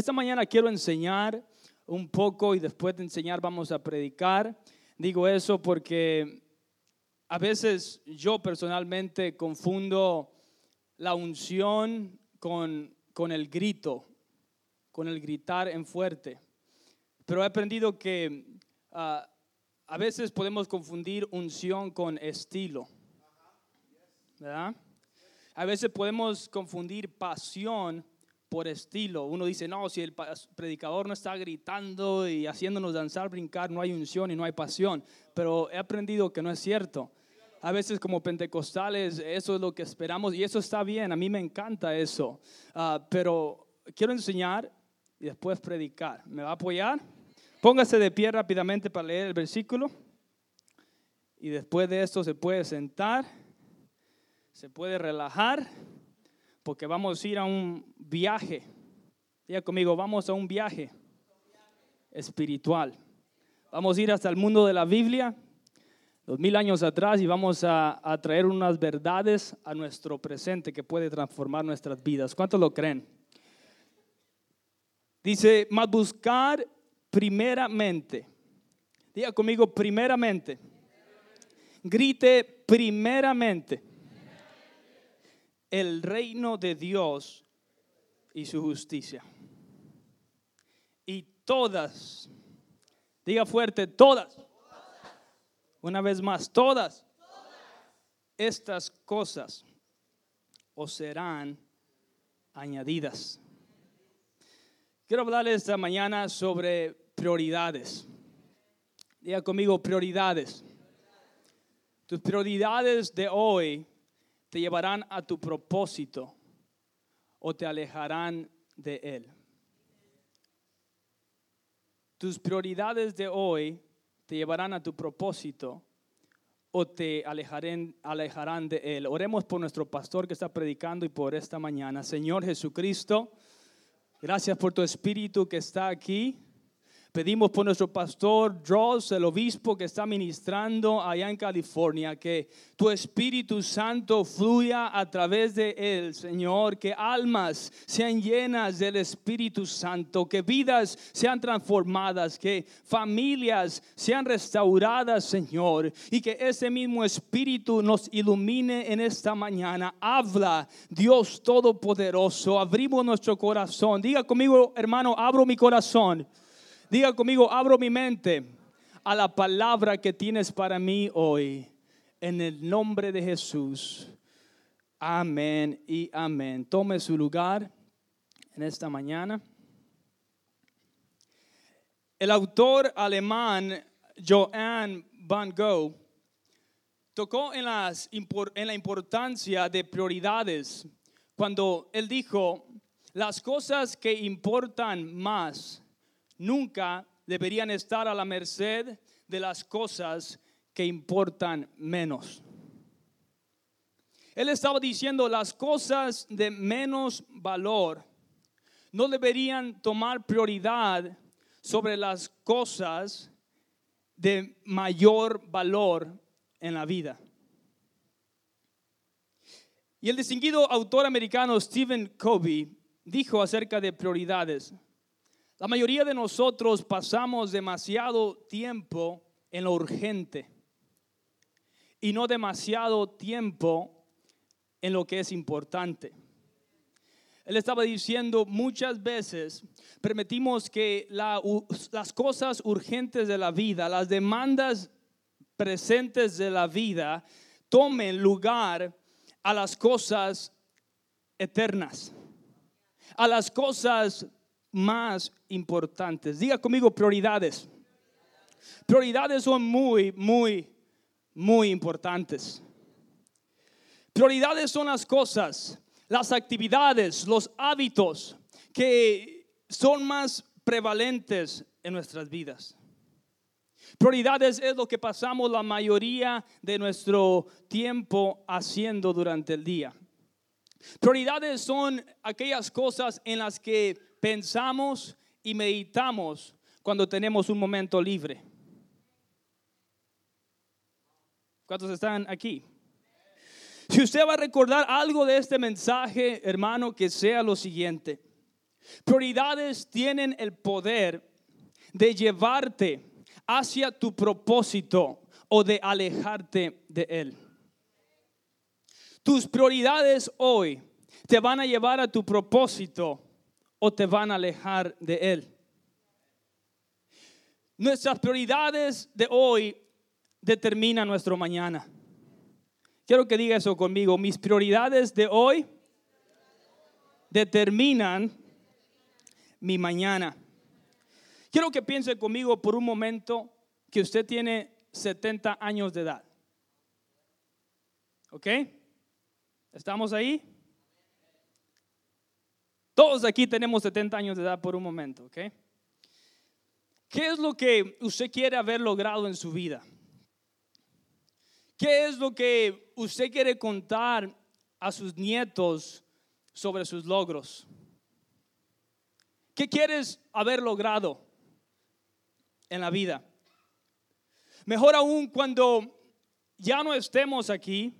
Esta 0.00 0.14
mañana 0.14 0.46
quiero 0.46 0.70
enseñar 0.70 1.46
un 1.84 2.08
poco 2.08 2.54
y 2.54 2.58
después 2.58 2.96
de 2.96 3.02
enseñar 3.02 3.38
vamos 3.38 3.70
a 3.70 3.82
predicar. 3.82 4.58
Digo 4.96 5.28
eso 5.28 5.60
porque 5.60 6.42
a 7.28 7.36
veces 7.36 8.00
yo 8.06 8.38
personalmente 8.38 9.36
confundo 9.36 10.32
la 10.96 11.14
unción 11.14 12.18
con, 12.38 12.96
con 13.12 13.30
el 13.30 13.50
grito, 13.50 14.08
con 14.90 15.06
el 15.06 15.20
gritar 15.20 15.68
en 15.68 15.84
fuerte. 15.84 16.40
Pero 17.26 17.42
he 17.42 17.44
aprendido 17.46 17.98
que 17.98 18.58
ah, 18.92 19.28
a 19.86 19.98
veces 19.98 20.32
podemos 20.32 20.66
confundir 20.66 21.28
unción 21.30 21.90
con 21.90 22.16
estilo. 22.16 22.88
¿Verdad? 24.38 24.74
A 25.54 25.66
veces 25.66 25.90
podemos 25.90 26.48
confundir 26.48 27.18
pasión 27.18 28.02
por 28.50 28.66
estilo. 28.66 29.24
Uno 29.24 29.46
dice, 29.46 29.68
no, 29.68 29.88
si 29.88 30.02
el 30.02 30.12
predicador 30.54 31.06
no 31.06 31.14
está 31.14 31.36
gritando 31.36 32.28
y 32.28 32.46
haciéndonos 32.46 32.92
danzar, 32.92 33.28
brincar, 33.30 33.70
no 33.70 33.80
hay 33.80 33.92
unción 33.92 34.30
y 34.32 34.36
no 34.36 34.44
hay 34.44 34.52
pasión. 34.52 35.04
Pero 35.32 35.70
he 35.70 35.78
aprendido 35.78 36.32
que 36.32 36.42
no 36.42 36.50
es 36.50 36.58
cierto. 36.58 37.12
A 37.62 37.72
veces 37.72 38.00
como 38.00 38.22
pentecostales 38.22 39.20
eso 39.20 39.54
es 39.54 39.60
lo 39.60 39.72
que 39.72 39.82
esperamos 39.82 40.34
y 40.34 40.42
eso 40.42 40.58
está 40.58 40.82
bien, 40.82 41.12
a 41.12 41.16
mí 41.16 41.30
me 41.30 41.38
encanta 41.38 41.96
eso. 41.96 42.40
Ah, 42.74 43.06
pero 43.08 43.68
quiero 43.94 44.12
enseñar 44.12 44.70
y 45.18 45.26
después 45.26 45.60
predicar. 45.60 46.26
¿Me 46.26 46.42
va 46.42 46.50
a 46.50 46.54
apoyar? 46.54 47.00
Póngase 47.60 47.98
de 47.98 48.10
pie 48.10 48.32
rápidamente 48.32 48.90
para 48.90 49.06
leer 49.06 49.28
el 49.28 49.34
versículo. 49.34 49.90
Y 51.38 51.50
después 51.50 51.88
de 51.88 52.02
esto 52.02 52.24
se 52.24 52.34
puede 52.34 52.64
sentar, 52.64 53.24
se 54.52 54.68
puede 54.68 54.98
relajar, 54.98 55.70
porque 56.62 56.86
vamos 56.86 57.24
a 57.24 57.28
ir 57.28 57.38
a 57.38 57.44
un 57.44 57.84
viaje. 57.96 58.62
Diga 59.46 59.62
conmigo, 59.62 59.96
vamos 59.96 60.28
a 60.28 60.32
un 60.32 60.46
viaje 60.46 60.90
espiritual. 62.10 62.98
Vamos 63.72 63.96
a 63.96 64.02
ir 64.02 64.12
hasta 64.12 64.28
el 64.28 64.36
mundo 64.36 64.66
de 64.66 64.72
la 64.72 64.84
Biblia, 64.84 65.34
dos 66.26 66.38
mil 66.38 66.56
años 66.56 66.82
atrás, 66.82 67.20
y 67.20 67.26
vamos 67.26 67.64
a, 67.64 68.00
traer 68.22 68.46
unas 68.46 68.78
verdades 68.78 69.56
a 69.64 69.74
nuestro 69.74 70.18
presente 70.18 70.72
que 70.72 70.82
puede 70.82 71.08
transformar 71.08 71.64
nuestras 71.64 72.02
vidas. 72.02 72.34
¿Cuántos 72.34 72.58
lo 72.58 72.74
creen? 72.74 73.06
Dice, 75.22 75.66
más 75.70 75.88
buscar 75.88 76.66
primeramente. 77.10 78.26
Diga 79.14 79.32
conmigo, 79.32 79.72
primeramente. 79.72 80.58
Grite 81.82 82.64
primeramente. 82.66 83.89
El 85.70 86.02
reino 86.02 86.56
de 86.56 86.74
Dios 86.74 87.44
y 88.34 88.44
su 88.44 88.60
justicia. 88.60 89.22
Y 91.06 91.22
todas, 91.44 92.28
diga 93.24 93.46
fuerte, 93.46 93.86
todas. 93.86 94.36
Una 95.80 96.00
vez 96.00 96.20
más, 96.20 96.50
todas 96.50 97.06
estas 98.36 98.90
cosas 99.04 99.64
os 100.74 100.92
serán 100.92 101.58
añadidas. 102.54 103.40
Quiero 105.06 105.22
hablarles 105.22 105.56
esta 105.56 105.76
mañana 105.76 106.28
sobre 106.28 106.94
prioridades. 107.14 108.06
Diga 109.20 109.42
conmigo 109.42 109.82
prioridades. 109.82 110.64
Tus 112.06 112.20
prioridades 112.20 113.14
de 113.14 113.28
hoy 113.28 113.86
te 114.50 114.60
llevarán 114.60 115.06
a 115.08 115.22
tu 115.22 115.38
propósito 115.38 116.34
o 117.38 117.54
te 117.54 117.64
alejarán 117.64 118.50
de 118.76 119.00
él. 119.02 119.30
Tus 122.18 122.38
prioridades 122.38 123.16
de 123.16 123.28
hoy 123.28 123.80
te 124.26 124.36
llevarán 124.36 124.74
a 124.74 124.82
tu 124.82 124.94
propósito 124.94 125.82
o 126.72 126.86
te 126.86 127.24
alejarán, 127.24 127.94
alejarán 128.02 128.68
de 128.68 128.96
él. 128.96 129.06
Oremos 129.06 129.44
por 129.44 129.60
nuestro 129.60 129.88
pastor 129.88 130.26
que 130.26 130.34
está 130.34 130.52
predicando 130.52 131.06
y 131.06 131.08
por 131.08 131.34
esta 131.34 131.58
mañana. 131.58 132.02
Señor 132.02 132.44
Jesucristo. 132.44 133.32
Gracias 134.20 134.58
por 134.58 134.72
tu 134.72 134.82
espíritu 134.82 135.48
que 135.48 135.56
está 135.56 135.88
aquí. 135.88 136.38
Pedimos 137.12 137.50
por 137.50 137.64
nuestro 137.64 137.92
pastor 137.92 138.62
Dross, 138.62 139.10
el 139.10 139.24
obispo 139.24 139.76
que 139.76 139.82
está 139.82 140.06
ministrando 140.06 141.02
allá 141.02 141.28
en 141.28 141.36
California, 141.36 142.14
que 142.14 142.48
tu 142.76 142.88
Espíritu 142.88 143.64
Santo 143.64 144.24
fluya 144.24 144.96
a 144.96 145.10
través 145.10 145.56
de 145.56 145.74
él, 145.76 146.14
Señor, 146.14 146.78
que 146.78 146.92
almas 146.92 147.72
sean 147.84 148.22
llenas 148.22 148.78
del 148.78 148.94
Espíritu 148.94 149.66
Santo, 149.66 150.28
que 150.28 150.42
vidas 150.42 150.96
sean 151.12 151.40
transformadas, 151.40 152.38
que 152.38 152.64
familias 152.84 153.82
sean 153.96 154.24
restauradas, 154.24 155.24
Señor, 155.24 155.92
y 156.12 156.20
que 156.20 156.38
ese 156.38 156.70
mismo 156.70 157.04
Espíritu 157.04 157.82
nos 157.82 158.08
ilumine 158.12 158.92
en 158.92 159.00
esta 159.00 159.34
mañana. 159.34 159.92
Habla, 160.00 160.68
Dios 160.88 161.42
Todopoderoso, 161.42 162.60
abrimos 162.60 163.04
nuestro 163.04 163.36
corazón. 163.36 164.00
Diga 164.00 164.22
conmigo, 164.22 164.72
hermano, 164.76 165.16
abro 165.18 165.44
mi 165.44 165.56
corazón 165.56 166.24
Diga 166.90 167.12
conmigo, 167.12 167.48
abro 167.52 167.78
mi 167.78 167.88
mente 167.88 168.44
a 169.04 169.14
la 169.14 169.32
palabra 169.32 169.96
que 169.96 170.12
tienes 170.12 170.50
para 170.50 170.76
mí 170.80 171.08
hoy. 171.14 171.64
En 172.20 172.40
el 172.40 172.68
nombre 172.68 173.12
de 173.12 173.22
Jesús. 173.22 174.10
Amén 174.98 175.80
y 175.86 176.10
amén. 176.12 176.64
Tome 176.64 176.98
su 176.98 177.16
lugar 177.16 177.70
en 178.56 178.62
esta 178.64 178.88
mañana. 178.90 179.40
El 182.18 182.32
autor 182.32 182.92
alemán 182.96 183.84
Johann 184.26 185.06
van 185.12 185.50
Gogh 185.52 185.94
tocó 187.14 187.54
en, 187.54 187.66
la 187.66 188.74
importancia 188.74 189.68
de 189.68 189.84
prioridades 189.84 190.88
cuando 191.36 191.88
él 191.92 192.08
dijo, 192.08 192.66
las 193.12 193.40
cosas 193.40 193.96
que 193.96 194.12
importan 194.12 195.14
más 195.14 195.84
nunca 196.40 197.06
deberían 197.26 197.70
estar 197.70 198.08
a 198.08 198.14
la 198.14 198.24
merced 198.24 198.98
de 199.28 199.40
las 199.40 199.62
cosas 199.62 200.40
que 200.74 200.84
importan 200.84 201.70
menos. 201.76 202.42
Él 204.34 204.48
estaba 204.48 204.80
diciendo 204.80 205.28
las 205.28 205.52
cosas 205.52 206.26
de 206.28 206.50
menos 206.50 207.22
valor 207.28 208.10
no 208.92 209.08
deberían 209.08 209.80
tomar 209.80 210.26
prioridad 210.26 211.16
sobre 211.60 211.96
las 211.96 212.28
cosas 212.42 213.30
de 214.16 214.56
mayor 214.64 215.48
valor 215.48 216.18
en 216.58 216.74
la 216.74 216.84
vida. 216.84 217.20
Y 220.00 220.08
el 220.08 220.16
distinguido 220.16 220.70
autor 220.70 221.06
americano 221.06 221.60
Stephen 221.60 222.12
Covey 222.18 222.76
dijo 223.04 223.42
acerca 223.42 223.80
de 223.80 223.92
prioridades, 223.92 224.74
la 225.60 225.68
mayoría 225.68 226.04
de 226.04 226.14
nosotros 226.14 226.82
pasamos 226.82 227.52
demasiado 227.52 228.34
tiempo 228.48 229.22
en 229.50 229.64
lo 229.64 229.74
urgente 229.74 230.48
y 232.00 232.14
no 232.14 232.26
demasiado 232.26 233.10
tiempo 233.10 234.06
en 234.80 234.94
lo 234.94 235.06
que 235.06 235.20
es 235.20 235.32
importante. 235.32 236.14
Él 237.44 237.58
estaba 237.58 237.82
diciendo 237.82 238.46
muchas 238.46 239.02
veces, 239.02 239.62
permitimos 240.00 240.70
que 240.70 241.06
las 241.10 242.12
cosas 242.14 242.62
urgentes 242.64 243.28
de 243.28 243.36
la 243.36 243.50
vida, 243.50 243.86
las 243.90 244.08
demandas 244.08 244.90
presentes 245.58 246.38
de 246.38 246.50
la 246.50 246.68
vida, 246.68 247.22
tomen 247.68 248.22
lugar 248.22 248.96
a 249.42 249.52
las 249.52 249.76
cosas 249.76 250.54
eternas, 251.36 252.14
a 253.14 253.28
las 253.28 253.50
cosas 253.50 254.26
más 254.72 255.32
importantes. 255.48 256.38
Diga 256.38 256.58
conmigo 256.58 256.90
prioridades. 256.90 257.68
Prioridades 258.86 259.44
son 259.44 259.62
muy, 259.62 260.12
muy, 260.12 260.68
muy 261.34 261.70
importantes. 261.70 262.62
Prioridades 264.12 264.70
son 264.70 264.86
las 264.86 265.06
cosas, 265.06 265.78
las 266.08 266.32
actividades, 266.32 267.26
los 267.26 267.50
hábitos 267.56 268.36
que 268.72 269.46
son 269.68 270.04
más 270.04 270.44
prevalentes 270.64 271.64
en 271.82 271.92
nuestras 271.92 272.28
vidas. 272.28 272.76
Prioridades 273.98 274.58
es 274.60 274.76
lo 274.76 274.86
que 274.86 274.98
pasamos 274.98 275.50
la 275.50 275.62
mayoría 275.62 276.44
de 276.62 276.78
nuestro 276.78 277.46
tiempo 277.68 278.44
haciendo 278.46 279.12
durante 279.12 279.54
el 279.54 279.64
día. 279.64 279.92
Prioridades 280.98 281.60
son 281.60 282.04
aquellas 282.22 282.70
cosas 282.70 283.20
en 283.24 283.38
las 283.38 283.60
que 283.60 283.98
pensamos 284.20 285.16
y 285.42 285.54
meditamos 285.54 286.54
cuando 286.82 287.08
tenemos 287.08 287.48
un 287.48 287.58
momento 287.58 288.00
libre. 288.00 288.42
¿Cuántos 291.66 291.90
están 291.90 292.26
aquí? 292.28 292.64
Si 293.88 294.02
usted 294.02 294.26
va 294.26 294.34
a 294.34 294.36
recordar 294.36 294.86
algo 294.88 295.26
de 295.26 295.36
este 295.36 295.58
mensaje, 295.58 296.40
hermano, 296.48 296.94
que 296.94 297.10
sea 297.10 297.42
lo 297.42 297.56
siguiente. 297.56 298.20
Prioridades 299.04 299.88
tienen 299.88 300.34
el 300.38 300.52
poder 300.52 301.28
de 301.92 302.14
llevarte 302.14 303.24
hacia 303.46 303.90
tu 303.90 304.14
propósito 304.14 305.22
o 305.48 305.64
de 305.64 305.80
alejarte 305.82 306.84
de 306.88 307.06
él. 307.10 307.36
Tus 309.22 309.46
prioridades 309.46 310.30
hoy 310.38 310.82
te 311.26 311.40
van 311.40 311.60
a 311.60 311.66
llevar 311.66 312.00
a 312.00 312.08
tu 312.08 312.24
propósito 312.24 313.22
o 313.78 313.92
te 313.92 314.06
van 314.06 314.30
a 314.30 314.36
alejar 314.36 314.96
de 314.98 315.14
él. 315.16 315.56
Nuestras 317.76 318.18
prioridades 318.18 319.08
de 319.14 319.26
hoy 319.30 319.76
determinan 320.40 321.08
nuestro 321.08 321.36
mañana. 321.36 321.86
Quiero 323.06 323.26
que 323.26 323.36
diga 323.36 323.56
eso 323.56 323.76
conmigo. 323.76 324.16
Mis 324.18 324.38
prioridades 324.38 325.14
de 325.14 325.26
hoy 325.30 325.66
determinan 327.30 328.30
mi 329.60 329.78
mañana. 329.78 330.36
Quiero 331.50 331.70
que 331.70 331.82
piense 331.82 332.16
conmigo 332.16 332.60
por 332.60 332.74
un 332.74 332.84
momento 332.84 333.50
que 333.90 334.00
usted 334.00 334.24
tiene 334.24 334.72
70 334.92 335.58
años 335.60 335.92
de 335.92 336.02
edad. 336.02 336.24
¿Ok? 338.30 338.46
¿Estamos 339.72 340.12
ahí? 340.12 340.42
Todos 342.94 343.24
aquí 343.24 343.46
tenemos 343.46 343.82
70 343.82 344.16
años 344.16 344.36
de 344.36 344.42
edad 344.42 344.60
por 344.60 344.74
un 344.74 344.82
momento, 344.82 345.24
¿ok? 345.24 345.38
¿Qué 347.08 347.26
es 347.28 347.38
lo 347.38 347.54
que 347.54 347.96
usted 348.00 348.30
quiere 348.30 348.56
haber 348.56 348.80
logrado 348.80 349.26
en 349.26 349.34
su 349.34 349.52
vida? 349.52 349.82
¿Qué 351.76 352.06
es 352.06 352.18
lo 352.18 352.34
que 352.34 352.92
usted 352.94 353.30
quiere 353.32 353.58
contar 353.58 354.36
a 354.78 354.92
sus 354.92 355.16
nietos 355.16 356.04
sobre 356.52 356.84
sus 356.84 357.06
logros? 357.06 357.66
¿Qué 359.54 359.68
quieres 359.68 360.20
haber 360.32 360.60
logrado 360.60 361.26
en 362.68 362.80
la 362.80 362.90
vida? 362.90 363.24
Mejor 364.66 364.94
aún 364.94 365.26
cuando 365.28 365.98
ya 366.58 366.82
no 366.82 366.92
estemos 366.92 367.50
aquí, 367.50 367.99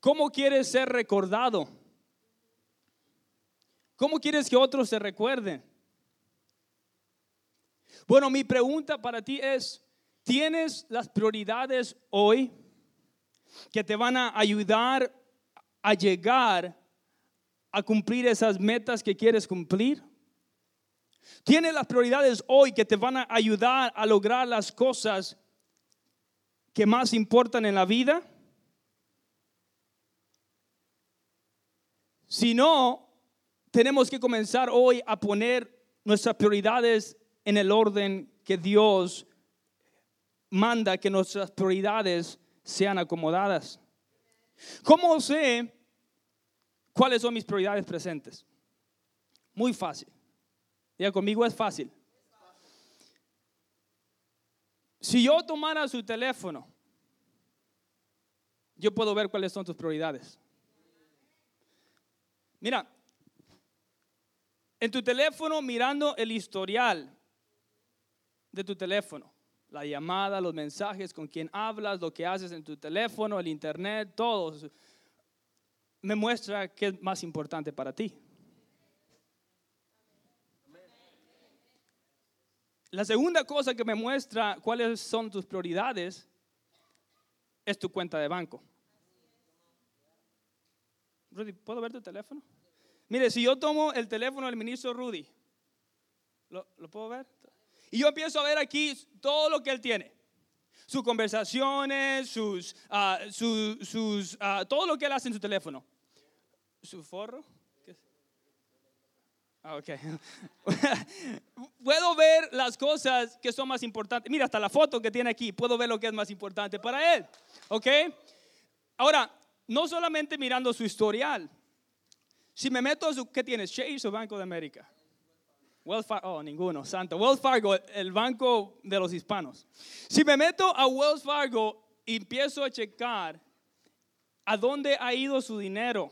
¿cómo 0.00 0.30
quieres 0.30 0.70
ser 0.70 0.88
recordado? 0.88 1.68
¿Cómo 3.96 4.18
quieres 4.18 4.48
que 4.48 4.56
otros 4.56 4.88
se 4.88 4.98
recuerden? 4.98 5.62
Bueno, 8.06 8.30
mi 8.30 8.44
pregunta 8.44 9.00
para 9.00 9.22
ti 9.22 9.38
es, 9.42 9.84
¿tienes 10.24 10.86
las 10.88 11.08
prioridades 11.08 11.96
hoy? 12.10 12.52
que 13.72 13.84
te 13.84 13.96
van 13.96 14.16
a 14.16 14.38
ayudar 14.38 15.12
a 15.82 15.94
llegar 15.94 16.76
a 17.72 17.82
cumplir 17.82 18.26
esas 18.26 18.58
metas 18.58 19.02
que 19.02 19.16
quieres 19.16 19.46
cumplir. 19.46 20.02
Tienes 21.44 21.72
las 21.72 21.86
prioridades 21.86 22.42
hoy 22.46 22.72
que 22.72 22.84
te 22.84 22.96
van 22.96 23.18
a 23.18 23.26
ayudar 23.30 23.92
a 23.94 24.06
lograr 24.06 24.46
las 24.48 24.72
cosas 24.72 25.36
que 26.72 26.86
más 26.86 27.12
importan 27.12 27.64
en 27.64 27.74
la 27.74 27.84
vida. 27.84 28.22
Si 32.30 32.54
no, 32.54 33.08
tenemos 33.72 34.08
que 34.08 34.20
comenzar 34.20 34.70
hoy 34.70 35.02
a 35.04 35.18
poner 35.18 35.68
nuestras 36.04 36.36
prioridades 36.36 37.16
en 37.44 37.56
el 37.56 37.72
orden 37.72 38.32
que 38.44 38.56
Dios 38.56 39.26
manda 40.48 40.96
que 40.96 41.10
nuestras 41.10 41.50
prioridades 41.50 42.38
sean 42.62 42.98
acomodadas. 42.98 43.80
¿Cómo 44.84 45.20
sé 45.20 45.74
cuáles 46.92 47.20
son 47.20 47.34
mis 47.34 47.44
prioridades 47.44 47.84
presentes? 47.84 48.46
Muy 49.52 49.72
fácil. 49.72 50.06
Ya 50.96 51.10
conmigo 51.10 51.44
es 51.44 51.52
fácil. 51.52 51.90
Si 55.00 55.24
yo 55.24 55.44
tomara 55.44 55.88
su 55.88 56.00
teléfono, 56.04 56.68
yo 58.76 58.94
puedo 58.94 59.16
ver 59.16 59.28
cuáles 59.28 59.52
son 59.52 59.64
tus 59.64 59.74
prioridades. 59.74 60.38
Mira, 62.60 62.86
en 64.78 64.90
tu 64.90 65.02
teléfono 65.02 65.60
mirando 65.62 66.14
el 66.16 66.30
historial 66.30 67.18
de 68.52 68.64
tu 68.64 68.76
teléfono, 68.76 69.32
la 69.70 69.84
llamada, 69.84 70.40
los 70.40 70.52
mensajes, 70.52 71.14
con 71.14 71.26
quien 71.26 71.48
hablas, 71.52 72.00
lo 72.00 72.12
que 72.12 72.26
haces 72.26 72.52
en 72.52 72.62
tu 72.62 72.76
teléfono, 72.76 73.40
el 73.40 73.48
internet, 73.48 74.12
todo, 74.14 74.70
me 76.02 76.14
muestra 76.14 76.68
qué 76.68 76.88
es 76.88 77.02
más 77.02 77.22
importante 77.22 77.72
para 77.72 77.94
ti. 77.94 78.14
La 82.90 83.04
segunda 83.04 83.44
cosa 83.44 83.74
que 83.74 83.84
me 83.84 83.94
muestra 83.94 84.58
cuáles 84.60 85.00
son 85.00 85.30
tus 85.30 85.46
prioridades 85.46 86.28
es 87.64 87.78
tu 87.78 87.88
cuenta 87.90 88.18
de 88.18 88.26
banco. 88.26 88.62
Rudy, 91.30 91.52
¿puedo 91.52 91.80
ver 91.80 91.92
tu 91.92 92.00
teléfono? 92.00 92.42
Mire, 93.08 93.30
si 93.30 93.42
yo 93.42 93.56
tomo 93.56 93.92
el 93.92 94.08
teléfono 94.08 94.46
del 94.46 94.56
ministro 94.56 94.92
Rudy, 94.92 95.26
¿lo, 96.48 96.66
¿lo 96.76 96.88
puedo 96.88 97.08
ver? 97.08 97.26
Y 97.90 97.98
yo 97.98 98.08
empiezo 98.08 98.40
a 98.40 98.44
ver 98.44 98.58
aquí 98.58 98.96
todo 99.20 99.50
lo 99.50 99.62
que 99.62 99.70
él 99.70 99.80
tiene. 99.80 100.12
Sus 100.86 101.02
conversaciones, 101.02 102.28
sus, 102.28 102.74
ah, 102.88 103.18
sus, 103.30 104.36
ah, 104.40 104.64
todo 104.68 104.86
lo 104.86 104.96
que 104.96 105.06
él 105.06 105.12
hace 105.12 105.28
en 105.28 105.34
su 105.34 105.40
teléfono. 105.40 105.84
¿Su 106.82 107.02
forro? 107.02 107.44
Ah, 109.62 109.76
ok. 109.76 109.88
puedo 111.84 112.14
ver 112.14 112.48
las 112.52 112.78
cosas 112.78 113.36
que 113.42 113.52
son 113.52 113.68
más 113.68 113.82
importantes. 113.82 114.30
Mira, 114.30 114.46
hasta 114.46 114.58
la 114.58 114.70
foto 114.70 115.00
que 115.00 115.10
tiene 115.10 115.30
aquí, 115.30 115.52
puedo 115.52 115.76
ver 115.76 115.88
lo 115.88 116.00
que 116.00 116.06
es 116.06 116.12
más 116.12 116.30
importante 116.30 116.78
para 116.78 117.14
él. 117.14 117.26
¿Ok? 117.68 117.86
Ahora, 118.96 119.30
no 119.70 119.86
solamente 119.86 120.36
mirando 120.36 120.72
su 120.72 120.82
historial. 120.82 121.48
Si 122.52 122.68
me 122.70 122.82
meto 122.82 123.08
a 123.08 123.14
su, 123.14 123.30
¿qué 123.30 123.44
tienes? 123.44 123.70
Chase 123.70 124.08
o 124.08 124.10
Banco 124.10 124.36
de 124.36 124.42
América. 124.42 124.90
Wells 125.84 126.04
Fargo, 126.04 126.28
oh, 126.28 126.42
ninguno, 126.42 126.84
santo. 126.84 127.16
Wells 127.16 127.40
Fargo, 127.40 127.76
el 127.94 128.10
banco 128.10 128.80
de 128.82 128.98
los 128.98 129.12
hispanos. 129.12 129.68
Si 130.08 130.24
me 130.24 130.36
meto 130.36 130.76
a 130.76 130.88
Wells 130.88 131.22
Fargo 131.22 131.86
y 132.04 132.16
empiezo 132.16 132.64
a 132.64 132.70
checar 132.70 133.40
a 134.44 134.56
dónde 134.56 134.96
ha 134.98 135.14
ido 135.14 135.40
su 135.40 135.56
dinero, 135.56 136.10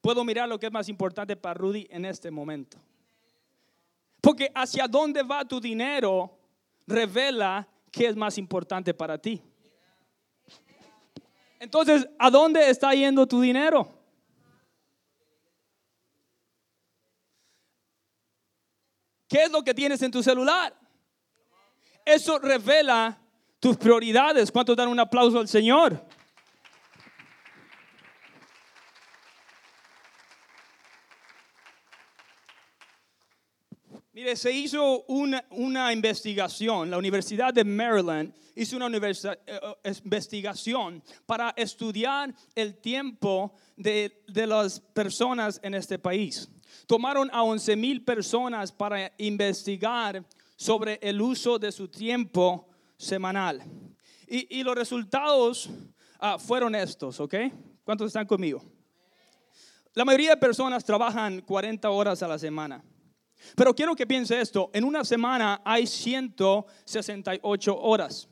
puedo 0.00 0.24
mirar 0.24 0.48
lo 0.48 0.58
que 0.58 0.66
es 0.66 0.72
más 0.72 0.88
importante 0.88 1.36
para 1.36 1.52
Rudy 1.52 1.86
en 1.90 2.06
este 2.06 2.30
momento. 2.30 2.78
Porque 4.22 4.50
hacia 4.54 4.88
dónde 4.88 5.22
va 5.22 5.44
tu 5.44 5.60
dinero 5.60 6.34
revela 6.86 7.68
qué 7.90 8.06
es 8.06 8.16
más 8.16 8.38
importante 8.38 8.94
para 8.94 9.18
ti. 9.18 9.42
Entonces, 11.60 12.08
¿a 12.18 12.30
dónde 12.30 12.70
está 12.70 12.94
yendo 12.94 13.26
tu 13.26 13.40
dinero? 13.40 13.86
¿Qué 19.28 19.44
es 19.44 19.50
lo 19.50 19.62
que 19.62 19.74
tienes 19.74 20.00
en 20.02 20.10
tu 20.10 20.22
celular? 20.22 20.74
Eso 22.04 22.38
revela 22.38 23.16
tus 23.60 23.76
prioridades. 23.76 24.50
¿Cuántos 24.50 24.74
dan 24.74 24.88
un 24.88 24.98
aplauso 24.98 25.38
al 25.38 25.46
Señor? 25.46 26.02
Se 34.34 34.52
hizo 34.52 35.04
una, 35.08 35.44
una, 35.50 35.92
investigación, 35.92 36.90
la 36.90 36.98
Universidad 36.98 37.52
de 37.52 37.64
Maryland 37.64 38.32
hizo 38.54 38.76
una 38.76 38.88
eh, 38.88 39.12
eh, 39.46 39.92
investigación 40.04 41.02
para 41.26 41.54
estudiar 41.56 42.34
el 42.54 42.76
tiempo 42.76 43.54
de, 43.76 44.22
de 44.28 44.46
las 44.46 44.80
personas 44.80 45.60
en 45.62 45.74
este 45.74 45.98
país 45.98 46.48
tomaron 46.86 47.30
a 47.32 47.42
11 47.42 47.76
mil 47.76 48.02
personas 48.02 48.72
para 48.72 49.12
investigar 49.18 50.24
sobre 50.56 50.98
el 51.02 51.20
uso 51.20 51.58
de 51.58 51.72
su 51.72 51.88
tiempo 51.88 52.68
semanal. 52.96 53.62
Y, 54.26 54.62
los 54.62 54.76
resultados 54.76 55.70
ah, 56.20 56.38
fueron 56.38 56.74
estos, 56.74 57.18
¿ok? 57.18 57.34
¿Cuántos 57.84 58.08
están 58.08 58.26
conmigo? 58.26 58.62
La 59.94 60.04
mayoría 60.04 60.30
de 60.30 60.36
personas 60.36 60.84
trabajan 60.84 61.40
40 61.40 61.90
horas 61.90 62.22
a 62.22 62.28
la 62.28 62.38
semana. 62.38 62.82
Pero 63.56 63.74
quiero 63.74 63.94
que 63.96 64.06
piense 64.06 64.40
esto, 64.40 64.70
en 64.72 64.84
una 64.84 65.04
semana 65.04 65.60
hay 65.64 65.86
168 65.86 67.78
horas. 67.78 68.28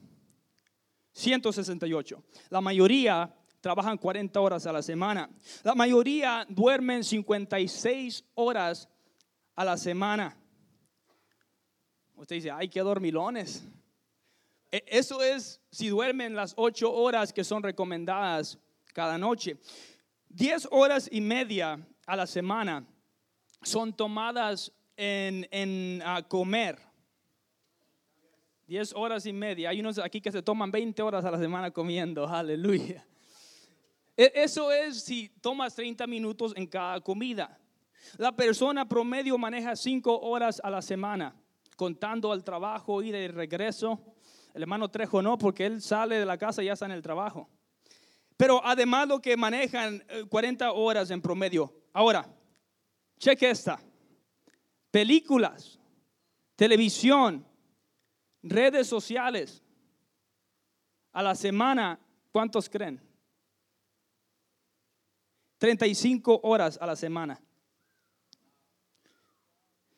168. 1.13 2.23
La 2.51 2.61
mayoría 2.61 3.35
trabajan 3.61 3.99
40 3.99 4.41
horas 4.41 4.67
a 4.67 4.73
la 4.73 4.83
semana. 4.83 5.29
La 5.63 5.75
mayoría 5.75 6.47
duermen 6.49 7.03
56 7.03 8.25
horas 8.35 8.89
a 9.55 9.65
la 9.65 9.77
semana. 9.77 10.37
Usted 12.15 12.37
dice, 12.37 12.51
ay, 12.51 12.69
qué 12.69 12.81
dormilones. 12.81 13.65
E, 14.71 14.85
eso 14.87 15.23
es 15.23 15.61
si 15.71 15.89
duermen 15.89 16.35
las 16.35 16.55
8 16.57 16.93
horas 16.93 17.33
que 17.33 17.45
son 17.45 17.63
recomendadas 17.63 18.59
cada 18.93 19.19
noche. 19.19 19.59
10 20.29 20.69
horas 20.71 21.09
y 21.11 21.21
media 21.21 21.85
a 22.07 22.17
la 22.17 22.27
semana 22.27 22.87
son 23.63 23.93
tomadas 23.93 24.73
en, 24.99 25.49
en 25.51 26.03
a 26.05 26.23
comer. 26.23 26.79
10 28.67 28.93
horas 28.95 29.25
y 29.25 29.33
media. 29.33 29.71
Hay 29.71 29.81
unos 29.81 29.99
aquí 29.99 30.21
que 30.21 30.31
se 30.31 30.43
toman 30.43 30.71
20 30.71 31.01
horas 31.01 31.25
a 31.25 31.31
la 31.31 31.39
semana 31.39 31.71
comiendo. 31.71 32.29
Aleluya. 32.29 33.07
E, 34.15 34.31
eso 34.35 34.71
es 34.71 35.05
si 35.05 35.31
tomas 35.41 35.75
30 35.75 36.07
minutos 36.07 36.53
en 36.57 36.67
cada 36.67 37.01
comida. 37.01 37.59
La 38.19 38.37
persona 38.37 38.87
promedio 38.87 39.39
maneja 39.39 39.75
5 39.75 40.21
horas 40.21 40.61
a 40.63 40.71
la 40.71 40.83
semana, 40.83 41.35
contando 41.77 42.33
al 42.33 42.45
trabajo, 42.45 43.03
y 43.03 43.11
de 43.11 43.29
regreso. 43.29 43.99
El 44.53 44.63
hermano 44.63 44.91
Trejo 44.91 45.23
no, 45.23 45.39
porque 45.39 45.65
él 45.65 45.81
sale 45.81 46.19
de 46.19 46.27
la 46.27 46.37
casa 46.37 46.63
y 46.63 46.67
ya 46.67 46.73
está 46.73 46.87
en 46.87 46.93
el 46.93 47.03
trabajo. 47.03 47.49
Pero 48.37 48.61
además 48.65 49.09
lo 49.09 49.21
que 49.21 49.37
manejan 49.37 50.05
40 50.29 50.67
eh, 50.67 50.73
horas 50.75 51.11
en 51.11 51.23
promedio. 51.23 51.73
Ahora, 51.93 52.27
cheque 53.19 53.51
esta. 53.51 53.81
Películas, 54.91 55.79
televisión, 56.57 57.47
redes 58.43 58.87
sociales. 58.87 59.63
A 61.13 61.23
la 61.23 61.35
semana, 61.35 61.99
¿cuántos 62.31 62.69
creen? 62.69 63.01
35 65.59 66.41
horas 66.43 66.79
a 66.81 66.87
la 66.87 66.97
semana. 66.97 67.41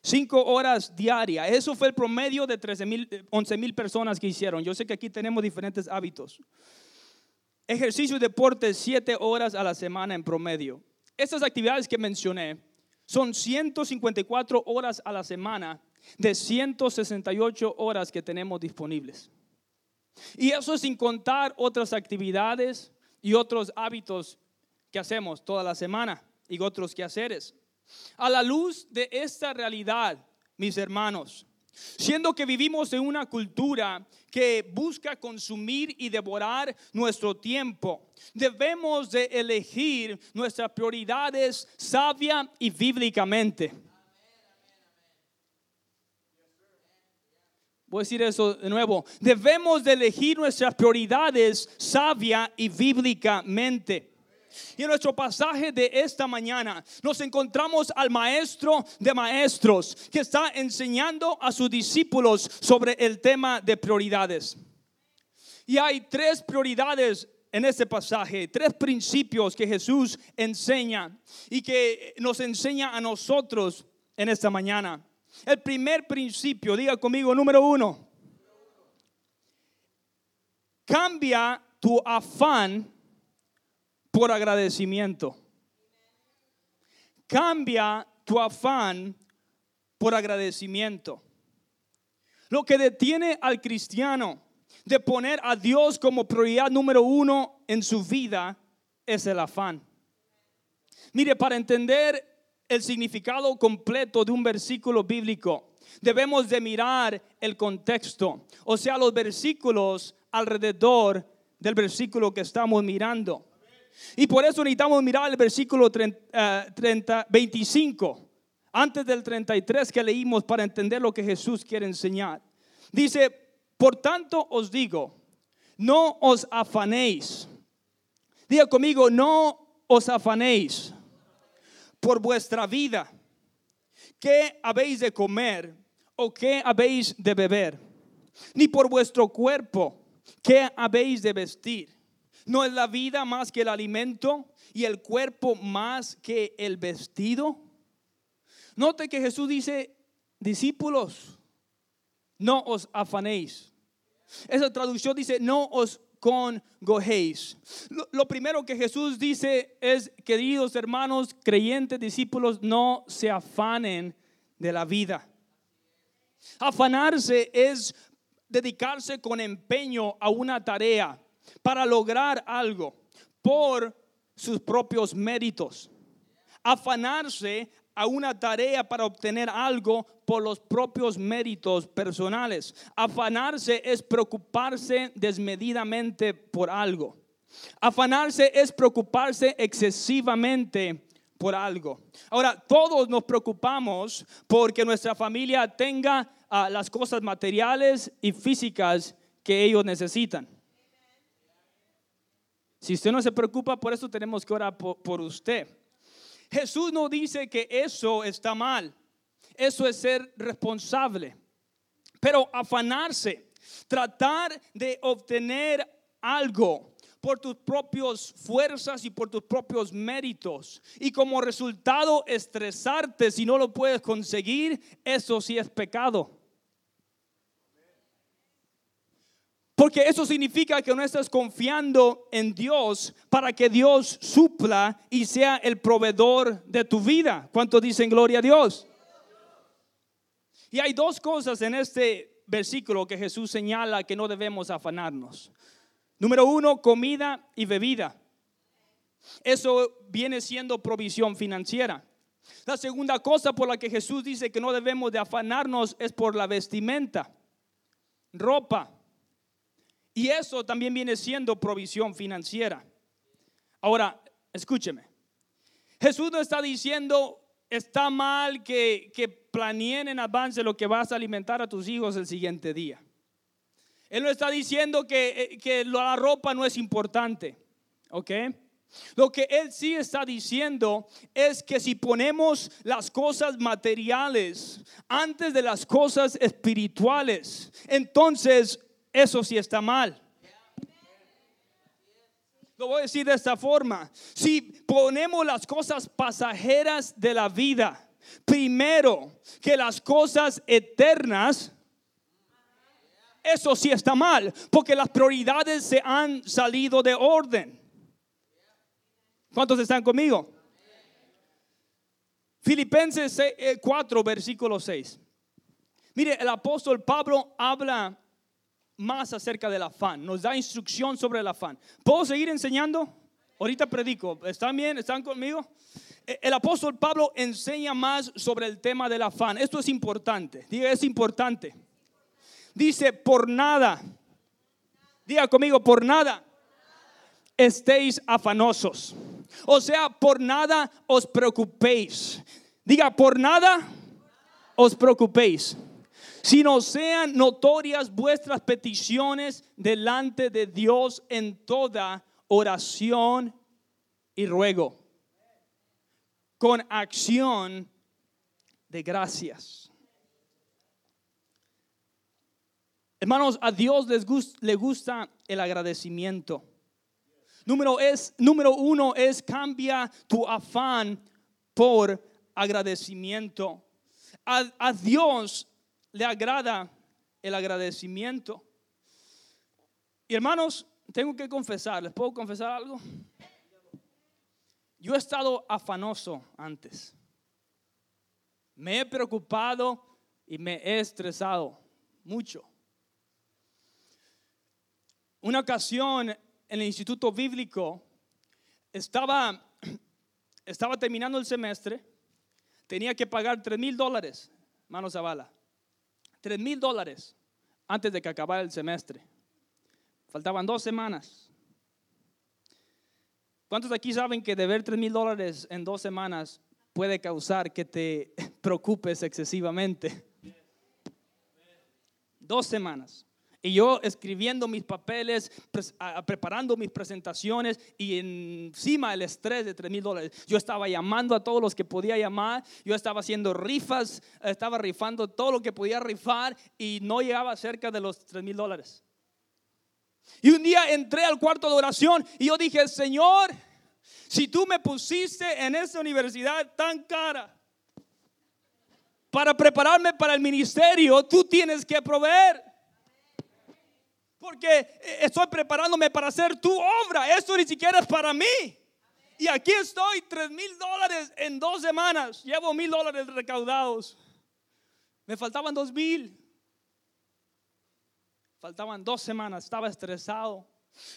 5 0.02 0.44
horas 0.44 0.94
diarias. 0.96 1.50
Eso 1.50 1.74
fue 1.74 1.88
el 1.88 1.94
promedio 1.94 2.46
de 2.46 2.56
13 2.56 2.86
mil, 2.86 3.26
11 3.30 3.56
mil 3.58 3.74
personas 3.74 4.18
que 4.18 4.28
hicieron. 4.28 4.64
Yo 4.64 4.74
sé 4.74 4.86
que 4.86 4.94
aquí 4.94 5.10
tenemos 5.10 5.42
diferentes 5.42 5.88
hábitos. 5.88 6.40
Ejercicio 7.66 8.16
y 8.16 8.18
deporte 8.18 8.72
7 8.72 9.16
horas 9.20 9.54
a 9.54 9.62
la 9.62 9.74
semana 9.74 10.14
en 10.14 10.24
promedio. 10.24 10.82
Estas 11.16 11.42
actividades 11.42 11.86
que 11.86 11.98
mencioné 11.98 12.58
son 13.10 13.34
154 13.34 14.62
horas 14.66 15.02
a 15.04 15.10
la 15.10 15.24
semana 15.24 15.82
de 16.16 16.32
168 16.32 17.74
horas 17.76 18.12
que 18.12 18.22
tenemos 18.22 18.60
disponibles. 18.60 19.28
Y 20.36 20.52
eso 20.52 20.78
sin 20.78 20.96
contar 20.96 21.52
otras 21.56 21.92
actividades 21.92 22.92
y 23.20 23.34
otros 23.34 23.72
hábitos 23.74 24.38
que 24.92 25.00
hacemos 25.00 25.44
toda 25.44 25.64
la 25.64 25.74
semana 25.74 26.22
y 26.46 26.60
otros 26.60 26.94
quehaceres. 26.94 27.52
A 28.16 28.30
la 28.30 28.44
luz 28.44 28.86
de 28.90 29.08
esta 29.10 29.52
realidad, 29.52 30.24
mis 30.56 30.78
hermanos, 30.78 31.44
siendo 31.72 32.34
que 32.34 32.46
vivimos 32.46 32.92
en 32.92 33.00
una 33.00 33.26
cultura 33.26 34.06
que 34.30 34.68
busca 34.72 35.16
consumir 35.16 35.94
y 35.98 36.08
devorar 36.08 36.76
nuestro 36.92 37.36
tiempo, 37.36 38.12
debemos 38.34 39.10
de 39.10 39.24
elegir 39.26 40.18
nuestras 40.34 40.70
prioridades 40.72 41.66
sabia 41.76 42.50
y 42.58 42.70
bíblicamente. 42.70 43.72
Voy 47.90 48.02
a 48.02 48.02
decir 48.02 48.22
eso 48.22 48.54
de 48.54 48.70
nuevo. 48.70 49.04
Debemos 49.18 49.82
de 49.82 49.94
elegir 49.94 50.38
nuestras 50.38 50.76
prioridades 50.76 51.68
sabia 51.76 52.52
y 52.56 52.68
bíblicamente. 52.68 54.09
Y 54.76 54.82
en 54.82 54.88
nuestro 54.88 55.14
pasaje 55.14 55.72
de 55.72 55.90
esta 55.92 56.26
mañana 56.26 56.84
nos 57.02 57.20
encontramos 57.20 57.92
al 57.94 58.10
maestro 58.10 58.84
de 58.98 59.14
maestros 59.14 59.96
que 60.10 60.20
está 60.20 60.50
enseñando 60.54 61.38
a 61.40 61.52
sus 61.52 61.70
discípulos 61.70 62.50
sobre 62.60 62.92
el 62.98 63.20
tema 63.20 63.60
de 63.60 63.76
prioridades. 63.76 64.56
Y 65.66 65.78
hay 65.78 66.00
tres 66.02 66.42
prioridades 66.42 67.28
en 67.52 67.64
este 67.64 67.86
pasaje, 67.86 68.48
tres 68.48 68.74
principios 68.74 69.56
que 69.56 69.66
Jesús 69.66 70.18
enseña 70.36 71.16
y 71.48 71.62
que 71.62 72.14
nos 72.18 72.40
enseña 72.40 72.96
a 72.96 73.00
nosotros 73.00 73.84
en 74.16 74.28
esta 74.28 74.50
mañana. 74.50 75.04
El 75.46 75.60
primer 75.60 76.06
principio, 76.06 76.76
diga 76.76 76.96
conmigo, 76.96 77.34
número 77.34 77.62
uno, 77.62 78.08
cambia 80.84 81.62
tu 81.78 82.00
afán 82.04 82.92
por 84.20 84.30
agradecimiento. 84.30 85.34
Cambia 87.26 88.06
tu 88.26 88.38
afán 88.38 89.16
por 89.96 90.14
agradecimiento. 90.14 91.22
Lo 92.50 92.62
que 92.62 92.76
detiene 92.76 93.38
al 93.40 93.62
cristiano 93.62 94.42
de 94.84 95.00
poner 95.00 95.40
a 95.42 95.56
Dios 95.56 95.98
como 95.98 96.28
prioridad 96.28 96.70
número 96.70 97.00
uno 97.00 97.62
en 97.66 97.82
su 97.82 98.04
vida 98.04 98.58
es 99.06 99.24
el 99.24 99.38
afán. 99.38 99.82
Mire, 101.14 101.34
para 101.34 101.56
entender 101.56 102.22
el 102.68 102.82
significado 102.82 103.58
completo 103.58 104.22
de 104.22 104.32
un 104.32 104.42
versículo 104.42 105.02
bíblico, 105.02 105.70
debemos 106.02 106.46
de 106.46 106.60
mirar 106.60 107.22
el 107.40 107.56
contexto, 107.56 108.44
o 108.66 108.76
sea, 108.76 108.98
los 108.98 109.14
versículos 109.14 110.14
alrededor 110.30 111.26
del 111.58 111.74
versículo 111.74 112.34
que 112.34 112.42
estamos 112.42 112.84
mirando. 112.84 113.46
Y 114.16 114.26
por 114.26 114.44
eso 114.44 114.62
necesitamos 114.64 115.02
mirar 115.02 115.30
el 115.30 115.36
versículo 115.36 115.90
30, 115.90 117.26
25, 117.28 118.18
eh, 118.18 118.28
antes 118.72 119.04
del 119.04 119.22
33 119.22 119.92
que 119.92 120.02
leímos 120.02 120.44
para 120.44 120.62
entender 120.62 121.00
lo 121.00 121.12
que 121.12 121.24
Jesús 121.24 121.64
quiere 121.64 121.86
enseñar. 121.86 122.42
Dice, 122.92 123.30
por 123.76 123.96
tanto 123.96 124.46
os 124.50 124.70
digo, 124.70 125.16
no 125.76 126.18
os 126.20 126.46
afanéis. 126.50 127.48
Diga 128.48 128.66
conmigo, 128.66 129.10
no 129.10 129.82
os 129.86 130.08
afanéis 130.08 130.92
por 132.00 132.20
vuestra 132.20 132.66
vida. 132.66 133.10
¿Qué 134.18 134.60
habéis 134.62 135.00
de 135.00 135.12
comer 135.12 135.74
o 136.16 136.32
qué 136.32 136.62
habéis 136.64 137.14
de 137.16 137.34
beber? 137.34 137.78
Ni 138.54 138.68
por 138.68 138.88
vuestro 138.88 139.28
cuerpo, 139.28 140.04
¿qué 140.42 140.68
habéis 140.76 141.22
de 141.22 141.32
vestir? 141.32 141.99
¿No 142.50 142.64
es 142.64 142.72
la 142.72 142.88
vida 142.88 143.24
más 143.24 143.52
que 143.52 143.60
el 143.60 143.68
alimento 143.68 144.44
y 144.74 144.84
el 144.84 145.00
cuerpo 145.00 145.54
más 145.54 146.16
que 146.16 146.52
el 146.58 146.78
vestido? 146.78 147.60
Note 148.74 149.08
que 149.08 149.20
Jesús 149.20 149.48
dice, 149.48 149.94
discípulos, 150.40 151.38
no 152.38 152.58
os 152.66 152.88
afanéis. 152.92 153.72
Esa 154.48 154.72
traducción 154.72 155.14
dice, 155.14 155.38
no 155.38 155.66
os 155.66 156.00
congojéis. 156.18 157.56
Lo, 157.88 158.08
lo, 158.10 158.26
primero 158.26 158.66
que 158.66 158.74
Jesús 158.74 159.16
dice 159.16 159.78
es, 159.80 160.10
queridos 160.24 160.74
hermanos, 160.74 161.36
creyentes, 161.44 162.00
discípulos, 162.00 162.60
no 162.60 163.04
se 163.06 163.30
afanen 163.30 164.12
de 164.58 164.72
la 164.72 164.84
vida. 164.84 165.24
Afanarse 166.58 167.48
es 167.54 167.94
dedicarse 168.48 169.20
con 169.20 169.38
empeño 169.38 170.16
a 170.18 170.30
una 170.30 170.64
tarea 170.64 171.16
para 171.62 171.86
lograr 171.86 172.42
algo 172.46 172.94
por 173.42 173.96
sus 174.34 174.60
propios 174.60 175.14
méritos. 175.14 175.90
Afanarse 176.62 177.70
a 177.94 178.06
una 178.06 178.38
tarea 178.38 178.88
para 178.88 179.04
obtener 179.04 179.50
algo 179.50 180.06
por 180.24 180.42
los 180.42 180.60
propios 180.60 181.18
méritos 181.18 181.86
personales. 181.86 182.74
Afanarse 182.96 183.82
es 183.84 184.02
preocuparse 184.02 185.12
desmedidamente 185.14 186.32
por 186.32 186.70
algo. 186.70 187.16
Afanarse 187.80 188.50
es 188.54 188.72
preocuparse 188.72 189.54
excesivamente 189.58 191.04
por 191.36 191.54
algo. 191.54 192.00
Ahora, 192.30 192.54
todos 192.54 193.08
nos 193.08 193.24
preocupamos 193.24 194.24
porque 194.46 194.84
nuestra 194.84 195.14
familia 195.14 195.66
tenga 195.66 196.30
ah, 196.48 196.68
las 196.70 196.90
cosas 196.90 197.22
materiales 197.22 198.12
y 198.20 198.32
físicas 198.32 199.14
que 199.42 199.64
ellos 199.64 199.84
necesitan. 199.84 200.46
Si 202.80 202.94
usted 202.94 203.12
no 203.12 203.20
se 203.20 203.30
preocupa 203.30 203.78
por 203.78 203.92
eso, 203.92 204.08
tenemos 204.08 204.44
que 204.44 204.54
orar 204.54 204.76
por, 204.76 205.20
usted. 205.20 205.68
Jesús 206.50 206.90
no 206.92 207.08
dice 207.10 207.48
que 207.48 207.68
eso 207.70 208.24
está 208.24 208.54
mal. 208.54 208.94
Eso 209.54 209.86
es 209.86 209.96
ser 209.96 210.32
responsable. 210.38 211.36
Pero 212.18 212.48
afanarse, 212.52 213.50
tratar 213.86 214.58
de 214.72 214.98
obtener 215.02 215.86
algo 216.22 216.94
por 217.20 217.38
tus 217.38 217.54
propias 217.54 218.32
fuerzas 218.34 219.04
y 219.04 219.10
por 219.10 219.28
tus 219.28 219.42
propios 219.42 219.92
méritos. 219.92 220.82
Y 220.98 221.12
como 221.12 221.42
resultado 221.42 222.24
estresarte 222.26 223.30
si 223.30 223.44
no 223.44 223.58
lo 223.58 223.74
puedes 223.74 224.00
conseguir, 224.00 224.80
eso 225.04 225.42
sí 225.42 225.58
es 225.58 225.68
pecado. 225.68 226.39
Porque 229.80 230.02
eso 230.02 230.26
significa 230.26 230.82
que 230.82 230.94
no 230.94 231.02
estás 231.02 231.30
confiando 231.30 232.28
en 232.30 232.54
Dios 232.54 233.14
para 233.30 233.50
que 233.50 233.70
Dios 233.70 234.18
supla 234.20 235.00
y 235.08 235.24
sea 235.24 235.56
el 235.56 235.78
proveedor 235.78 236.62
de 236.66 236.84
tu 236.84 237.00
vida. 237.00 237.48
¿Cuántos 237.50 237.80
dicen 237.80 238.10
gloria 238.10 238.40
a 238.40 238.42
Dios? 238.42 238.86
Y 240.70 240.80
hay 240.80 240.92
dos 240.92 241.18
cosas 241.18 241.62
en 241.62 241.74
este 241.74 242.42
versículo 242.46 243.06
que 243.06 243.16
Jesús 243.16 243.50
señala 243.50 244.02
que 244.04 244.16
no 244.16 244.28
debemos 244.28 244.68
afanarnos. 244.68 245.50
Número 246.18 246.44
uno, 246.44 246.82
comida 246.82 247.48
y 247.56 247.64
bebida. 247.64 248.20
Eso 249.42 249.96
viene 250.10 250.42
siendo 250.42 250.82
provisión 250.82 251.36
financiera. 251.36 252.04
La 252.66 252.76
segunda 252.76 253.18
cosa 253.20 253.54
por 253.54 253.66
la 253.66 253.78
que 253.78 253.88
Jesús 253.88 254.24
dice 254.24 254.52
que 254.52 254.60
no 254.60 254.72
debemos 254.72 255.10
de 255.10 255.20
afanarnos 255.20 255.96
es 255.98 256.12
por 256.12 256.36
la 256.36 256.46
vestimenta, 256.46 257.34
ropa. 258.34 258.99
Y 260.20 260.28
eso 260.28 260.62
también 260.66 260.92
viene 260.92 261.16
siendo 261.16 261.58
provisión 261.58 262.14
financiera. 262.14 262.84
Ahora, 263.80 264.20
escúcheme. 264.52 265.08
Jesús 265.98 266.30
no 266.30 266.42
está 266.42 266.60
diciendo, 266.60 267.40
está 267.70 268.10
mal 268.10 268.62
que, 268.62 269.10
que 269.14 269.30
planeen 269.30 270.08
en 270.08 270.18
avance 270.18 270.62
lo 270.62 270.76
que 270.76 270.86
vas 270.86 271.10
a 271.10 271.16
alimentar 271.16 271.62
a 271.62 271.68
tus 271.70 271.88
hijos 271.88 272.16
el 272.16 272.26
siguiente 272.26 272.74
día. 272.74 273.02
Él 274.10 274.22
no 274.22 274.28
está 274.28 274.50
diciendo 274.50 275.06
que, 275.06 275.54
eh, 275.54 275.58
que 275.58 275.86
la 275.86 276.16
ropa 276.16 276.52
no 276.52 276.66
es 276.66 276.76
importante. 276.76 277.56
¿Ok? 278.10 278.30
Lo 279.16 279.32
que 279.32 279.46
él 279.48 279.72
sí 279.72 279.94
está 279.94 280.26
diciendo 280.26 281.08
es 281.32 281.62
que 281.62 281.80
si 281.80 281.94
ponemos 281.94 282.70
las 282.82 283.10
cosas 283.10 283.56
materiales 283.56 284.82
antes 285.08 285.54
de 285.54 285.62
las 285.62 285.86
cosas 285.86 286.36
espirituales, 286.42 287.72
entonces 287.88 288.80
eso 289.12 289.42
sí 289.42 289.56
está 289.58 289.80
mal. 289.80 290.20
Lo 292.76 292.86
voy 292.86 293.00
a 293.00 293.02
decir 293.02 293.26
de 293.26 293.34
esta 293.34 293.56
forma. 293.56 294.10
Si 294.34 294.60
ponemos 294.62 295.44
las 295.44 295.66
cosas 295.66 296.08
pasajeras 296.08 297.18
de 297.18 297.34
la 297.34 297.48
vida 297.48 298.10
primero 298.44 299.40
que 299.60 299.76
las 299.76 300.00
cosas 300.00 300.62
eternas, 300.66 301.72
eso 303.42 303.74
sí 303.74 303.90
está 303.90 304.14
mal, 304.14 304.52
porque 304.70 304.94
las 304.94 305.08
prioridades 305.08 305.84
se 305.84 306.00
han 306.04 306.46
salido 306.48 307.02
de 307.02 307.14
orden. 307.14 307.80
¿Cuántos 309.52 309.78
están 309.80 310.02
conmigo? 310.02 310.52
Filipenses 312.60 313.40
4, 313.80 314.20
eh, 314.20 314.22
versículo 314.24 314.78
6. 314.78 315.18
Mire, 316.14 316.34
el 316.34 316.48
apóstol 316.48 317.02
Pablo 317.02 317.54
habla 317.58 318.18
más 319.00 319.32
acerca 319.32 319.68
del 319.68 319.82
afán, 319.82 320.24
nos 320.24 320.42
da 320.42 320.56
instrucción 320.56 321.16
sobre 321.16 321.40
el 321.40 321.48
afán. 321.48 321.78
¿Puedo 322.04 322.24
seguir 322.24 322.48
enseñando? 322.48 323.08
Ahorita 323.58 323.86
predico. 323.86 324.38
¿Están 324.44 324.76
bien? 324.76 324.98
¿Están 324.98 325.22
conmigo? 325.22 325.66
Eh, 326.26 326.38
el 326.42 326.52
apóstol 326.52 326.96
Pablo 326.96 327.32
enseña 327.34 327.94
más 327.94 328.32
sobre 328.36 328.66
el 328.66 328.80
tema 328.80 329.08
del 329.08 329.22
afán. 329.22 329.58
Esto 329.58 329.78
es 329.78 329.88
importante. 329.88 330.66
Diga, 330.70 330.90
es 330.90 331.02
importante. 331.02 331.74
Dice, 332.74 333.12
por 333.12 333.48
nada. 333.48 334.00
Diga 335.26 335.48
conmigo, 335.48 335.82
por 335.82 336.04
nada 336.04 336.44
estéis 337.66 338.20
afanosos. 338.26 339.14
O 339.66 339.80
sea, 339.80 340.08
por 340.08 340.40
nada 340.40 340.90
os 341.06 341.26
preocupéis. 341.26 342.40
Diga, 342.84 343.10
por 343.10 343.38
nada 343.38 343.86
os 344.74 344.94
preocupéis. 344.94 345.76
Sino 346.42 346.80
sean 346.80 347.34
notorias 347.34 348.14
vuestras 348.14 348.60
peticiones 348.62 349.64
delante 349.76 350.50
de 350.50 350.66
Dios 350.66 351.22
en 351.28 351.64
toda 351.64 352.24
oración 352.48 353.54
y 354.34 354.46
ruego. 354.46 354.98
Con 356.58 356.84
acción 356.88 357.88
de 358.88 359.02
gracias. 359.02 359.90
Hermanos, 363.18 363.58
a 363.60 363.70
Dios 363.70 364.08
les 364.08 364.24
gusta, 364.24 364.58
le 364.62 364.74
gusta 364.74 365.28
el 365.46 365.60
agradecimiento. 365.60 366.64
Número, 367.66 368.00
es, 368.00 368.34
número 368.38 368.74
uno 368.74 369.14
es 369.14 369.42
cambia 369.42 370.10
tu 370.26 370.46
afán 370.46 371.22
por 371.74 372.20
agradecimiento. 372.54 373.84
A, 374.44 374.92
Dios 374.92 375.68
le 376.12 376.24
agrada 376.24 376.90
el 377.42 377.54
agradecimiento. 377.54 378.64
Y 380.28 380.34
hermanos, 380.34 380.86
tengo 381.12 381.34
que 381.34 381.48
confesar, 381.48 382.02
¿les 382.02 382.12
puedo 382.12 382.32
confesar 382.32 382.70
algo? 382.70 383.00
Yo 384.98 385.14
he 385.14 385.18
estado 385.18 385.64
afanoso 385.68 386.44
antes. 386.56 387.14
Me 388.74 389.00
he 389.00 389.06
preocupado 389.06 390.18
y 390.46 390.58
me 390.58 390.74
he 390.76 391.00
estresado 391.00 391.80
mucho. 392.24 392.62
Una 395.40 395.60
ocasión 395.60 396.28
en 396.28 396.38
el 396.68 396.82
instituto 396.82 397.32
bíblico, 397.32 398.06
estaba, 398.92 399.64
estaba 400.64 400.96
terminando 400.96 401.38
el 401.38 401.46
semestre, 401.46 402.04
tenía 402.86 403.14
que 403.14 403.26
pagar 403.26 403.62
3 403.62 403.78
mil 403.78 403.96
dólares, 403.96 404.50
manos 404.88 405.16
a 405.16 405.20
bala, 405.20 405.50
3 406.40 406.58
mil 406.58 406.78
dólares 406.78 407.36
antes 407.86 408.12
de 408.12 408.22
que 408.22 408.28
acabara 408.28 408.62
el 408.62 408.70
semestre. 408.70 409.20
Faltaban 410.28 410.66
dos 410.66 410.82
semanas. 410.82 411.50
¿Cuántos 413.68 413.90
de 413.90 413.96
aquí 413.96 414.12
saben 414.12 414.42
que 414.42 414.56
deber 414.56 414.82
3 414.82 414.98
mil 414.98 415.12
dólares 415.12 415.66
en 415.70 415.84
dos 415.84 416.02
semanas 416.02 416.60
puede 416.92 417.20
causar 417.20 417.72
que 417.72 417.84
te 417.84 418.34
preocupes 418.60 419.22
excesivamente? 419.22 420.26
Dos 422.38 422.66
semanas. 422.66 423.26
Y 423.62 423.74
yo 423.74 424.00
escribiendo 424.02 424.66
mis 424.66 424.84
papeles, 424.84 425.52
preparando 426.24 426.76
mis 426.76 426.90
presentaciones 426.90 427.78
y 427.98 428.18
encima 428.18 429.12
el 429.12 429.20
estrés 429.22 429.66
de 429.66 429.74
3 429.74 429.90
mil 429.90 430.02
dólares. 430.02 430.32
Yo 430.46 430.56
estaba 430.56 430.88
llamando 430.88 431.34
a 431.34 431.44
todos 431.44 431.60
los 431.60 431.74
que 431.74 431.84
podía 431.84 432.16
llamar, 432.16 432.64
yo 432.84 432.94
estaba 432.94 433.20
haciendo 433.20 433.52
rifas, 433.52 434.22
estaba 434.42 434.78
rifando 434.78 435.28
todo 435.28 435.52
lo 435.52 435.60
que 435.60 435.72
podía 435.72 436.00
rifar 436.00 436.56
y 436.78 437.00
no 437.02 437.20
llegaba 437.20 437.54
cerca 437.54 437.90
de 437.90 438.00
los 438.00 438.24
3 438.24 438.42
mil 438.42 438.56
dólares. 438.56 439.04
Y 440.40 440.50
un 440.50 440.62
día 440.62 440.90
entré 440.90 441.24
al 441.24 441.38
cuarto 441.38 441.68
de 441.68 441.74
oración 441.74 442.26
y 442.38 442.46
yo 442.46 442.56
dije, 442.56 442.88
Señor, 442.88 443.50
si 444.26 444.48
tú 444.48 444.66
me 444.66 444.78
pusiste 444.78 445.44
en 445.64 445.74
esa 445.74 446.00
universidad 446.00 446.74
tan 446.76 447.02
cara 447.02 447.54
para 449.28 449.54
prepararme 449.54 450.14
para 450.14 450.34
el 450.34 450.40
ministerio, 450.40 451.22
tú 451.24 451.44
tienes 451.44 451.84
que 451.84 452.00
proveer. 452.00 452.69
Porque 454.40 454.66
eh, 454.80 455.18
estoy 455.20 455.46
preparándome 455.46 456.10
para 456.10 456.28
hacer 456.28 456.58
tu 456.58 456.72
obra. 456.72 457.36
Esto 457.36 457.56
ni 457.56 457.66
siquiera 457.66 457.98
es 457.98 458.06
para 458.06 458.32
mí. 458.32 458.78
Y 459.38 459.46
aquí 459.46 459.70
estoy, 459.70 460.22
tres 460.22 460.50
mil 460.50 460.76
dólares 460.78 461.32
en 461.36 461.60
dos 461.60 461.82
semanas. 461.82 462.42
Llevo 462.42 462.74
mil 462.74 462.90
dólares 462.90 463.26
recaudados. 463.28 464.16
Me 465.26 465.36
faltaban 465.36 465.74
dos 465.74 465.92
mil. 465.92 466.36
Faltaban 468.58 469.04
dos 469.04 469.22
semanas. 469.22 469.64
Estaba 469.64 469.88
estresado. 469.88 470.66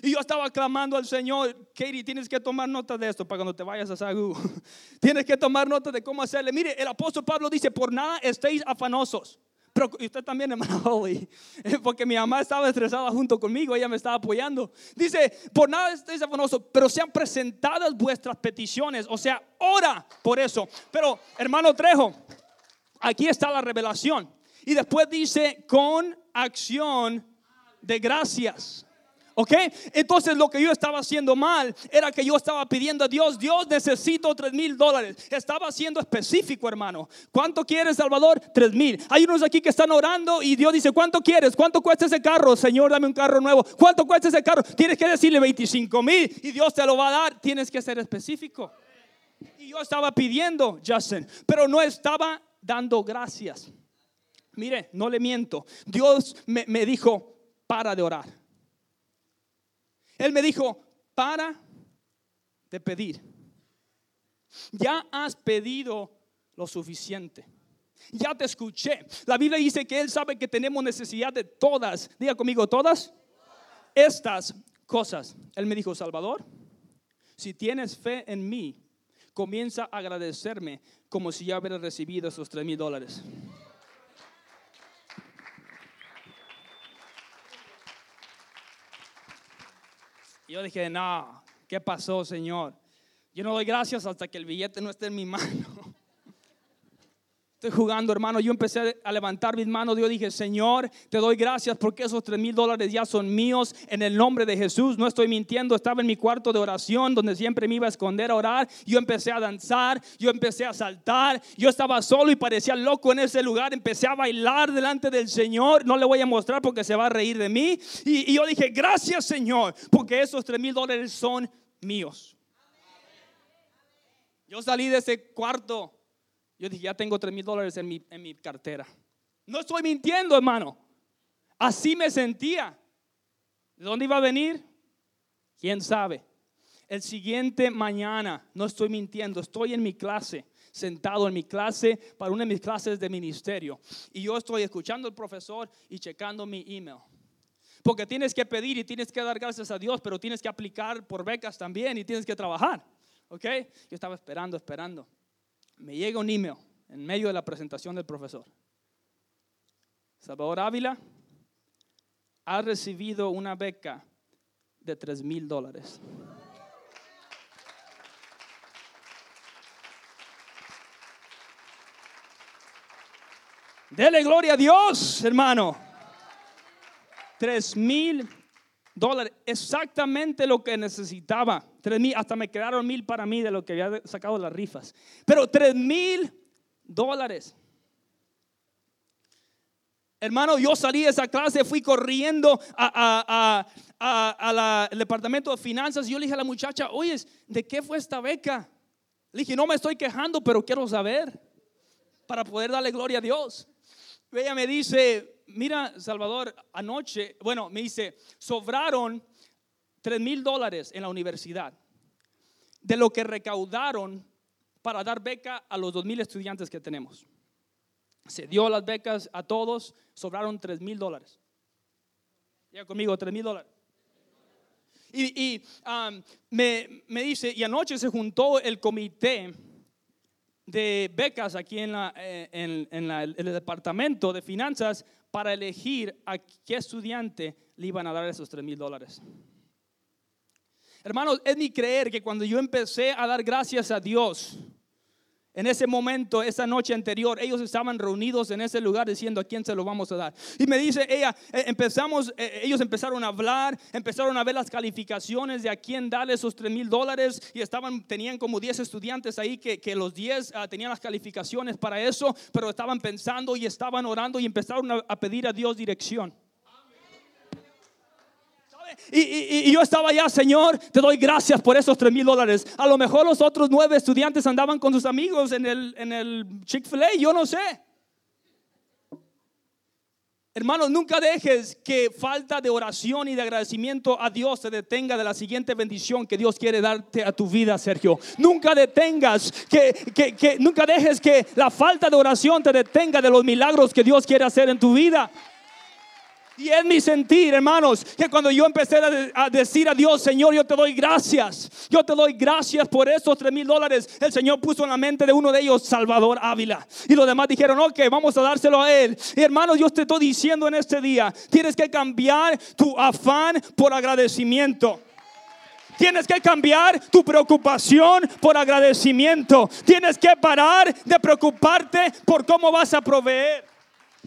Y 0.02 0.12
yo 0.12 0.20
estaba 0.20 0.50
clamando 0.50 0.96
al 0.98 1.06
Señor, 1.06 1.72
Katie, 1.74 2.04
tienes 2.04 2.30
que 2.30 2.40
tomar 2.40 2.70
nota 2.70 2.98
de 2.98 3.10
esto 3.10 3.28
para 3.28 3.40
cuando 3.40 3.56
te 3.56 3.64
vayas 3.64 3.90
a 3.90 3.98
Sagú. 3.98 4.36
tienes 5.00 5.26
que 5.26 5.36
tomar 5.36 5.68
nota 5.68 5.92
de 5.92 6.04
cómo 6.04 6.22
hacerle. 6.22 6.52
Mire, 6.52 6.74
el 6.74 6.88
apóstol 6.88 7.24
Pablo 7.24 7.50
dice, 7.50 7.72
por 7.72 7.92
nada 7.92 8.18
estéis 8.18 8.62
afanosos. 8.66 9.40
Pero 9.74 9.90
usted 10.00 10.24
también, 10.24 10.52
hermano 10.52 10.82
Holly, 10.86 11.28
porque 11.82 12.06
mi 12.06 12.16
mamá 12.16 12.42
estaba 12.42 12.70
estresada 12.70 13.10
junto 13.10 13.40
conmigo, 13.40 13.76
ella 13.76 13.88
me 13.90 13.96
estaba 13.96 14.16
apoyando. 14.16 14.72
Dice, 14.96 15.34
por 15.52 15.68
nada 15.68 15.92
estéis 15.92 16.22
afanosos, 16.22 16.62
pero 16.72 16.88
sean 16.88 17.12
presentadas 17.12 17.94
vuestras 17.96 18.38
peticiones, 18.38 19.08
o 19.10 19.18
sea, 19.18 19.42
ora 19.58 20.06
por 20.22 20.40
eso. 20.40 20.68
Pero, 20.92 21.20
hermano 21.40 21.74
Trejo, 21.74 22.14
aquí 23.00 23.28
está 23.28 23.52
la 23.52 23.62
revelación. 23.62 24.32
Y 24.64 24.76
después 24.76 25.10
dice, 25.10 25.66
con 25.68 26.16
acción 26.34 27.26
de 27.82 28.00
gracias. 28.00 28.86
¿Ok? 29.36 29.52
Entonces 29.94 30.38
lo 30.38 30.50
que 30.50 30.62
yo 30.62 30.72
estaba 30.72 31.00
haciendo 31.00 31.36
mal 31.36 31.76
era 31.90 32.12
que 32.12 32.24
yo 32.24 32.36
estaba 32.36 32.68
pidiendo 32.68 33.06
a 33.06 33.08
Dios, 33.08 33.40
Dios 33.40 33.68
necesito 33.68 34.34
tres 34.36 34.54
mil 34.54 34.78
dólares. 34.78 35.18
Estaba 35.30 35.72
siendo 35.72 36.00
específico, 36.00 36.68
hermano. 36.68 37.10
¿Cuánto 37.32 37.66
quieres, 37.66 37.98
Salvador? 37.98 38.40
Tres 38.54 38.74
mil. 38.74 39.02
Hay 39.10 39.24
unos 39.24 39.42
aquí 39.42 39.60
que 39.60 39.70
están 39.70 39.92
orando 39.92 40.44
y 40.44 40.56
Dios 40.56 40.74
dice, 40.74 40.92
¿cuánto 40.92 41.22
quieres? 41.22 41.56
¿Cuánto 41.56 41.82
cuesta 41.82 42.06
ese 42.06 42.22
carro? 42.22 42.56
Señor, 42.56 42.92
dame 42.92 43.08
un 43.08 43.14
carro 43.14 43.42
nuevo. 43.42 43.64
¿Cuánto 43.64 44.06
cuesta 44.06 44.28
ese 44.28 44.44
carro? 44.44 44.62
Tienes 44.62 44.98
que 44.98 45.08
decirle 45.08 45.40
25 45.40 46.04
mil 46.04 46.32
y 46.44 46.52
Dios 46.52 46.74
te 46.74 46.86
lo 46.86 46.96
va 46.96 47.08
a 47.08 47.12
dar. 47.12 47.42
Tienes 47.42 47.72
que 47.72 47.82
ser 47.82 47.98
específico. 47.98 48.72
Y 49.58 49.70
yo 49.70 49.82
estaba 49.82 50.12
pidiendo, 50.12 50.80
Justin, 50.86 51.28
pero 51.48 51.68
no 51.68 51.82
estaba 51.82 52.40
dando 52.62 53.04
gracias. 53.04 53.72
Mire, 54.52 54.90
no 54.94 55.10
le 55.10 55.20
miento. 55.20 55.66
Dios 55.88 56.36
me, 56.46 56.66
me 56.68 56.86
dijo, 56.86 57.36
para 57.66 57.96
de 57.96 58.04
orar 58.04 58.43
él 60.24 60.32
me 60.32 60.42
dijo, 60.42 60.80
para 61.14 61.62
de 62.72 62.80
pedir. 62.80 63.22
Ya 64.72 65.06
has 65.12 65.36
pedido 65.36 66.12
lo 66.56 66.66
suficiente. 66.66 67.46
Ya 68.12 68.34
te 68.34 68.46
escuché. 68.46 69.06
La 69.26 69.38
Biblia 69.38 69.58
dice 69.58 69.86
que 69.86 70.00
Él 70.00 70.10
sabe 70.10 70.38
que 70.38 70.48
tenemos 70.48 70.82
necesidad 70.82 71.34
de 71.34 71.44
todas. 71.44 72.10
Diga 72.18 72.36
conmigo, 72.36 72.68
todas 72.68 73.14
estas 73.94 74.54
cosas. 74.86 75.36
Él 75.56 75.66
me 75.66 75.76
dijo, 75.76 75.94
Salvador, 75.94 76.46
Si 77.36 77.54
tienes 77.54 77.98
fe 77.98 78.24
en 78.32 78.48
mí, 78.48 78.78
comienza 79.34 79.90
a 79.92 79.98
agradecerme 79.98 80.82
como 81.10 81.32
si 81.32 81.46
ya 81.46 81.60
hubiera 81.60 81.78
recibido 81.78 82.30
esos 82.30 82.50
tres 82.50 82.64
mil 82.64 82.78
dólares. 82.78 83.24
Yo 90.54 90.62
dije, 90.62 90.88
no, 90.88 91.44
¿qué 91.68 91.82
pasó, 91.82 92.24
Señor? 92.24 92.76
Yo 93.34 93.44
no 93.44 93.54
doy 93.54 93.66
gracias 93.66 94.06
hasta 94.06 94.28
que 94.28 94.38
el 94.38 94.46
billete 94.46 94.82
no 94.82 94.92
esté 94.92 95.08
en 95.08 95.16
mi 95.16 95.26
mano. 95.26 95.66
Jugando, 97.72 98.12
hermano. 98.12 98.40
Yo 98.40 98.52
empecé 98.52 99.00
a 99.04 99.12
levantar 99.12 99.56
mis 99.56 99.68
manos. 99.68 99.98
Yo 99.98 100.10
dije, 100.10 100.30
Señor, 100.32 100.90
te 101.10 101.18
doy 101.18 101.36
gracias 101.36 101.78
porque 101.78 102.04
esos 102.04 102.24
tres 102.24 102.38
mil 102.38 102.54
dólares 102.54 102.92
ya 102.92 103.06
son 103.06 103.34
míos 103.34 103.74
en 103.88 104.02
el 104.02 104.18
nombre 104.18 104.46
de 104.46 104.58
Jesús. 104.58 104.98
No 104.98 105.08
estoy 105.08 105.28
mintiendo. 105.28 105.76
Estaba 105.76 106.02
en 106.02 106.08
mi 106.08 106.18
cuarto 106.18 106.52
de 106.52 106.60
oración 106.60 107.16
donde 107.16 107.36
siempre 107.36 107.68
me 107.68 107.76
iba 107.76 107.86
a 107.86 107.90
esconder 107.90 108.32
a 108.32 108.36
orar. 108.36 108.68
Yo 108.86 108.98
empecé 108.98 109.32
a 109.32 109.40
danzar. 109.40 110.02
Yo 110.20 110.30
empecé 110.30 110.66
a 110.66 110.74
saltar. 110.74 111.42
Yo 111.56 111.70
estaba 111.70 112.02
solo 112.02 112.32
y 112.32 112.36
parecía 112.36 112.76
loco 112.76 113.12
en 113.14 113.20
ese 113.20 113.42
lugar. 113.42 113.74
Empecé 113.74 114.08
a 114.08 114.16
bailar 114.16 114.72
delante 114.72 115.10
del 115.10 115.30
Señor. 115.30 115.86
No 115.86 115.96
le 115.96 116.06
voy 116.06 116.20
a 116.20 116.26
mostrar 116.26 116.62
porque 116.62 116.84
se 116.84 116.96
va 116.96 117.06
a 117.06 117.10
reír 117.10 117.38
de 117.38 117.48
mí. 117.48 117.80
Y 118.04 118.34
yo 118.34 118.46
dije, 118.46 118.70
gracias, 118.70 119.26
Señor, 119.26 119.74
porque 119.90 120.22
esos 120.22 120.44
tres 120.44 120.60
mil 120.60 120.74
dólares 120.74 121.14
son 121.14 121.50
míos. 121.82 122.36
Yo 124.48 124.62
salí 124.62 124.88
de 124.88 124.98
ese 124.98 125.32
cuarto 125.32 125.93
yo 126.64 126.70
dije, 126.70 126.84
ya 126.84 126.94
tengo 126.94 127.20
3 127.20 127.34
mil 127.34 127.44
dólares 127.44 127.76
en 127.76 127.86
mi, 127.86 128.02
en 128.10 128.22
mi 128.22 128.36
cartera. 128.36 128.88
No 129.46 129.60
estoy 129.60 129.84
mintiendo, 129.84 130.34
hermano. 130.34 130.78
Así 131.60 131.94
me 131.94 132.10
sentía. 132.10 132.80
¿De 133.76 133.84
dónde 133.84 134.06
iba 134.06 134.16
a 134.16 134.22
venir? 134.22 134.64
¿Quién 135.60 135.82
sabe? 135.82 136.24
El 136.88 137.02
siguiente 137.02 137.70
mañana, 137.70 138.50
no 138.54 138.64
estoy 138.64 138.88
mintiendo, 138.88 139.42
estoy 139.42 139.74
en 139.74 139.84
mi 139.84 139.94
clase, 139.94 140.46
sentado 140.72 141.28
en 141.28 141.34
mi 141.34 141.44
clase 141.44 142.00
para 142.18 142.32
una 142.32 142.46
de 142.46 142.54
mis 142.54 142.62
clases 142.62 142.98
de 142.98 143.10
ministerio. 143.10 143.82
Y 144.14 144.22
yo 144.22 144.38
estoy 144.38 144.64
escuchando 144.64 145.10
al 145.10 145.14
profesor 145.14 145.70
y 145.90 146.00
checando 146.00 146.46
mi 146.46 146.64
email. 146.66 147.00
Porque 147.84 148.06
tienes 148.06 148.34
que 148.34 148.46
pedir 148.46 148.78
y 148.78 148.86
tienes 148.86 149.12
que 149.12 149.22
dar 149.22 149.38
gracias 149.38 149.70
a 149.70 149.78
Dios, 149.78 150.00
pero 150.00 150.18
tienes 150.18 150.42
que 150.42 150.48
aplicar 150.48 151.06
por 151.06 151.26
becas 151.26 151.58
también 151.58 151.98
y 151.98 152.06
tienes 152.06 152.26
que 152.26 152.38
trabajar. 152.38 152.86
¿Ok? 153.28 153.44
Yo 153.90 153.96
estaba 153.96 154.16
esperando, 154.16 154.56
esperando 154.56 155.06
me 155.78 155.96
llega 155.96 156.20
un 156.20 156.30
email 156.30 156.56
en 156.90 157.06
medio 157.06 157.28
de 157.28 157.34
la 157.34 157.44
presentación 157.44 157.96
del 157.96 158.06
profesor. 158.06 158.46
Salvador 160.20 160.60
Ávila 160.60 160.98
ha 162.46 162.62
recibido 162.62 163.30
una 163.30 163.56
beca 163.56 164.06
de 164.80 164.96
3 164.96 165.24
mil 165.24 165.48
dólares. 165.48 166.02
Dele 173.90 174.24
gloria 174.24 174.54
a 174.54 174.58
Dios, 174.58 175.24
hermano. 175.24 175.78
3 177.38 177.78
mil 177.78 178.43
dólares, 178.96 179.34
exactamente 179.46 180.46
lo 180.48 180.64
que 180.64 180.78
necesitaba. 180.78 181.66
Tres 181.82 182.00
mil, 182.00 182.14
hasta 182.16 182.36
me 182.36 182.50
quedaron 182.50 182.86
mil 182.86 183.06
para 183.06 183.26
mí 183.26 183.42
de 183.42 183.52
lo 183.52 183.66
que 183.66 183.82
había 183.82 184.02
sacado 184.06 184.38
las 184.38 184.54
rifas. 184.54 184.94
Pero 185.26 185.48
tres 185.48 185.76
mil 185.76 186.32
dólares. 186.84 187.56
Hermano, 190.20 190.58
yo 190.58 190.74
salí 190.74 191.04
de 191.04 191.10
esa 191.10 191.28
clase, 191.28 191.66
fui 191.66 191.82
corriendo 191.82 192.58
al 192.78 193.66
a, 194.00 194.90
departamento 194.96 195.52
de 195.52 195.58
finanzas 195.58 196.08
y 196.08 196.12
yo 196.12 196.20
le 196.20 196.26
dije 196.26 196.34
a 196.34 196.38
la 196.38 196.46
muchacha, 196.46 196.90
oye, 196.92 197.18
¿de 197.46 197.68
qué 197.68 197.82
fue 197.82 197.98
esta 197.98 198.22
beca? 198.22 198.70
Le 199.34 199.40
dije, 199.40 199.54
no 199.54 199.68
me 199.68 199.76
estoy 199.76 199.98
quejando, 199.98 200.42
pero 200.42 200.64
quiero 200.64 200.88
saber 200.88 201.38
para 202.26 202.46
poder 202.46 202.72
darle 202.72 202.92
gloria 202.92 203.18
a 203.18 203.22
Dios. 203.22 203.68
ella 204.32 204.56
me 204.56 204.66
dice, 204.66 205.33
mira, 205.48 206.00
Salvador, 206.00 206.56
anoche, 206.74 207.38
bueno, 207.42 207.70
me 207.70 207.82
dice, 207.82 208.18
sobraron 208.38 209.24
3 210.02 210.20
mil 210.20 210.44
dólares 210.44 210.92
en 210.94 211.02
la 211.02 211.10
universidad 211.10 211.74
de 212.82 212.98
lo 212.98 213.10
que 213.10 213.24
recaudaron 213.24 214.26
para 214.82 215.04
dar 215.04 215.22
beca 215.22 215.58
a 215.70 215.78
los 215.78 215.94
2 215.94 216.06
mil 216.06 216.20
estudiantes 216.20 216.70
que 216.70 216.80
tenemos. 216.80 217.26
Se 218.28 218.48
dio 218.48 218.70
las 218.70 218.84
becas 218.86 219.30
a 219.34 219.44
todos, 219.44 219.96
sobraron 220.14 220.60
3 220.60 220.82
mil 220.82 220.98
dólares. 220.98 221.40
Ya 222.72 222.86
conmigo, 222.86 223.18
3 223.18 223.34
mil 223.34 223.44
dólares. 223.44 223.72
Y, 225.16 225.62
um, 225.86 226.24
me, 226.50 227.22
dice, 227.22 227.54
y 227.56 227.64
anoche 227.64 228.00
se 228.00 228.10
juntó 228.10 228.60
el 228.60 228.80
comité 228.80 229.54
de 230.66 231.12
becas 231.14 231.56
aquí 231.56 231.80
en, 231.80 231.92
la, 231.92 232.14
eh, 232.18 232.50
en, 232.52 233.12
el 233.12 233.36
departamento 233.36 234.32
de 234.32 234.42
finanzas 234.42 235.06
para 235.32 235.54
elegir 235.54 236.22
a 236.26 236.38
qué 236.38 236.76
estudiante 236.76 237.56
le 237.76 237.88
iban 237.88 238.08
a 238.08 238.14
dar 238.14 238.28
esos 238.28 238.50
3 238.50 238.64
mil 238.64 238.78
dólares. 238.78 239.22
Hermanos, 241.04 241.42
es 241.44 241.58
mi 241.58 241.70
creer 241.70 242.10
que 242.10 242.22
cuando 242.22 242.46
yo 242.46 242.60
empecé 242.60 243.12
a 243.12 243.28
dar 243.28 243.44
gracias 243.44 243.92
a 243.92 244.00
Dios, 244.00 244.58
en 245.54 245.68
ese 245.68 245.86
momento, 245.86 246.42
esa 246.42 246.66
noche 246.66 246.94
anterior, 246.94 247.40
ellos 247.40 247.62
estaban 247.62 248.00
reunidos 248.00 248.50
en 248.52 248.62
ese 248.62 248.82
lugar 248.82 249.08
diciendo 249.08 249.40
a 249.40 249.44
quién 249.44 249.64
se 249.64 249.76
lo 249.76 249.84
vamos 249.84 250.12
a 250.12 250.16
dar. 250.16 250.34
Y 250.58 250.66
me 250.66 250.78
dice 250.78 251.06
ella, 251.10 251.36
eh, 251.52 251.66
empezamos, 251.68 252.34
eh, 252.38 252.62
ellos 252.64 252.82
empezaron 252.82 253.24
a 253.24 253.28
hablar, 253.28 253.78
empezaron 253.92 254.36
a 254.38 254.44
ver 254.44 254.56
las 254.56 254.70
calificaciones 254.70 255.64
de 255.64 255.70
a 255.70 255.76
quién 255.76 256.10
darle 256.10 256.34
esos 256.34 256.56
3 256.56 256.72
mil 256.72 256.90
dólares 256.90 257.52
y 257.54 257.62
estaban, 257.62 258.02
tenían 258.08 258.38
como 258.38 258.60
10 258.60 258.80
estudiantes 258.80 259.38
ahí 259.38 259.58
que, 259.58 259.80
que 259.80 259.96
los 259.96 260.14
10 260.14 260.54
ah, 260.56 260.68
tenían 260.68 260.90
las 260.90 261.00
calificaciones 261.00 261.78
para 261.78 262.02
eso, 262.02 262.36
pero 262.52 262.70
estaban 262.70 263.00
pensando 263.00 263.56
y 263.56 263.66
estaban 263.66 264.06
orando 264.06 264.40
y 264.40 264.46
empezaron 264.46 264.92
a 264.92 265.20
pedir 265.20 265.48
a 265.48 265.54
Dios 265.54 265.78
dirección. 265.78 266.34
Y, 269.12 269.72
yo 269.72 269.82
estaba 269.82 270.10
allá, 270.10 270.30
Señor, 270.30 270.78
te 270.78 271.02
doy 271.02 271.18
gracias 271.18 271.62
por 271.62 271.78
esos 271.78 271.98
tres 271.98 272.12
mil 272.12 272.26
dólares. 272.26 272.66
A 272.78 272.88
lo 272.88 272.98
mejor 272.98 273.26
los 273.26 273.42
otros 273.42 273.70
nueve 273.70 273.98
estudiantes 273.98 274.46
andaban 274.48 274.80
con 274.80 274.94
sus 274.94 275.06
amigos 275.06 275.52
en 275.52 275.66
el, 275.66 275.96
en 275.98 276.12
el 276.12 276.46
Chick-fil-A, 276.66 277.16
yo 277.18 277.34
no 277.34 277.46
sé. 277.46 277.58
Hermanos, 280.56 280.92
nunca 280.92 281.20
dejes 281.20 281.76
que 281.84 282.12
falta 282.12 282.62
de 282.62 282.70
oración 282.70 283.28
y 283.28 283.34
de 283.34 283.42
agradecimiento 283.42 284.22
a 284.22 284.30
Dios 284.30 284.62
te 284.62 284.70
detenga 284.70 285.18
de 285.18 285.24
la 285.24 285.34
siguiente 285.34 285.74
bendición 285.74 286.28
que 286.28 286.38
Dios 286.38 286.60
quiere 286.60 286.80
darte 286.80 287.24
a 287.24 287.32
tu 287.32 287.48
vida, 287.48 287.76
Sergio. 287.80 288.20
Nunca 288.38 288.76
detengas, 288.76 289.52
que, 289.68 289.94
que 290.38 290.58
nunca 290.60 290.86
dejes 290.86 291.20
que 291.20 291.44
la 291.56 291.72
falta 291.72 292.08
de 292.08 292.16
oración 292.16 292.62
te 292.62 292.72
detenga 292.72 293.20
de 293.20 293.32
los 293.32 293.44
milagros 293.44 293.92
que 293.92 294.04
Dios 294.04 294.28
quiere 294.28 294.46
hacer 294.46 294.70
en 294.70 294.78
tu 294.78 294.94
vida. 294.94 295.32
Y 296.56 296.70
es 296.70 296.86
mi 296.86 297.02
sentir, 297.02 297.54
hermanos, 297.54 298.06
que 298.16 298.30
cuando 298.30 298.52
yo 298.52 298.66
empecé 298.66 298.98
a, 299.34 299.50
decir 299.50 299.90
a 299.90 299.96
Dios, 299.96 300.22
Señor, 300.22 300.54
yo 300.54 300.64
te 300.64 300.76
doy 300.76 300.94
gracias, 300.94 301.88
yo 301.90 302.04
te 302.04 302.14
doy 302.14 302.34
gracias 302.34 302.88
por 302.88 303.10
esos 303.10 303.36
tres 303.38 303.52
mil 303.52 303.66
dólares, 303.66 304.08
el 304.20 304.32
Señor 304.32 304.60
puso 304.60 304.84
en 304.84 304.92
la 304.92 304.98
mente 304.98 305.26
de 305.26 305.34
uno 305.34 305.52
de 305.52 305.62
ellos, 305.62 305.84
Salvador 305.84 306.38
Ávila. 306.40 306.86
Y 307.08 307.16
los 307.16 307.26
demás 307.26 307.48
dijeron, 307.48 307.80
ok, 307.80 308.00
vamos 308.12 308.38
a 308.38 308.42
dárselo 308.42 308.80
a 308.80 308.92
Él. 308.92 309.18
Y 309.36 309.42
hermanos, 309.42 309.80
yo 309.80 309.90
te 309.90 310.02
estoy 310.02 310.20
diciendo 310.20 310.68
en 310.68 310.76
este 310.76 311.02
día, 311.02 311.34
tienes 311.50 311.76
que 311.76 311.90
cambiar 311.90 312.60
tu 312.76 313.00
afán 313.00 313.60
por 313.76 313.92
agradecimiento. 313.92 315.00
Tienes 315.98 316.28
que 316.28 316.40
cambiar 316.40 317.00
tu 317.10 317.24
preocupación 317.24 318.30
por 318.40 318.58
agradecimiento. 318.58 319.70
Tienes 319.86 320.18
que 320.18 320.36
parar 320.40 320.94
de 321.04 321.20
preocuparte 321.20 322.12
por 322.26 322.46
cómo 322.46 322.72
vas 322.72 322.94
a 322.94 323.02
proveer. 323.02 323.73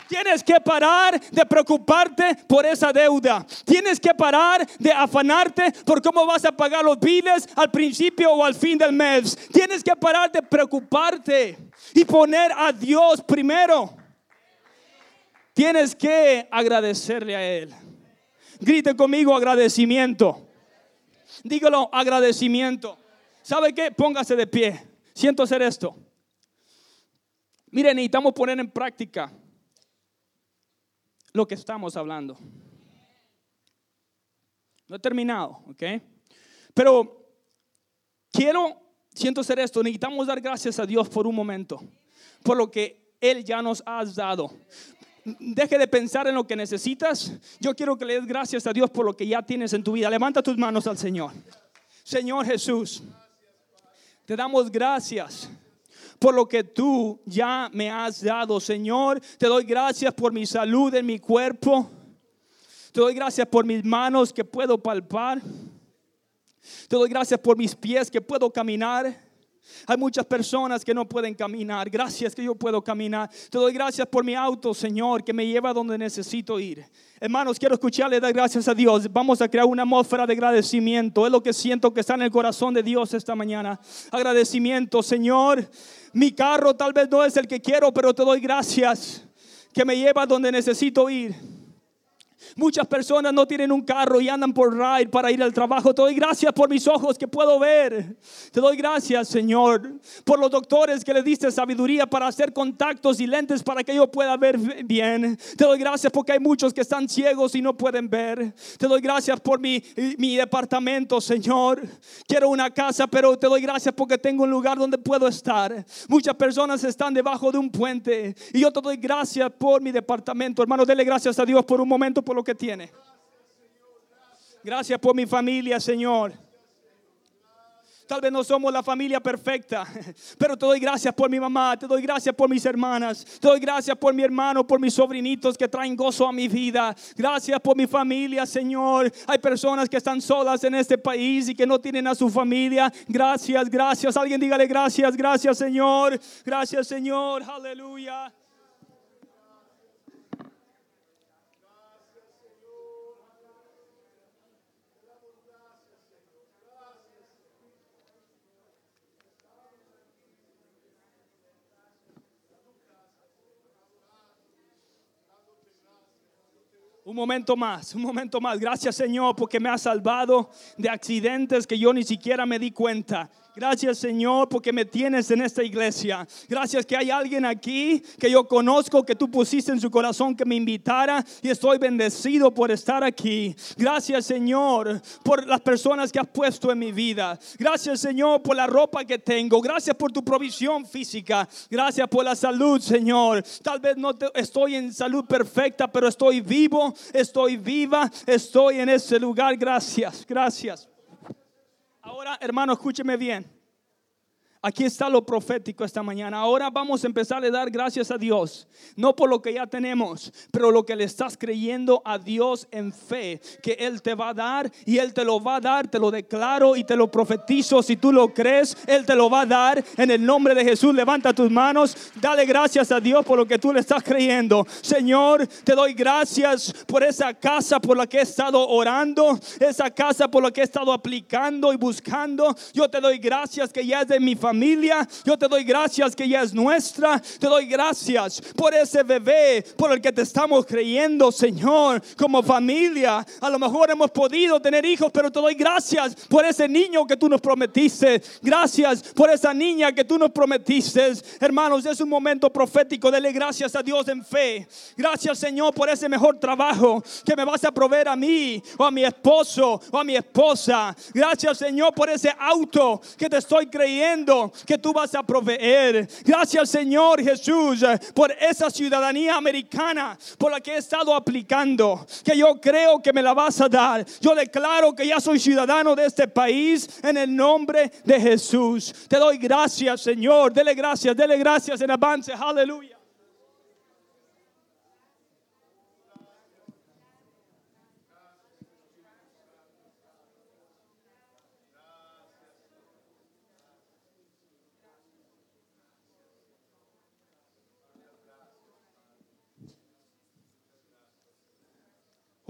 Tienes 0.09 0.45
que 0.45 0.61
parar 0.61 1.19
de 1.19 1.47
preocuparte 1.47 2.37
por 2.47 2.67
esa 2.67 2.93
deuda. 2.93 3.45
Tienes 3.65 3.99
que 3.99 4.15
parar 4.15 4.67
de 4.79 4.93
afanarte 4.93 5.73
por 5.85 6.03
cómo 6.03 6.27
vas 6.27 6.45
a 6.45 6.53
pagar 6.53 6.85
los 6.85 7.01
biles 7.01 7.49
al 7.57 7.71
principio 7.71 8.31
o 8.31 8.45
al 8.45 8.55
fin 8.55 8.77
del 8.77 8.93
mes. 8.93 9.37
Tienes 9.53 9.83
que 9.83 9.97
parar 9.97 10.31
de 10.31 10.43
preocuparte 10.43 11.57
y 11.95 12.05
poner 12.05 12.53
a 12.53 12.73
Dios 12.73 13.23
primero. 13.23 13.97
Tienes 15.55 15.97
que 15.97 16.47
agradecerle 16.51 17.35
a 17.35 17.43
Él. 17.43 17.75
Grite 18.61 18.95
conmigo 18.95 19.35
agradecimiento. 19.35 20.47
Dígalo 21.43 21.89
agradecimiento. 21.91 22.99
¿Sabe 23.43 23.73
qué? 23.73 23.91
Póngase 23.91 24.37
de 24.37 24.47
pie. 24.47 24.87
Siento 25.15 25.43
hacer 25.43 25.63
esto. 25.63 25.97
Miren, 27.71 27.97
necesitamos 27.97 28.35
poner 28.35 28.61
en 28.61 28.71
práctica 28.71 29.33
lo 31.37 31.47
que 31.47 31.55
estamos 31.55 31.97
hablando. 31.97 32.37
No 34.89 34.97
he 34.97 34.99
terminado, 34.99 35.63
¿ok? 35.69 35.83
Pero 36.73 37.25
quiero, 38.33 38.81
siento 39.13 39.45
ser 39.45 39.59
esto, 39.59 39.83
necesitamos 39.83 40.27
dar 40.27 40.41
gracias 40.41 40.79
a 40.79 40.87
Dios 40.87 41.09
por 41.09 41.27
un 41.27 41.35
momento, 41.35 41.81
por 42.43 42.57
lo 42.57 42.71
que 42.71 43.15
Él 43.21 43.45
ya 43.45 43.61
nos 43.61 43.83
ha 43.85 44.05
dado. 44.05 44.51
Deje 45.25 45.77
de 45.77 45.89
pensar 45.89 46.27
en 46.29 46.37
lo 46.37 46.47
que 46.47 46.55
necesitas. 46.55 47.33
Yo 47.61 47.75
quiero 47.75 47.99
que 47.99 48.05
le 48.05 48.15
des 48.15 48.27
gracias 48.27 48.67
a 48.67 48.73
Dios 48.73 48.89
por 48.91 49.05
lo 49.05 49.17
que 49.17 49.27
ya 49.27 49.43
tienes 49.43 49.73
en 49.73 49.83
tu 49.83 49.93
vida. 49.93 50.09
Levanta 50.09 50.43
tus 50.43 50.57
manos 50.57 50.87
al 50.87 50.97
Señor. 50.97 51.33
Señor 52.05 52.47
Jesús, 52.47 53.03
te 54.25 54.37
damos 54.37 54.71
gracias 54.71 55.51
por 56.19 56.35
lo 56.35 56.47
que 56.47 56.65
tú 56.65 57.21
ya 57.25 57.71
me 57.73 57.91
has 57.91 58.23
dado, 58.23 58.61
Señor. 58.61 59.21
Te 59.39 59.47
doy 59.47 59.65
gracias 59.65 60.13
por 60.15 60.33
mi 60.33 60.47
salud 60.47 60.95
en 60.95 61.07
mi 61.07 61.19
cuerpo. 61.19 61.91
Te 62.93 63.01
doy 63.01 63.15
gracias 63.15 63.47
por 63.49 63.65
mis 63.65 63.85
manos 63.85 64.33
que 64.33 64.45
puedo 64.45 64.79
palpar. 64.83 65.41
Te 66.89 66.97
doy 66.97 67.09
gracias 67.09 67.39
por 67.41 67.57
mis 67.57 67.75
pies 67.75 68.11
que 68.11 68.21
puedo 68.21 68.51
caminar. 68.51 69.26
Hay 69.87 69.97
muchas 69.97 70.25
personas 70.27 70.85
que 70.85 70.95
no 70.95 71.09
pueden 71.09 71.35
caminar. 71.35 71.89
Gracias 71.91 72.35
que 72.35 72.43
yo 72.43 72.55
puedo 72.55 72.83
caminar. 72.83 73.31
Te 73.51 73.59
doy 73.59 73.73
gracias 73.73 74.07
por 74.07 74.25
mi 74.25 74.35
auto, 74.35 74.75
Señor, 74.75 75.25
que 75.25 75.33
me 75.33 75.47
lleva 75.47 75.73
donde 75.73 75.99
necesito 75.99 76.59
ir. 76.59 76.85
Hermanos, 77.21 77.59
quiero 77.59 77.75
escucharle 77.75 78.21
dar 78.21 78.33
gracias 78.33 78.69
a 78.69 78.75
Dios. 78.75 79.11
Vamos 79.11 79.41
a 79.41 79.49
crear 79.49 79.67
una 79.67 79.83
atmósfera 79.83 80.27
de 80.27 80.33
agradecimiento. 80.33 81.25
Es 81.27 81.33
lo 81.33 81.43
que 81.43 81.53
siento 81.53 81.93
que 81.95 82.01
está 82.01 82.15
en 82.15 82.23
el 82.23 82.31
corazón 82.31 82.75
de 82.75 82.83
Dios 82.83 83.15
esta 83.15 83.35
mañana. 83.35 83.81
Agradecimiento, 84.11 85.03
Señor. 85.03 85.69
Mi 86.13 86.33
carro 86.33 86.75
tal 86.75 86.93
vez 86.93 87.09
no 87.11 87.25
es 87.25 87.37
el 87.37 87.47
que 87.47 87.61
quiero, 87.61 87.93
pero 87.93 88.15
te 88.15 88.25
doy 88.25 88.41
gracias 88.41 89.25
que 89.73 89.85
me 89.85 89.97
lleva 89.97 90.27
donde 90.27 90.51
necesito 90.51 91.09
ir. 91.11 91.35
Muchas 92.55 92.87
personas 92.87 93.33
no 93.33 93.47
tienen 93.47 93.73
un 93.73 93.83
carro 93.83 94.21
y 94.21 94.29
andan 94.29 94.53
por 94.53 94.77
ride 94.77 95.09
para 95.09 95.31
ir 95.31 95.43
al 95.43 95.53
trabajo. 95.53 95.95
Te 95.95 96.03
doy 96.03 96.15
gracias 96.15 96.53
por 96.53 96.69
mis 96.69 96.87
ojos 96.87 97.19
que 97.19 97.27
puedo 97.27 97.59
ver. 97.59 98.17
Te 98.53 98.61
doy 98.61 98.77
gracias, 98.77 99.29
Señor, 99.29 100.01
por 100.25 100.39
los 100.39 100.51
doctores 100.51 101.05
que 101.05 101.15
le 101.15 101.23
diste 101.23 101.51
sabiduría 101.51 102.07
para 102.07 102.27
hacer 102.27 102.53
contactos 102.53 103.21
y 103.21 103.27
lentes 103.27 103.63
para 103.63 103.83
que 103.83 103.95
yo 103.95 104.11
pueda 104.11 104.37
ver 104.37 104.59
bien. 104.85 105.39
Te 105.57 105.65
doy 105.65 105.79
gracias 105.79 106.13
porque 106.13 106.33
hay 106.33 106.39
muchos 106.39 106.73
que 106.73 106.83
están 106.83 107.09
ciegos 107.09 107.55
y 107.55 107.63
no 107.63 107.77
pueden 107.77 108.09
ver. 108.09 108.55
Te 108.79 108.87
doy 108.87 109.01
gracias 109.01 109.41
por 109.41 109.59
mi, 109.59 109.83
mi 110.19 110.37
departamento, 110.37 111.21
Señor. 111.21 111.83
Quiero 112.27 112.49
una 112.49 112.71
casa, 112.71 113.07
pero 113.07 113.37
te 113.39 113.47
doy 113.47 113.61
gracias 113.61 113.95
porque 113.95 114.19
tengo 114.19 114.45
un 114.45 114.51
lugar 114.51 114.79
donde 114.79 114.99
puedo 114.99 115.27
estar. 115.29 115.85
Muchas 116.09 116.35
personas 116.35 116.85
están 116.85 117.15
debajo 117.15 117.51
de 117.51 117.59
un 117.59 117.71
puente 117.71 118.35
y 118.53 118.61
yo 118.61 118.71
te 118.71 118.81
doy 118.81 118.97
gracias 118.97 119.51
por 119.59 119.81
mi 119.81 119.91
departamento. 119.91 120.63
Hermano, 120.63 120.85
dele 120.85 121.05
gracias 121.05 121.39
a 121.39 121.45
Dios 121.45 121.65
por 121.65 121.81
un 121.81 121.89
momento 121.89 122.23
por 122.27 122.37
lo 122.37 122.45
que 122.45 122.55
tiene. 122.55 122.93
Gracias 124.63 124.99
por 124.99 125.15
mi 125.15 125.27
familia, 125.27 125.79
Señor. 125.79 126.33
Tal 128.07 128.21
vez 128.21 128.31
no 128.31 128.45
somos 128.45 128.73
la 128.73 128.83
familia 128.85 129.21
perfecta, 129.21 129.85
pero 130.39 130.57
te 130.57 130.65
doy 130.65 130.79
gracias 130.79 131.13
por 131.13 131.29
mi 131.29 131.41
mamá, 131.41 131.77
te 131.77 131.87
doy 131.89 132.03
gracias 132.03 132.35
por 132.35 132.49
mis 132.49 132.65
hermanas, 132.65 133.25
te 133.41 133.49
doy 133.49 133.59
gracias 133.59 133.97
por 133.97 134.15
mi 134.15 134.23
hermano, 134.23 134.65
por 134.65 134.79
mis 134.81 134.95
sobrinitos 134.95 135.59
que 135.59 135.67
traen 135.67 135.97
gozo 135.97 136.27
a 136.27 136.33
mi 136.33 136.47
vida. 136.47 136.95
Gracias 137.17 137.61
por 137.61 137.77
mi 137.77 137.87
familia, 137.87 138.47
Señor. 138.47 139.13
Hay 139.27 139.39
personas 139.39 139.89
que 139.89 139.97
están 139.97 140.21
solas 140.21 140.63
en 140.63 140.77
este 140.77 140.99
país 140.99 141.49
y 141.49 141.55
que 141.55 141.67
no 141.67 141.81
tienen 141.81 142.07
a 142.07 142.15
su 142.15 142.31
familia. 142.31 142.93
Gracias, 143.09 143.69
gracias. 143.69 144.17
Alguien 144.17 144.41
dígale 144.41 144.67
gracias, 144.67 145.17
gracias, 145.17 145.59
Señor. 145.59 146.19
Gracias, 146.45 146.87
Señor. 146.87 147.43
Aleluya. 147.43 148.33
Un 167.07 167.15
momento 167.15 167.57
más, 167.57 167.95
un 167.95 168.03
momento 168.03 168.41
más. 168.41 168.59
Gracias 168.59 168.97
Señor 168.97 169.37
porque 169.37 169.61
me 169.61 169.69
ha 169.69 169.79
salvado 169.79 170.51
de 170.77 170.89
accidentes 170.89 171.65
que 171.65 171.79
yo 171.79 171.93
ni 171.93 172.03
siquiera 172.03 172.45
me 172.47 172.59
di 172.59 172.73
cuenta. 172.73 173.31
Gracias 173.57 173.97
Señor 173.97 174.51
porque 174.51 174.71
me 174.71 174.85
tienes 174.85 175.31
en 175.31 175.41
esta 175.41 175.63
iglesia. 175.63 176.29
Gracias 176.47 176.85
que 176.85 176.95
hay 176.95 177.11
alguien 177.11 177.47
aquí 177.47 178.03
que 178.19 178.31
yo 178.31 178.47
conozco 178.47 179.03
que 179.03 179.17
tú 179.17 179.31
pusiste 179.31 179.73
en 179.73 179.81
su 179.81 179.91
corazón 179.91 180.37
que 180.37 180.45
me 180.45 180.57
invitara 180.57 181.25
y 181.41 181.49
estoy 181.49 181.79
bendecido 181.79 182.53
por 182.53 182.71
estar 182.71 183.03
aquí. 183.03 183.57
Gracias 183.79 184.27
Señor 184.27 185.01
por 185.25 185.47
las 185.47 185.63
personas 185.63 186.13
que 186.13 186.19
has 186.19 186.27
puesto 186.27 186.71
en 186.71 186.79
mi 186.79 186.93
vida. 186.93 187.39
Gracias 187.59 188.01
Señor 188.01 188.43
por 188.43 188.57
la 188.57 188.67
ropa 188.67 189.07
que 189.07 189.19
tengo. 189.19 189.63
Gracias 189.63 189.97
por 189.97 190.13
tu 190.13 190.23
provisión 190.23 190.85
física. 190.85 191.49
Gracias 191.71 192.07
por 192.09 192.27
la 192.27 192.37
salud 192.37 192.79
Señor. 192.79 193.43
Tal 193.63 193.81
vez 193.81 193.97
no 193.97 194.11
estoy 194.35 194.75
en 194.75 194.93
salud 194.93 195.25
perfecta, 195.25 195.91
pero 195.91 196.09
estoy 196.09 196.43
vivo, 196.43 196.93
estoy 197.15 197.57
viva, 197.57 198.11
estoy 198.27 198.81
en 198.81 198.91
ese 198.91 199.19
lugar. 199.19 199.57
Gracias, 199.57 200.27
gracias. 200.29 200.96
Ahora, 202.07 202.39
hermano, 202.41 202.73
escúcheme 202.73 203.17
bien. 203.17 203.56
Aquí 204.67 204.83
está 204.83 205.09
lo 205.09 205.25
profético 205.25 205.85
esta 205.85 206.03
mañana. 206.03 206.39
Ahora 206.39 206.71
vamos 206.71 207.05
a 207.05 207.07
empezar 207.07 207.45
a 207.45 207.51
dar 207.53 207.71
gracias 207.71 208.11
a 208.11 208.19
Dios, 208.19 208.67
no 208.97 209.15
por 209.15 209.31
lo 209.31 209.41
que 209.41 209.53
ya 209.53 209.65
tenemos, 209.69 210.33
pero 210.51 210.73
lo 210.73 210.85
que 210.85 210.97
le 210.97 211.05
estás 211.05 211.39
creyendo 211.39 212.03
a 212.05 212.19
Dios 212.19 212.67
en 212.73 212.93
fe, 212.93 213.41
que 213.63 213.75
Él 213.75 214.03
te 214.03 214.17
va 214.17 214.31
a 214.31 214.35
dar 214.35 214.73
y 214.85 214.99
Él 214.99 215.15
te 215.15 215.25
lo 215.25 215.41
va 215.41 215.57
a 215.57 215.61
dar, 215.61 215.87
te 215.87 216.01
lo 216.01 216.11
declaro 216.11 216.75
y 216.75 216.83
te 216.83 216.97
lo 216.97 217.09
profetizo. 217.09 217.81
Si 217.81 217.97
tú 217.97 218.13
lo 218.13 218.35
crees, 218.35 218.77
Él 218.89 219.07
te 219.07 219.15
lo 219.15 219.31
va 219.31 219.43
a 219.43 219.47
dar 219.47 219.85
en 219.97 220.11
el 220.11 220.27
nombre 220.27 220.53
de 220.53 220.65
Jesús. 220.65 220.93
Levanta 220.93 221.33
tus 221.33 221.49
manos, 221.49 221.97
dale 222.21 222.45
gracias 222.45 222.91
a 222.91 222.99
Dios 222.99 223.25
por 223.25 223.39
lo 223.39 223.47
que 223.47 223.61
tú 223.61 223.73
le 223.73 223.79
estás 223.79 224.03
creyendo. 224.03 224.67
Señor, 224.83 225.47
te 225.47 225.77
doy 225.77 225.95
gracias 225.95 226.75
por 226.89 227.05
esa 227.05 227.33
casa 227.33 227.79
por 227.79 227.97
la 227.97 228.09
que 228.09 228.19
he 228.19 228.23
estado 228.23 228.67
orando, 228.67 229.39
esa 229.61 229.93
casa 229.93 230.29
por 230.29 230.43
la 230.43 230.51
que 230.51 230.63
he 230.63 230.65
estado 230.65 230.93
aplicando 230.93 231.73
y 231.73 231.77
buscando. 231.77 232.53
Yo 232.75 232.91
te 232.91 233.01
doy 233.01 233.19
gracias 233.19 233.73
que 233.73 233.87
ya 233.87 234.01
es 234.01 234.09
de 234.09 234.19
mi 234.19 234.35
familia 234.35 234.56
familia. 234.57 235.07
Yo 235.23 235.37
te 235.37 235.49
doy 235.49 235.65
gracias 235.65 236.17
que 236.17 236.27
ya 236.27 236.41
es 236.41 236.55
nuestra. 236.55 237.21
Te 237.21 237.47
doy 237.47 237.67
gracias 237.67 238.41
por 238.57 238.73
ese 238.75 239.03
bebé 239.03 239.63
por 239.77 239.93
el 239.93 240.01
que 240.01 240.11
te 240.11 240.23
estamos 240.23 240.65
creyendo, 240.65 241.31
Señor, 241.31 242.03
como 242.17 242.43
familia. 242.43 243.25
A 243.43 243.51
lo 243.51 243.59
mejor 243.59 243.91
hemos 243.91 244.11
podido 244.11 244.59
tener 244.59 244.87
hijos, 244.87 245.11
pero 245.13 245.31
te 245.31 245.41
doy 245.41 245.55
gracias 245.55 246.15
por 246.27 246.47
ese 246.47 246.67
niño 246.67 247.07
que 247.07 247.19
tú 247.19 247.29
nos 247.29 247.43
prometiste. 247.43 248.23
Gracias 248.41 249.03
por 249.15 249.29
esa 249.29 249.53
niña 249.53 249.93
que 249.93 250.05
tú 250.05 250.19
nos 250.19 250.31
prometiste. 250.31 251.13
Hermanos, 251.39 251.85
es 251.85 252.01
un 252.01 252.09
momento 252.09 252.51
profético. 252.51 253.11
Dele 253.11 253.33
gracias 253.33 253.77
a 253.77 253.83
Dios 253.83 254.09
en 254.09 254.25
fe. 254.25 254.67
Gracias, 254.97 255.39
Señor, 255.39 255.75
por 255.75 255.91
ese 255.91 256.09
mejor 256.09 256.41
trabajo 256.41 257.05
que 257.27 257.37
me 257.37 257.45
vas 257.45 257.63
a 257.65 257.73
proveer 257.73 258.09
a 258.09 258.17
mí 258.17 258.63
o 258.79 258.85
a 258.87 258.91
mi 258.91 259.05
esposo 259.05 259.83
o 259.91 259.99
a 259.99 260.05
mi 260.05 260.17
esposa. 260.17 260.97
Gracias, 261.13 261.59
Señor, 261.59 261.93
por 261.93 262.09
ese 262.09 262.35
auto 262.39 263.03
que 263.19 263.29
te 263.29 263.37
estoy 263.37 263.67
creyendo 263.67 264.46
que 264.67 264.79
tú 264.79 264.93
vas 264.93 265.15
a 265.15 265.23
proveer. 265.23 266.09
Gracias 266.25 266.71
Señor 266.71 267.23
Jesús 267.23 267.85
por 268.15 268.33
esa 268.33 268.71
ciudadanía 268.71 269.37
americana 269.37 270.19
por 270.39 270.51
la 270.53 270.61
que 270.61 270.75
he 270.75 270.79
estado 270.79 271.15
aplicando, 271.15 272.07
que 272.25 272.37
yo 272.37 272.61
creo 272.61 273.03
que 273.03 273.13
me 273.13 273.23
la 273.23 273.35
vas 273.35 273.61
a 273.61 273.69
dar. 273.69 274.05
Yo 274.21 274.35
declaro 274.35 274.95
que 274.95 275.07
ya 275.07 275.21
soy 275.21 275.39
ciudadano 275.39 275.95
de 275.95 276.07
este 276.07 276.29
país 276.29 276.89
en 277.03 277.17
el 277.17 277.35
nombre 277.35 277.91
de 278.05 278.21
Jesús. 278.21 278.95
Te 279.09 279.17
doy 279.17 279.39
gracias 279.39 280.03
Señor, 280.03 280.53
dele 280.53 280.75
gracias, 280.75 281.17
dele 281.17 281.37
gracias 281.39 281.81
en 281.81 281.91
avance, 281.91 282.33
aleluya. 282.33 282.96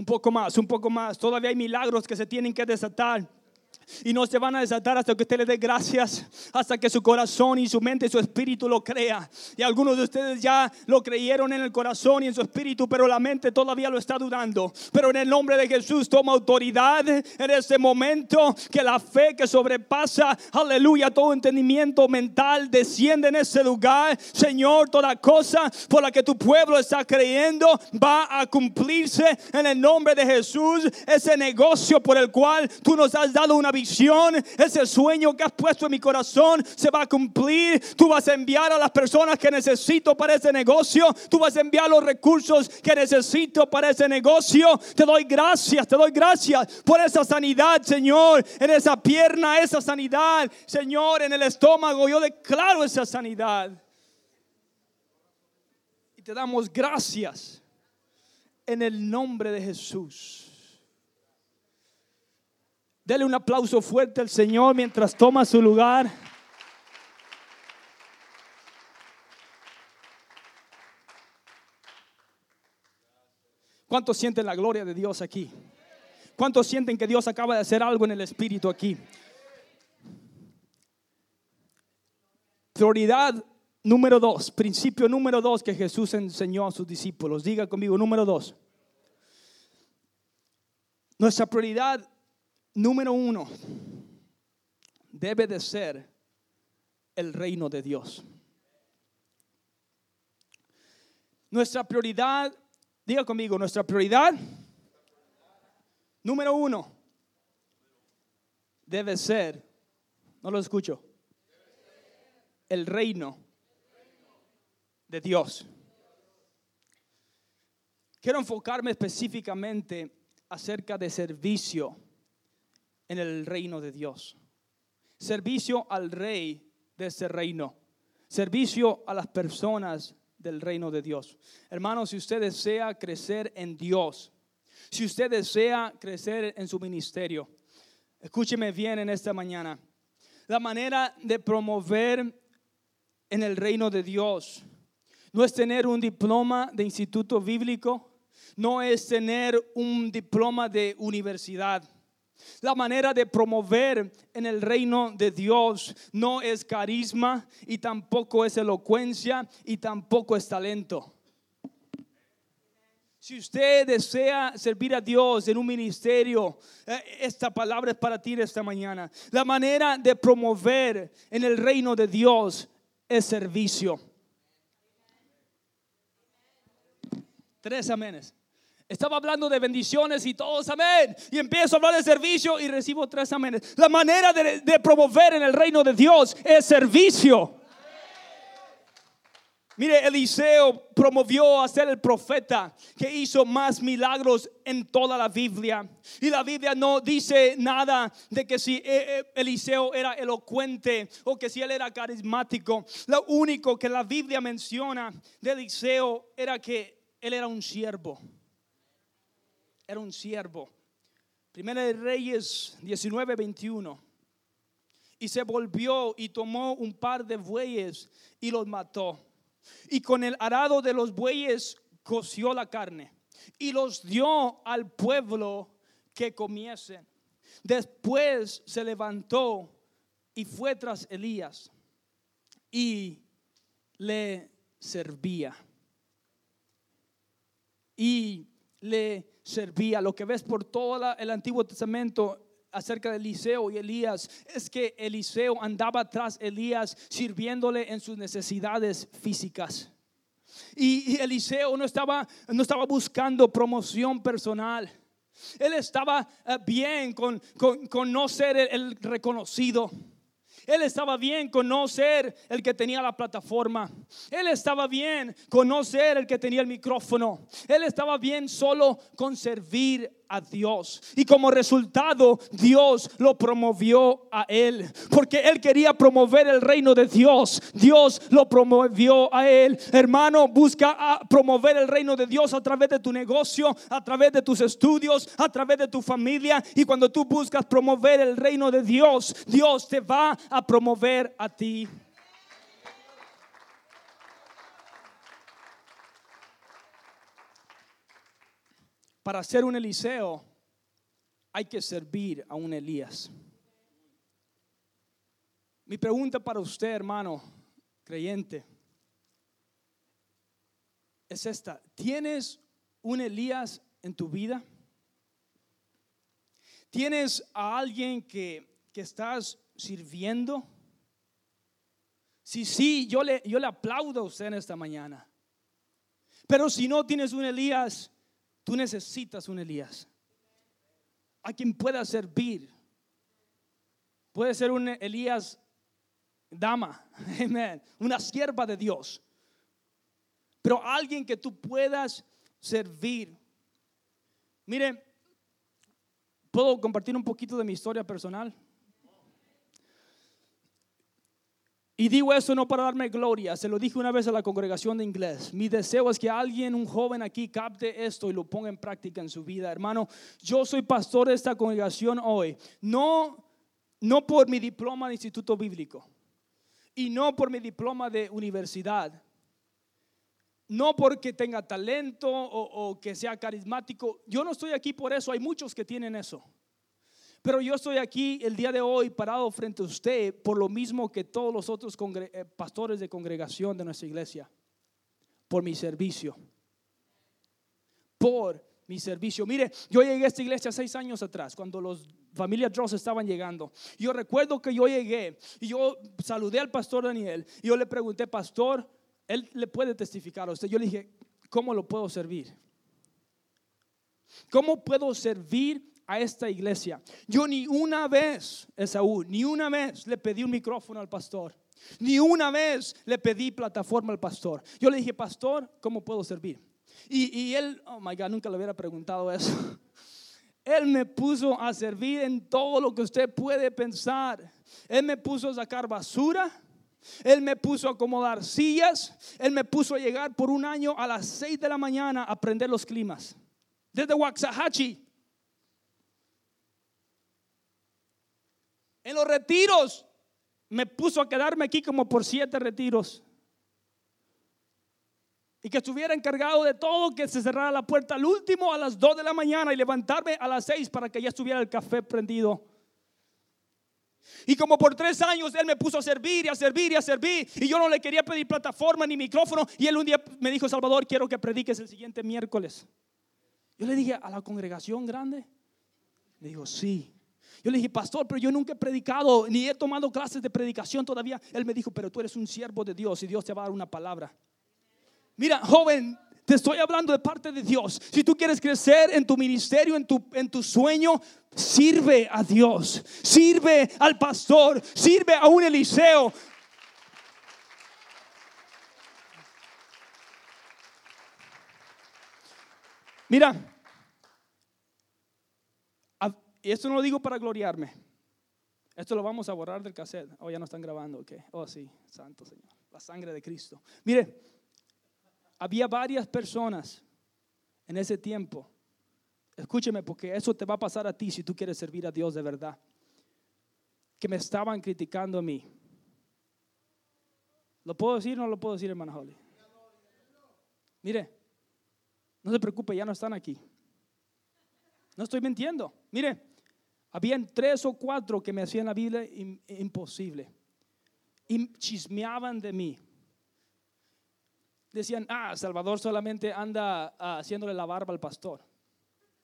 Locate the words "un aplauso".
63.25-63.81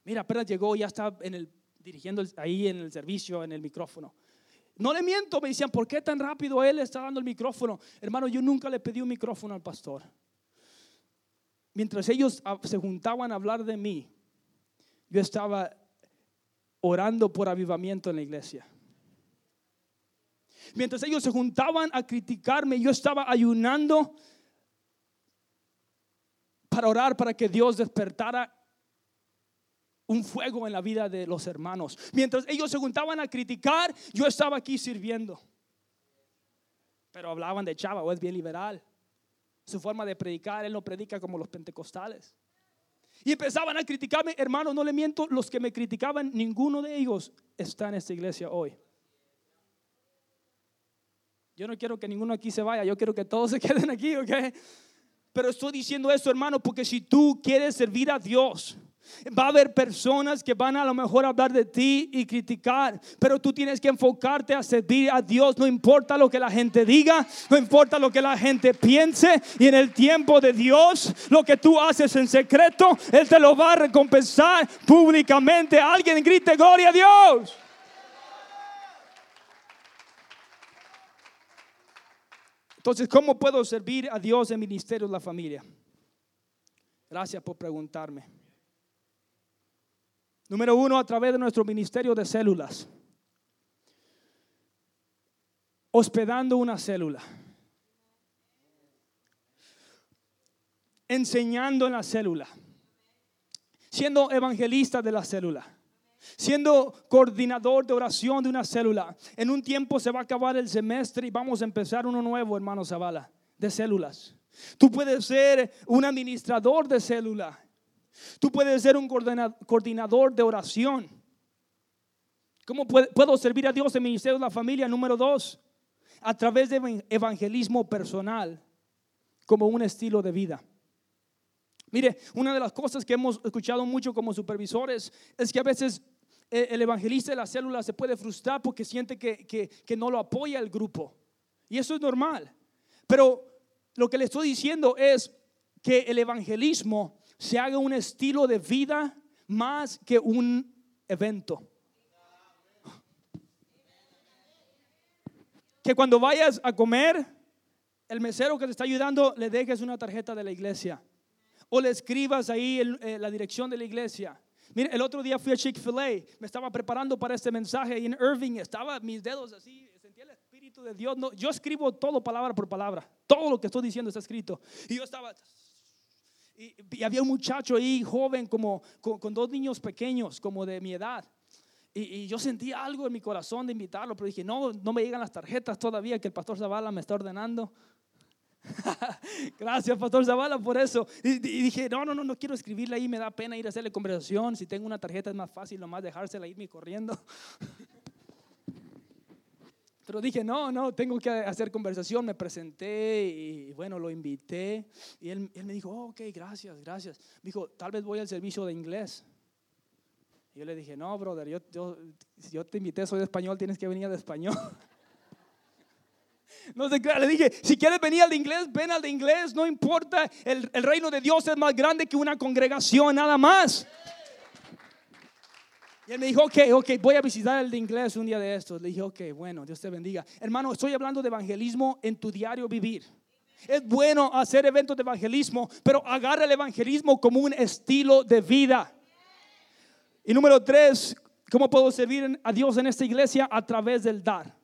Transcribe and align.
Mira, 0.04 0.20
apenas 0.20 0.44
llegó, 0.44 0.76
ya 0.76 0.88
está 0.88 1.16
en 1.22 1.32
el, 1.32 1.50
dirigiendo 1.78 2.22
ahí 2.36 2.68
en 2.68 2.76
el 2.76 2.92
servicio, 2.92 3.42
en 3.42 3.52
el 3.52 3.62
micrófono. 3.62 4.12
No 4.76 4.92
le 4.92 5.02
miento, 5.02 5.40
me 5.40 5.48
decían, 5.48 5.70
¿por 5.70 5.88
qué 5.88 6.02
tan 6.02 6.18
rápido 6.18 6.62
él 6.62 6.78
está 6.78 7.00
dando 7.00 7.20
el 7.20 7.24
micrófono? 7.24 7.80
Hermano, 8.02 8.28
yo 8.28 8.42
nunca 8.42 8.68
le 8.68 8.80
pedí 8.80 9.00
un 9.00 9.08
micrófono 9.08 9.54
al 9.54 9.62
pastor. 9.62 10.02
Mientras 11.72 12.06
ellos 12.10 12.42
ah, 12.44 12.60
se 12.64 12.76
juntaban 12.76 13.32
a 13.32 13.36
hablar 13.36 13.64
de 13.64 13.78
mí, 13.78 14.14
yo 15.08 15.22
estaba 15.22 15.74
orando 16.82 17.32
por 17.32 17.48
avivamiento 17.48 18.10
en 18.10 18.16
la 18.16 18.22
iglesia. 18.22 18.66
Mientras 20.74 21.02
ellos 21.02 21.22
se 21.22 21.30
juntaban 21.30 21.90
a 21.92 22.06
criticarme, 22.06 22.78
yo 22.78 22.90
estaba 22.90 23.30
ayunando 23.30 24.14
para 26.68 26.88
orar 26.88 27.16
para 27.16 27.34
que 27.34 27.48
Dios 27.48 27.76
despertara 27.76 28.52
un 30.06 30.24
fuego 30.24 30.66
en 30.66 30.72
la 30.72 30.80
vida 30.80 31.08
de 31.08 31.26
los 31.26 31.46
hermanos. 31.46 31.98
Mientras 32.12 32.46
ellos 32.48 32.70
se 32.70 32.78
juntaban 32.78 33.20
a 33.20 33.28
criticar, 33.28 33.94
yo 34.12 34.26
estaba 34.26 34.56
aquí 34.56 34.78
sirviendo. 34.78 35.40
Pero 37.12 37.30
hablaban 37.30 37.64
de 37.64 37.76
Chava, 37.76 38.02
o 38.02 38.10
es 38.10 38.20
bien 38.20 38.34
liberal. 38.34 38.82
Su 39.66 39.78
forma 39.78 40.04
de 40.04 40.16
predicar, 40.16 40.64
él 40.64 40.72
no 40.72 40.82
predica 40.82 41.20
como 41.20 41.38
los 41.38 41.48
pentecostales. 41.48 42.34
Y 43.24 43.32
empezaban 43.32 43.76
a 43.76 43.84
criticarme, 43.84 44.34
hermano, 44.36 44.74
no 44.74 44.82
le 44.82 44.92
miento, 44.92 45.26
los 45.30 45.50
que 45.50 45.60
me 45.60 45.72
criticaban, 45.72 46.30
ninguno 46.34 46.82
de 46.82 46.96
ellos 46.96 47.32
está 47.56 47.88
en 47.88 47.94
esta 47.94 48.12
iglesia 48.12 48.50
hoy. 48.50 48.74
Yo 51.54 51.68
no 51.68 51.76
quiero 51.76 51.98
que 51.98 52.08
ninguno 52.08 52.34
aquí 52.34 52.50
se 52.50 52.62
vaya, 52.62 52.84
yo 52.84 52.96
quiero 52.96 53.14
que 53.14 53.24
todos 53.24 53.52
se 53.52 53.60
queden 53.60 53.90
aquí, 53.90 54.16
¿ok? 54.16 54.30
Pero 55.32 55.48
estoy 55.48 55.72
diciendo 55.72 56.10
esto, 56.10 56.30
hermano, 56.30 56.60
porque 56.60 56.84
si 56.84 57.00
tú 57.00 57.40
quieres 57.42 57.76
servir 57.76 58.10
a 58.10 58.18
Dios, 58.18 58.76
Va 59.38 59.44
a 59.44 59.48
haber 59.48 59.74
personas 59.74 60.42
que 60.42 60.54
van 60.54 60.76
a, 60.76 60.84
lo 60.84 60.94
mejor 60.94 61.24
a 61.24 61.28
hablar 61.28 61.52
de 61.52 61.64
ti 61.64 62.08
y 62.12 62.24
criticar, 62.24 63.00
pero 63.18 63.38
tú 63.40 63.52
tienes 63.52 63.80
que 63.80 63.88
enfocarte 63.88 64.54
a 64.54 64.62
servir 64.62 65.10
a 65.10 65.20
Dios. 65.20 65.58
No 65.58 65.66
importa 65.66 66.16
lo 66.16 66.28
que 66.30 66.38
la 66.38 66.50
gente 66.50 66.84
diga, 66.84 67.26
no 67.50 67.56
importa 67.56 67.98
lo 67.98 68.10
que 68.10 68.22
la 68.22 68.36
gente 68.36 68.74
piense. 68.74 69.40
Y 69.58 69.66
en 69.66 69.74
el 69.74 69.92
tiempo 69.92 70.40
de 70.40 70.52
Dios, 70.52 71.12
lo 71.30 71.44
que 71.44 71.56
tú 71.56 71.80
haces 71.80 72.14
en 72.16 72.26
secreto, 72.26 72.96
Él 73.12 73.28
te 73.28 73.38
lo 73.38 73.54
va 73.54 73.72
a 73.72 73.76
recompensar 73.76 74.68
públicamente. 74.86 75.78
Alguien 75.78 76.22
grite 76.22 76.56
gloria 76.56 76.88
a 76.88 76.92
Dios. 76.92 77.56
Entonces, 82.82 83.06
¿cómo 83.08 83.38
puedo 83.38 83.64
servir 83.64 84.08
a 84.10 84.18
Dios 84.18 84.50
en 84.50 84.58
ministerio 84.58 85.06
de 85.06 85.12
la 85.12 85.20
familia? 85.20 85.64
Gracias 87.08 87.40
por 87.40 87.56
preguntarme. 87.56 88.41
Número 90.52 90.76
uno, 90.76 90.98
a 90.98 91.06
través 91.06 91.32
de 91.32 91.38
nuestro 91.38 91.64
ministerio 91.64 92.14
de 92.14 92.26
células. 92.26 92.86
hospedando 95.94 96.58
una 96.58 96.76
célula, 96.76 97.22
enseñando 101.08 101.86
en 101.86 101.92
la 101.92 102.02
célula, 102.02 102.48
siendo 103.90 104.30
evangelista 104.30 105.00
de 105.00 105.12
la 105.12 105.24
célula, 105.24 105.66
siendo 106.36 106.92
coordinador 107.08 107.86
de 107.86 107.94
oración 107.94 108.42
de 108.42 108.50
una 108.50 108.64
célula. 108.64 109.16
En 109.36 109.48
un 109.48 109.62
tiempo 109.62 109.98
se 109.98 110.10
va 110.10 110.20
a 110.20 110.24
acabar 110.24 110.58
el 110.58 110.68
semestre 110.68 111.26
y 111.26 111.30
vamos 111.30 111.62
a 111.62 111.64
empezar 111.64 112.06
uno 112.06 112.20
nuevo, 112.20 112.58
hermano 112.58 112.84
Zavala, 112.84 113.30
de 113.56 113.70
células. 113.70 114.34
Tú 114.76 114.90
puedes 114.90 115.24
ser 115.24 115.72
un 115.86 116.04
administrador 116.04 116.88
de 116.88 117.00
célula. 117.00 117.58
Tú 118.38 118.50
puedes 118.50 118.82
ser 118.82 118.96
un 118.96 119.08
coordinador 119.08 120.34
de 120.34 120.42
oración. 120.42 121.08
¿Cómo 122.66 122.86
puedo 122.86 123.36
servir 123.36 123.66
a 123.66 123.72
Dios 123.72 123.94
en 123.96 124.02
ministerio 124.02 124.38
de 124.38 124.44
la 124.44 124.50
familia? 124.50 124.86
Número 124.86 125.16
dos, 125.16 125.58
a 126.20 126.36
través 126.36 126.70
de 126.70 127.04
evangelismo 127.08 127.88
personal 127.88 128.62
como 129.46 129.66
un 129.66 129.82
estilo 129.82 130.22
de 130.22 130.30
vida. 130.30 130.62
Mire, 131.90 132.18
una 132.34 132.54
de 132.54 132.60
las 132.60 132.72
cosas 132.72 133.04
que 133.04 133.14
hemos 133.14 133.40
escuchado 133.44 133.84
mucho 133.84 134.14
como 134.14 134.32
supervisores 134.32 135.12
es 135.36 135.52
que 135.52 135.58
a 135.58 135.64
veces 135.64 136.00
eh, 136.50 136.68
el 136.70 136.80
evangelista 136.80 137.32
de 137.32 137.36
la 137.36 137.46
célula 137.46 137.82
se 137.82 137.92
puede 137.92 138.16
frustrar 138.16 138.62
porque 138.62 138.84
siente 138.84 139.18
que, 139.18 139.44
que 139.46 139.96
no 139.96 140.10
lo 140.10 140.18
apoya 140.18 140.58
el 140.58 140.70
grupo. 140.70 141.14
Y 141.68 141.78
eso 141.78 141.94
es 141.94 142.00
normal. 142.00 142.54
Pero 143.06 143.44
lo 143.96 144.08
que 144.08 144.16
le 144.16 144.24
estoy 144.24 144.48
diciendo 144.48 144.96
es 144.96 145.34
que 145.82 146.00
el 146.00 146.18
evangelismo 146.18 147.21
se 147.42 147.58
haga 147.58 147.76
un 147.76 147.92
estilo 147.92 148.46
de 148.46 148.60
vida 148.60 149.18
más 149.48 149.98
que 150.06 150.16
un 150.16 150.72
evento. 151.08 151.68
Que 155.82 155.92
cuando 155.96 156.20
vayas 156.20 156.60
a 156.62 156.72
comer, 156.72 157.26
el 158.06 158.20
mesero 158.20 158.56
que 158.56 158.66
te 158.66 158.70
está 158.70 158.84
ayudando 158.84 159.34
le 159.36 159.50
dejes 159.50 159.80
una 159.80 159.98
tarjeta 159.98 160.36
de 160.36 160.44
la 160.44 160.52
iglesia 160.52 161.02
o 161.68 161.80
le 161.80 161.90
escribas 161.90 162.48
ahí 162.48 162.80
eh, 163.00 163.18
la 163.18 163.28
dirección 163.28 163.68
de 163.68 163.76
la 163.76 163.84
iglesia. 163.84 164.40
Mire, 164.72 164.94
el 164.94 165.02
otro 165.02 165.20
día 165.20 165.36
fui 165.36 165.52
a 165.52 165.56
Chick-fil-A, 165.56 166.24
me 166.38 166.46
estaba 166.46 166.70
preparando 166.70 167.18
para 167.18 167.34
este 167.34 167.50
mensaje 167.50 167.98
y 167.98 168.06
en 168.06 168.16
Irving 168.20 168.58
estaba 168.60 169.00
mis 169.00 169.20
dedos 169.20 169.52
así, 169.52 169.90
sentía 170.00 170.22
el 170.22 170.30
Espíritu 170.30 170.80
de 170.84 170.94
Dios. 170.94 171.18
No, 171.18 171.32
yo 171.32 171.50
escribo 171.50 171.92
todo 171.92 172.22
palabra 172.22 172.54
por 172.54 172.68
palabra, 172.68 173.10
todo 173.26 173.50
lo 173.50 173.60
que 173.60 173.66
estoy 173.66 173.82
diciendo 173.82 174.10
está 174.10 174.20
escrito. 174.20 174.60
Y 174.88 174.94
yo 174.94 175.02
estaba, 175.02 175.34
y, 176.56 177.02
había 177.02 177.22
un 177.22 177.28
muchacho 177.28 177.76
ahí 177.76 178.02
joven 178.02 178.46
como 178.46 178.82
con, 179.00 179.32
dos 179.34 179.50
niños 179.50 179.80
pequeños 179.80 180.40
como 180.40 180.64
de 180.66 180.80
mi 180.80 180.94
edad. 180.94 181.24
Y, 181.94 182.02
y, 182.02 182.26
yo 182.26 182.38
sentía 182.38 182.84
algo 182.84 183.06
en 183.06 183.12
mi 183.12 183.20
corazón 183.20 183.66
de 183.66 183.72
invitarlo, 183.72 184.14
pero 184.14 184.26
dije, 184.26 184.44
no, 184.44 184.72
no 184.72 184.92
me 184.92 185.02
llegan 185.02 185.20
las 185.20 185.32
tarjetas 185.32 185.78
todavía 185.78 186.18
que 186.18 186.28
el 186.28 186.34
pastor 186.34 186.58
Zavala 186.58 186.90
me 186.90 187.00
está 187.00 187.14
ordenando. 187.14 187.72
Gracias, 189.58 189.98
Pastor 189.98 190.24
Zavala, 190.24 190.58
por 190.58 190.76
eso. 190.76 191.06
Y, 191.22 191.38
dije, 191.38 191.88
no, 191.88 192.04
no, 192.04 192.14
no, 192.14 192.24
no 192.24 192.38
quiero 192.38 192.54
escribirle 192.54 192.96
ahí, 192.96 193.08
me 193.08 193.18
da 193.18 193.30
pena 193.30 193.56
ir 193.56 193.66
a 193.66 193.70
hacerle 193.70 193.90
conversación. 193.90 194.56
Si 194.56 194.66
tengo 194.66 194.86
una 194.86 194.98
tarjeta 194.98 195.30
es 195.30 195.36
más 195.36 195.50
fácil 195.50 195.80
nomás 195.80 196.02
dejársela 196.02 196.46
irme 196.46 196.68
corriendo. 196.68 197.18
Pero 200.04 200.20
dije, 200.20 200.42
no, 200.42 200.72
no, 200.72 200.92
tengo 200.92 201.18
que 201.18 201.30
hacer 201.30 201.70
conversación. 201.70 202.24
Me 202.24 202.34
presenté 202.34 203.24
y 203.24 203.72
bueno, 203.72 203.98
lo 203.98 204.10
invité. 204.10 204.86
Y 205.20 205.30
él, 205.30 205.50
me 205.54 205.72
dijo, 205.72 205.90
oh, 205.90 206.08
ok, 206.08 206.20
gracias, 206.34 206.80
gracias. 206.80 207.18
Me 207.42 207.48
dijo, 207.48 207.68
tal 207.70 207.92
vez 207.92 208.02
voy 208.02 208.18
al 208.18 208.28
servicio 208.28 208.64
de 208.64 208.72
inglés. 208.72 209.24
Y 210.54 210.58
yo 210.58 210.64
le 210.64 210.74
dije, 210.74 210.96
no, 210.96 211.16
brother, 211.18 211.48
yo, 211.48 211.60
yo, 212.50 212.66
te 212.66 212.78
invité, 212.78 213.06
soy 213.06 213.18
de 213.18 213.24
español, 213.24 213.56
tienes 213.56 213.78
que 213.78 213.88
venir 213.88 214.08
de 214.08 214.16
español. 214.16 214.54
No 216.76 216.88
sé, 216.88 217.00
le 217.00 217.26
dije, 217.26 217.50
si 217.62 217.76
quieres 217.76 217.98
venir 217.98 218.22
al 218.22 218.30
de 218.30 218.36
inglés, 218.36 218.70
ven 218.70 218.92
al 218.92 219.02
de 219.02 219.08
inglés, 219.08 219.52
no 219.52 219.66
importa, 219.66 220.30
el, 220.44 220.70
el 220.72 220.82
reino 220.84 221.10
de 221.10 221.20
Dios 221.20 221.48
es 221.48 221.56
más 221.56 221.74
grande 221.74 222.06
que 222.06 222.16
una 222.16 222.36
congregación, 222.36 223.16
nada 223.16 223.36
más. 223.36 223.84
Él 226.12 226.18
me 226.18 226.26
dijo, 226.26 226.44
ok, 226.44 226.58
ok, 226.74 226.90
voy 227.00 227.14
a 227.14 227.22
visitar 227.22 227.64
el 227.64 227.70
de 227.70 227.78
inglés 227.78 228.16
un 228.16 228.26
día 228.26 228.38
de 228.38 228.54
estos. 228.54 228.82
Le 228.82 228.88
dije, 228.88 229.00
ok, 229.00 229.20
bueno, 229.34 229.64
Dios 229.64 229.80
te 229.80 229.88
bendiga. 229.88 230.26
Hermano, 230.40 230.72
estoy 230.72 230.92
hablando 230.92 231.22
de 231.22 231.28
evangelismo 231.28 231.98
en 232.02 232.16
tu 232.16 232.30
diario 232.30 232.68
vivir. 232.68 233.04
Es 233.66 233.82
bueno 233.86 234.30
hacer 234.34 234.66
eventos 234.66 234.94
de 234.94 235.00
evangelismo, 235.00 235.70
pero 235.82 236.06
agarra 236.06 236.44
el 236.44 236.52
evangelismo 236.52 237.18
como 237.18 237.40
un 237.40 237.54
estilo 237.54 238.24
de 238.24 238.42
vida. 238.42 238.92
Y 240.22 240.34
número 240.34 240.62
tres, 240.62 241.16
¿cómo 241.50 241.70
puedo 241.70 241.90
servir 241.90 242.38
a 242.44 242.52
Dios 242.52 242.76
en 242.76 242.88
esta 242.88 243.04
iglesia? 243.04 243.48
A 243.50 243.64
través 243.64 244.02
del 244.02 244.22
dar 244.22 244.54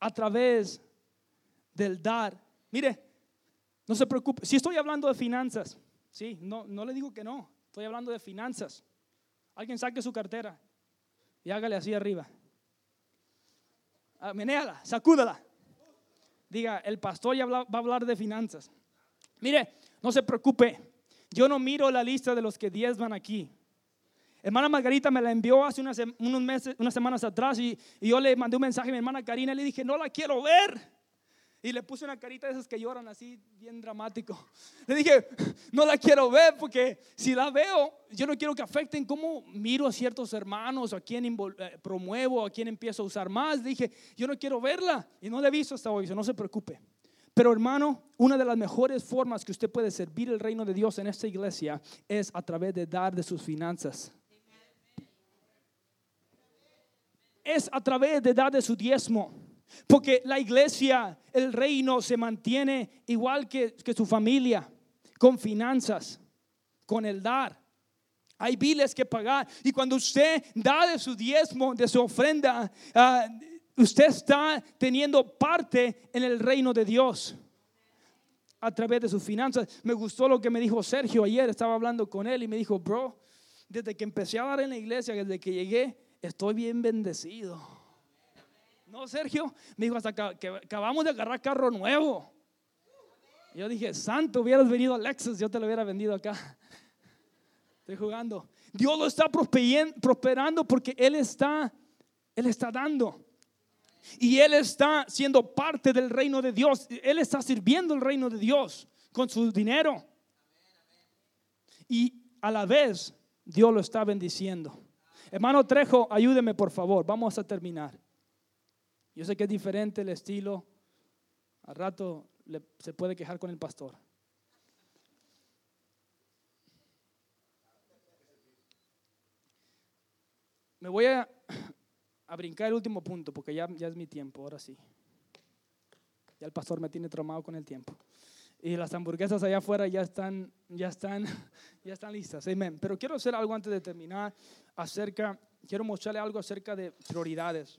a 0.00 0.10
través 0.10 0.82
del 1.74 2.02
dar. 2.02 2.42
Mire, 2.70 2.98
no 3.86 3.94
se 3.94 4.06
preocupe. 4.06 4.44
Si 4.44 4.56
estoy 4.56 4.76
hablando 4.76 5.06
de 5.06 5.14
finanzas, 5.14 5.78
sí, 6.10 6.38
no, 6.40 6.66
no 6.66 6.84
le 6.84 6.94
digo 6.94 7.12
que 7.12 7.22
no. 7.22 7.50
Estoy 7.66 7.84
hablando 7.84 8.10
de 8.10 8.18
finanzas. 8.18 8.82
Alguien 9.60 9.78
saque 9.78 10.00
su 10.00 10.10
cartera 10.10 10.58
y 11.44 11.50
hágale 11.50 11.76
así 11.76 11.92
arriba. 11.92 12.26
Ah, 14.18 14.32
menéala, 14.32 14.82
sacúdala. 14.86 15.38
Diga, 16.48 16.78
el 16.78 16.98
pastor 16.98 17.36
ya 17.36 17.44
va 17.44 17.66
a 17.70 17.76
hablar 17.76 18.06
de 18.06 18.16
finanzas. 18.16 18.70
Mire, 19.40 19.68
no 20.00 20.10
se 20.12 20.22
preocupe. 20.22 20.80
Yo 21.30 21.46
no 21.46 21.58
miro 21.58 21.90
la 21.90 22.02
lista 22.02 22.34
de 22.34 22.40
los 22.40 22.56
que 22.56 22.70
van 22.96 23.12
aquí. 23.12 23.50
Hermana 24.42 24.70
Margarita 24.70 25.10
me 25.10 25.20
la 25.20 25.30
envió 25.30 25.62
hace 25.62 25.82
unas, 25.82 26.00
unos 26.18 26.40
meses, 26.40 26.74
unas 26.78 26.94
semanas 26.94 27.22
atrás 27.22 27.58
y, 27.58 27.78
yo 28.00 28.18
le 28.18 28.34
mandé 28.36 28.56
un 28.56 28.62
mensaje 28.62 28.88
a 28.88 28.92
mi 28.92 28.96
hermana 28.96 29.22
Karina 29.22 29.52
y 29.52 29.56
le 29.56 29.64
dije, 29.64 29.84
no 29.84 29.98
la 29.98 30.08
quiero 30.08 30.40
ver. 30.40 30.90
Y 31.62 31.72
le 31.72 31.82
puse 31.82 32.04
una 32.06 32.18
carita 32.18 32.46
de 32.46 32.54
esas 32.54 32.66
que 32.66 32.80
lloran 32.80 33.06
así, 33.06 33.38
bien 33.58 33.80
dramático. 33.80 34.48
Le 34.86 34.94
dije, 34.94 35.28
no 35.72 35.84
la 35.84 35.98
quiero 35.98 36.30
ver 36.30 36.56
porque 36.58 36.98
si 37.14 37.34
la 37.34 37.50
veo, 37.50 37.92
yo 38.10 38.26
no 38.26 38.36
quiero 38.36 38.54
que 38.54 38.62
afecten 38.62 39.04
cómo 39.04 39.42
miro 39.42 39.86
a 39.86 39.92
ciertos 39.92 40.32
hermanos, 40.32 40.94
a 40.94 41.00
quién 41.00 41.26
eh, 41.26 41.78
promuevo, 41.82 42.46
a 42.46 42.50
quién 42.50 42.68
empiezo 42.68 43.02
a 43.02 43.06
usar 43.06 43.28
más. 43.28 43.62
Dije, 43.62 43.92
yo 44.16 44.26
no 44.26 44.38
quiero 44.38 44.58
verla 44.58 45.06
y 45.20 45.28
no 45.28 45.38
la 45.40 45.48
he 45.48 45.50
visto 45.50 45.74
hasta 45.74 45.90
hoy, 45.90 46.06
no 46.06 46.24
se 46.24 46.32
preocupe. 46.32 46.80
Pero 47.34 47.52
hermano, 47.52 48.02
una 48.16 48.38
de 48.38 48.44
las 48.44 48.56
mejores 48.56 49.04
formas 49.04 49.44
que 49.44 49.52
usted 49.52 49.70
puede 49.70 49.90
servir 49.90 50.30
el 50.30 50.40
reino 50.40 50.64
de 50.64 50.72
Dios 50.72 50.98
en 50.98 51.08
esta 51.08 51.26
iglesia 51.26 51.80
es 52.08 52.30
a 52.32 52.40
través 52.40 52.74
de 52.74 52.86
dar 52.86 53.14
de 53.14 53.22
sus 53.22 53.42
finanzas. 53.42 54.12
es 57.44 57.68
a 57.72 57.80
través 57.80 58.22
de 58.22 58.32
dar 58.32 58.52
de 58.52 58.62
su 58.62 58.76
diezmo. 58.76 59.32
Porque 59.86 60.22
la 60.24 60.38
iglesia, 60.38 61.18
el 61.32 61.52
reino 61.52 62.00
se 62.00 62.16
mantiene 62.16 63.02
igual 63.06 63.48
que, 63.48 63.74
su 63.96 64.06
familia, 64.06 64.68
con 65.18 65.38
finanzas, 65.38 66.20
con 66.86 67.04
el 67.04 67.22
dar. 67.22 67.58
Hay 68.38 68.56
biles 68.56 68.94
que 68.94 69.04
pagar. 69.04 69.46
Y 69.62 69.72
cuando 69.72 69.96
usted 69.96 70.42
da 70.54 70.86
de 70.86 70.98
su 70.98 71.14
diezmo, 71.14 71.74
de 71.74 71.86
su 71.86 72.00
ofrenda, 72.00 72.70
ah, 72.94 73.26
usted 73.76 74.06
está 74.06 74.62
teniendo 74.78 75.26
parte 75.38 76.08
en 76.12 76.22
el 76.22 76.38
reino 76.38 76.72
de 76.72 76.84
Dios 76.84 77.36
a 78.60 78.74
través 78.74 79.00
de 79.00 79.08
sus 79.08 79.22
finanzas. 79.22 79.68
Me 79.82 79.94
gustó 79.94 80.28
lo 80.28 80.40
que 80.40 80.50
me 80.50 80.60
dijo 80.60 80.82
Sergio 80.82 81.24
ayer. 81.24 81.48
Estaba 81.48 81.74
hablando 81.74 82.08
con 82.08 82.26
él 82.26 82.42
y 82.42 82.48
me 82.48 82.56
dijo, 82.56 82.78
bro, 82.78 83.18
desde 83.68 83.96
que 83.96 84.04
empecé 84.04 84.38
a 84.38 84.44
dar 84.44 84.60
en 84.60 84.70
la 84.70 84.76
iglesia, 84.76 85.14
desde 85.14 85.38
que 85.38 85.52
llegué, 85.52 85.96
estoy 86.22 86.54
bien 86.54 86.82
bendecido. 86.82 87.79
No, 88.90 89.06
Sergio, 89.06 89.54
me 89.76 89.86
dijo 89.86 89.96
hasta 89.96 90.12
que, 90.36 90.48
acabamos 90.48 91.04
de 91.04 91.10
agarrar 91.10 91.40
carro 91.40 91.70
nuevo. 91.70 92.32
Yo 93.54 93.68
dije, 93.68 93.94
santo, 93.94 94.40
hubieras 94.40 94.68
venido 94.68 94.94
a 94.94 94.98
Lexus, 94.98 95.38
yo 95.38 95.48
te 95.48 95.60
lo 95.60 95.66
hubiera 95.66 95.84
vendido 95.84 96.12
acá. 96.12 96.58
Estoy 97.80 97.94
jugando. 97.94 98.48
Dios 98.72 98.98
lo 98.98 99.06
está 99.06 99.28
prosperando 99.28 100.64
porque 100.64 100.94
Él 100.98 101.14
está, 101.14 101.72
Él 102.34 102.46
está 102.46 102.72
dando. 102.72 103.24
Y 104.18 104.38
Él 104.38 104.54
está 104.54 105.04
siendo 105.08 105.54
parte 105.54 105.92
del 105.92 106.10
reino 106.10 106.42
de 106.42 106.50
Dios. 106.50 106.88
Él 107.02 107.20
está 107.20 107.42
sirviendo 107.42 107.94
el 107.94 108.00
reino 108.00 108.28
de 108.28 108.38
Dios 108.38 108.88
con 109.12 109.28
su 109.28 109.52
dinero. 109.52 110.04
Y 111.88 112.12
a 112.40 112.50
la 112.50 112.66
vez 112.66 113.14
Dios 113.44 113.72
lo 113.72 113.78
está 113.78 114.04
bendiciendo. 114.04 114.82
Hermano 115.30 115.64
Trejo, 115.64 116.08
ayúdeme 116.10 116.54
por 116.54 116.72
favor, 116.72 117.06
vamos 117.06 117.38
a 117.38 117.44
terminar. 117.44 117.99
Yo 119.20 119.26
sé 119.26 119.36
que 119.36 119.44
es 119.44 119.50
diferente 119.50 120.00
el 120.00 120.08
estilo. 120.08 120.64
Al 121.64 121.74
rato 121.74 122.26
se 122.78 122.94
puede 122.94 123.14
quejar 123.14 123.38
con 123.38 123.50
el 123.50 123.58
pastor. 123.58 123.94
Me 130.78 130.88
voy 130.88 131.04
a, 131.04 131.28
brincar 132.34 132.68
el 132.68 132.72
último 132.72 133.04
punto 133.04 133.30
porque 133.30 133.52
ya, 133.54 133.68
ya 133.68 133.88
es 133.88 133.94
mi 133.94 134.06
tiempo, 134.06 134.40
ahora 134.40 134.58
sí. 134.58 134.74
Ya 136.38 136.46
el 136.46 136.52
pastor 136.52 136.80
me 136.80 136.88
tiene 136.88 137.10
traumado 137.10 137.42
con 137.42 137.54
el 137.54 137.66
tiempo 137.66 137.94
y 138.62 138.74
las 138.74 138.94
hamburguesas 138.94 139.42
allá 139.42 139.58
afuera 139.58 139.86
ya 139.86 140.00
están, 140.00 140.50
ya 140.66 140.88
están, 140.88 141.26
ya 141.84 141.92
están 141.92 142.12
listas. 142.14 142.48
Amén. 142.48 142.78
Pero 142.80 142.98
quiero 142.98 143.16
hacer 143.16 143.34
algo 143.34 143.52
antes 143.52 143.70
de 143.70 143.82
terminar 143.82 144.32
acerca, 144.76 145.38
quiero 145.68 145.84
mostrarle 145.84 146.20
algo 146.20 146.38
acerca 146.38 146.74
de 146.74 146.90
prioridades. 146.90 147.78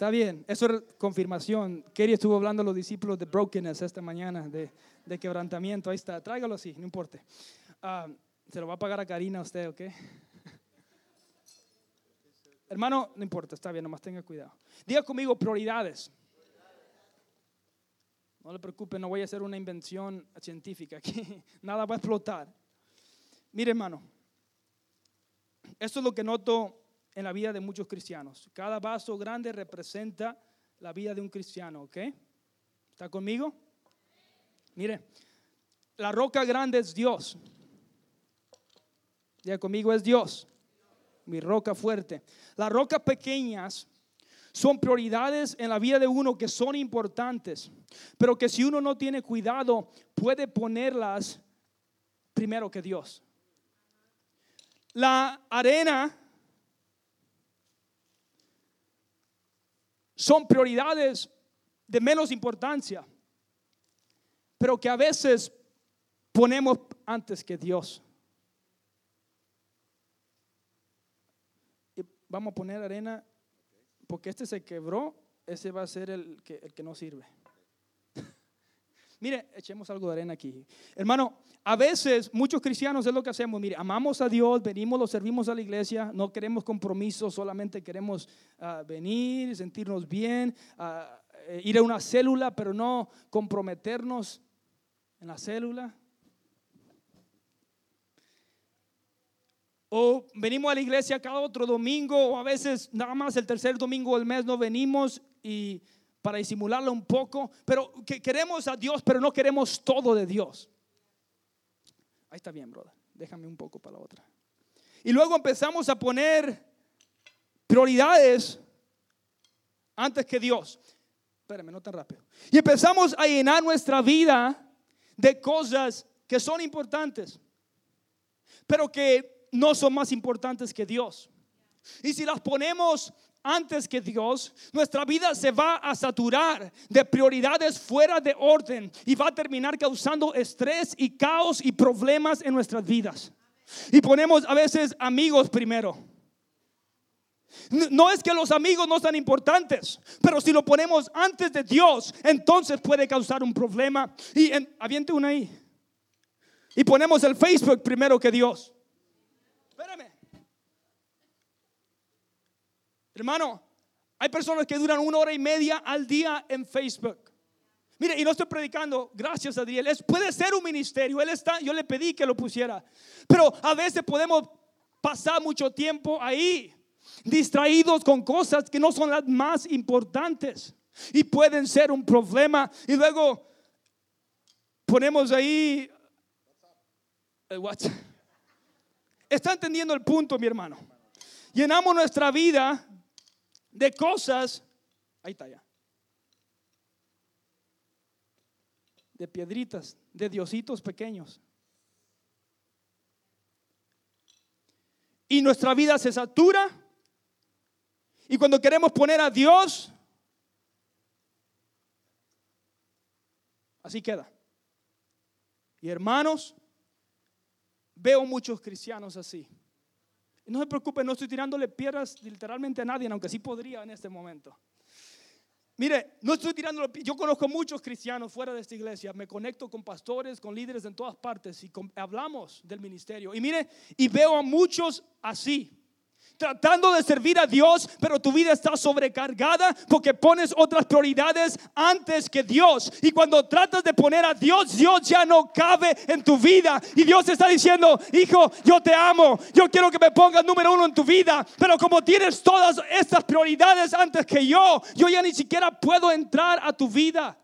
Está 0.00 0.08
bien, 0.08 0.46
eso 0.48 0.64
es 0.64 0.82
confirmación. 0.96 1.84
Kerry 1.92 2.14
estuvo 2.14 2.34
hablando 2.34 2.62
a 2.62 2.64
los 2.64 2.74
discípulos 2.74 3.18
de 3.18 3.26
brokenness 3.26 3.82
esta 3.82 4.00
mañana, 4.00 4.48
de, 4.48 4.70
quebrantamiento. 5.18 5.90
Ahí 5.90 5.96
está, 5.96 6.22
tráigalo 6.22 6.54
así, 6.54 6.72
no 6.72 6.84
importa. 6.84 7.22
Ah, 7.82 8.08
se 8.50 8.60
lo 8.60 8.66
va 8.66 8.72
a 8.72 8.78
pagar 8.78 8.98
a 8.98 9.04
Karina 9.04 9.42
usted, 9.42 9.68
¿ok? 9.68 9.82
Hermano, 12.66 13.10
no 13.14 13.22
importa, 13.22 13.56
está 13.56 13.70
bien, 13.72 13.82
nomás 13.82 14.00
tenga 14.00 14.22
cuidado. 14.22 14.54
Diga 14.86 15.02
conmigo 15.02 15.38
prioridades. 15.38 16.10
No 18.42 18.54
le 18.54 18.58
preocupe, 18.58 18.98
no 18.98 19.10
voy 19.10 19.20
a 19.20 19.24
hacer 19.24 19.42
una 19.42 19.58
invención 19.58 20.26
científica 20.40 20.96
aquí. 20.96 21.44
Nada 21.60 21.84
va 21.84 21.96
a 21.96 21.98
explotar. 21.98 22.50
Mire, 23.52 23.72
hermano, 23.72 24.02
esto 25.78 25.98
es 25.98 26.04
lo 26.04 26.14
que 26.14 26.24
noto 26.24 26.79
en 27.14 27.24
la 27.24 27.32
vida 27.32 27.52
de 27.52 27.60
muchos 27.60 27.86
cristianos. 27.86 28.48
Cada 28.52 28.78
vaso 28.78 29.16
grande 29.18 29.52
representa 29.52 30.38
la 30.80 30.92
vida 30.92 31.14
de 31.14 31.20
un 31.20 31.28
cristiano, 31.28 31.82
¿ok? 31.82 31.96
¿Está 32.92 33.08
conmigo? 33.08 33.54
Mire, 34.74 35.00
la 35.96 36.12
roca 36.12 36.44
grande 36.44 36.78
es 36.78 36.94
Dios. 36.94 37.36
Ya 39.42 39.58
conmigo 39.58 39.92
es 39.92 40.02
Dios, 40.02 40.46
mi 41.26 41.40
roca 41.40 41.74
fuerte. 41.74 42.22
Las 42.56 42.70
rocas 42.70 43.00
pequeñas 43.00 43.88
son 44.52 44.78
prioridades 44.78 45.56
en 45.58 45.70
la 45.70 45.78
vida 45.78 45.98
de 45.98 46.06
uno 46.06 46.36
que 46.36 46.48
son 46.48 46.74
importantes, 46.74 47.70
pero 48.18 48.36
que 48.36 48.48
si 48.48 48.64
uno 48.64 48.80
no 48.80 48.96
tiene 48.96 49.22
cuidado 49.22 49.90
puede 50.14 50.48
ponerlas 50.48 51.40
primero 52.34 52.70
que 52.70 52.82
Dios. 52.82 53.22
La 54.92 55.40
arena 55.48 56.16
son 60.20 60.46
prioridades 60.46 61.30
de 61.86 61.98
menos 61.98 62.30
importancia, 62.30 63.06
pero 64.58 64.78
que 64.78 64.90
a 64.90 64.96
veces 64.96 65.50
ponemos 66.30 66.78
antes 67.06 67.42
que 67.42 67.56
Dios. 67.56 68.02
Y 71.96 72.02
vamos 72.28 72.50
a 72.50 72.54
poner 72.54 72.82
arena, 72.82 73.24
porque 74.06 74.28
este 74.28 74.44
se 74.44 74.62
quebró, 74.62 75.14
ese 75.46 75.70
va 75.70 75.82
a 75.82 75.86
ser 75.86 76.10
el 76.10 76.42
que, 76.42 76.56
el 76.62 76.74
que 76.74 76.82
no 76.82 76.94
sirve. 76.94 77.24
Mire, 79.20 79.50
echemos 79.54 79.90
algo 79.90 80.06
de 80.06 80.14
arena 80.14 80.32
aquí. 80.32 80.64
Hermano, 80.96 81.34
a 81.62 81.76
veces 81.76 82.32
muchos 82.32 82.58
cristianos 82.62 83.06
es 83.06 83.12
lo 83.12 83.22
que 83.22 83.28
hacemos. 83.28 83.60
Mire, 83.60 83.76
amamos 83.76 84.22
a 84.22 84.30
Dios, 84.30 84.62
venimos, 84.62 84.98
lo 84.98 85.06
servimos 85.06 85.46
a 85.50 85.54
la 85.54 85.60
iglesia, 85.60 86.10
no 86.14 86.32
queremos 86.32 86.64
compromisos, 86.64 87.34
solamente 87.34 87.82
queremos 87.82 88.26
uh, 88.58 88.82
venir, 88.86 89.54
sentirnos 89.54 90.08
bien, 90.08 90.54
uh, 90.78 91.60
ir 91.62 91.76
a 91.76 91.82
una 91.82 92.00
célula, 92.00 92.56
pero 92.56 92.72
no 92.72 93.10
comprometernos 93.28 94.40
en 95.20 95.28
la 95.28 95.36
célula. 95.36 95.94
O 99.90 100.24
venimos 100.34 100.72
a 100.72 100.76
la 100.76 100.80
iglesia 100.80 101.20
cada 101.20 101.40
otro 101.40 101.66
domingo, 101.66 102.16
o 102.16 102.38
a 102.38 102.42
veces 102.42 102.88
nada 102.90 103.14
más 103.14 103.36
el 103.36 103.44
tercer 103.44 103.76
domingo 103.76 104.16
del 104.16 104.24
mes 104.24 104.46
no 104.46 104.56
venimos 104.56 105.20
y 105.42 105.82
para 106.22 106.38
disimularlo 106.38 106.92
un 106.92 107.04
poco, 107.04 107.50
pero 107.64 107.92
que 108.04 108.20
queremos 108.20 108.68
a 108.68 108.76
Dios, 108.76 109.02
pero 109.02 109.20
no 109.20 109.32
queremos 109.32 109.82
todo 109.82 110.14
de 110.14 110.26
Dios. 110.26 110.68
Ahí 112.30 112.36
está 112.36 112.50
bien, 112.50 112.70
brother. 112.70 112.92
Déjame 113.14 113.46
un 113.48 113.56
poco 113.56 113.78
para 113.78 113.96
la 113.96 114.02
otra. 114.02 114.24
Y 115.02 115.12
luego 115.12 115.34
empezamos 115.34 115.88
a 115.88 115.98
poner 115.98 116.64
prioridades 117.66 118.58
antes 119.96 120.24
que 120.26 120.38
Dios. 120.38 120.78
Espérame, 121.42 121.72
no 121.72 121.80
tan 121.80 121.94
rápido. 121.94 122.24
Y 122.50 122.58
empezamos 122.58 123.14
a 123.18 123.26
llenar 123.26 123.62
nuestra 123.62 124.00
vida 124.02 124.70
de 125.16 125.40
cosas 125.40 126.06
que 126.26 126.38
son 126.38 126.60
importantes, 126.60 127.40
pero 128.66 128.90
que 128.90 129.48
no 129.52 129.74
son 129.74 129.92
más 129.94 130.12
importantes 130.12 130.72
que 130.72 130.86
Dios. 130.86 131.28
Y 132.02 132.12
si 132.12 132.24
las 132.24 132.40
ponemos 132.40 133.12
antes 133.42 133.88
que 133.88 134.00
Dios, 134.00 134.52
nuestra 134.72 135.04
vida 135.04 135.34
se 135.34 135.50
va 135.50 135.76
a 135.76 135.94
saturar 135.94 136.72
de 136.88 137.04
prioridades 137.04 137.78
fuera 137.78 138.20
de 138.20 138.34
orden 138.38 138.90
y 139.04 139.14
va 139.14 139.28
a 139.28 139.34
terminar 139.34 139.78
causando 139.78 140.34
estrés 140.34 140.94
y 140.96 141.16
caos 141.16 141.64
y 141.64 141.72
problemas 141.72 142.42
en 142.42 142.54
nuestras 142.54 142.84
vidas. 142.84 143.32
Y 143.92 144.00
ponemos 144.00 144.44
a 144.46 144.54
veces 144.54 144.94
amigos 144.98 145.48
primero. 145.48 145.96
No 147.90 148.10
es 148.10 148.22
que 148.22 148.32
los 148.32 148.50
amigos 148.52 148.86
no 148.86 149.00
sean 149.00 149.16
importantes, 149.16 149.98
pero 150.20 150.40
si 150.40 150.52
lo 150.52 150.64
ponemos 150.64 151.10
antes 151.12 151.52
de 151.52 151.64
Dios, 151.64 152.14
entonces 152.22 152.80
puede 152.80 153.08
causar 153.08 153.42
un 153.42 153.52
problema. 153.52 154.14
Y 154.34 154.52
en, 154.52 154.74
aviente 154.78 155.12
una 155.12 155.28
ahí. 155.28 155.50
Y 156.76 156.84
ponemos 156.84 157.22
el 157.24 157.34
Facebook 157.34 157.82
primero 157.82 158.18
que 158.18 158.30
Dios. 158.30 158.72
Espérame. 159.70 160.10
Hermano, 163.20 163.62
hay 164.18 164.30
personas 164.30 164.66
que 164.66 164.78
duran 164.78 164.98
una 164.98 165.18
hora 165.18 165.30
y 165.30 165.38
media 165.38 165.76
al 165.84 166.06
día 166.06 166.46
en 166.48 166.64
Facebook. 166.64 167.30
Mire, 167.98 168.18
y 168.18 168.24
no 168.24 168.30
estoy 168.30 168.46
predicando, 168.46 169.10
gracias 169.12 169.58
a 169.58 169.64
Dios. 169.66 170.02
puede 170.08 170.32
ser 170.32 170.54
un 170.54 170.64
ministerio, 170.64 171.20
él 171.20 171.28
está, 171.28 171.60
yo 171.60 171.74
le 171.74 171.84
pedí 171.84 172.14
que 172.14 172.24
lo 172.24 172.34
pusiera. 172.34 172.82
Pero 173.28 173.52
a 173.62 173.74
veces 173.74 174.02
podemos 174.04 174.48
pasar 175.02 175.42
mucho 175.42 175.70
tiempo 175.70 176.16
ahí, 176.18 176.74
distraídos 177.22 178.02
con 178.04 178.22
cosas 178.22 178.70
que 178.70 178.80
no 178.80 178.90
son 178.90 179.10
las 179.10 179.28
más 179.28 179.66
importantes 179.66 180.74
y 181.12 181.22
pueden 181.22 181.68
ser 181.68 181.92
un 181.92 182.02
problema. 182.02 182.70
Y 182.88 182.96
luego 182.96 183.46
ponemos 184.86 185.30
ahí 185.30 185.90
el 187.50 187.58
WhatsApp. 187.58 187.92
Está 189.28 189.52
entendiendo 189.52 189.92
el 189.92 190.00
punto, 190.00 190.38
mi 190.38 190.46
hermano. 190.46 190.78
Llenamos 191.52 191.94
nuestra 191.94 192.30
vida 192.30 192.86
de 193.70 193.92
cosas, 193.92 194.62
ahí 195.22 195.32
está 195.32 195.48
ya, 195.48 195.62
de 199.14 199.28
piedritas, 199.28 199.96
de 200.12 200.28
diositos 200.28 200.80
pequeños. 200.80 201.40
Y 205.28 205.42
nuestra 205.42 205.74
vida 205.74 205.96
se 205.98 206.10
satura. 206.10 206.68
Y 208.28 208.36
cuando 208.36 208.60
queremos 208.60 208.90
poner 208.90 209.20
a 209.20 209.30
Dios, 209.30 209.92
así 213.82 214.02
queda. 214.02 214.28
Y 215.80 215.88
hermanos, 215.88 216.56
veo 217.94 218.24
muchos 218.24 218.60
cristianos 218.60 219.16
así. 219.16 219.46
No 220.46 220.60
se 220.60 220.66
preocupe, 220.66 221.04
no 221.04 221.12
estoy 221.12 221.28
tirándole 221.28 221.68
piedras 221.68 222.22
literalmente 222.22 222.82
a 222.82 222.84
nadie, 222.84 223.08
aunque 223.08 223.28
sí 223.28 223.38
podría 223.38 223.82
en 223.82 223.90
este 223.90 224.08
momento. 224.08 224.56
Mire, 225.76 226.18
no 226.20 226.34
estoy 226.34 226.52
tirándole, 226.52 226.90
yo 227.02 227.16
conozco 227.16 227.48
muchos 227.48 227.80
cristianos 227.80 228.30
fuera 228.30 228.52
de 228.52 228.60
esta 228.60 228.74
iglesia, 228.74 229.14
me 229.14 229.26
conecto 229.26 229.70
con 229.70 229.82
pastores, 229.82 230.38
con 230.38 230.54
líderes 230.54 230.84
en 230.84 230.94
todas 230.94 231.16
partes 231.16 231.64
y 231.64 231.70
hablamos 231.94 232.60
del 232.64 232.80
ministerio. 232.80 233.34
Y 233.34 233.40
mire, 233.40 233.66
y 233.96 234.08
veo 234.08 234.36
a 234.36 234.42
muchos 234.42 235.02
así 235.22 235.79
tratando 236.40 236.90
de 236.92 237.02
servir 237.02 237.38
a 237.38 237.46
Dios, 237.46 237.86
pero 238.00 238.18
tu 238.18 238.32
vida 238.32 238.50
está 238.52 238.74
sobrecargada 238.74 239.76
porque 239.86 240.14
pones 240.14 240.54
otras 240.56 240.86
prioridades 240.86 241.58
antes 241.74 242.30
que 242.30 242.42
Dios. 242.42 242.90
Y 243.02 243.10
cuando 243.10 243.44
tratas 243.44 243.84
de 243.84 243.92
poner 243.92 244.24
a 244.24 244.32
Dios, 244.32 244.74
Dios 244.74 245.02
ya 245.02 245.26
no 245.26 245.52
cabe 245.52 245.94
en 246.08 246.24
tu 246.24 246.38
vida. 246.38 246.80
Y 246.96 247.04
Dios 247.04 247.28
está 247.28 247.46
diciendo, 247.46 248.00
hijo, 248.14 248.50
yo 248.64 248.80
te 248.80 248.94
amo, 248.94 249.38
yo 249.52 249.68
quiero 249.68 249.90
que 249.90 249.98
me 249.98 250.10
pongas 250.12 250.42
número 250.42 250.72
uno 250.72 250.86
en 250.86 250.94
tu 250.94 251.04
vida, 251.04 251.46
pero 251.58 251.76
como 251.76 252.02
tienes 252.02 252.42
todas 252.42 252.80
estas 252.90 253.22
prioridades 253.22 253.92
antes 253.92 254.24
que 254.24 254.46
yo, 254.46 254.80
yo 254.94 255.10
ya 255.10 255.20
ni 255.20 255.34
siquiera 255.34 255.70
puedo 255.70 256.10
entrar 256.10 256.58
a 256.62 256.72
tu 256.72 256.88
vida. 256.88 257.36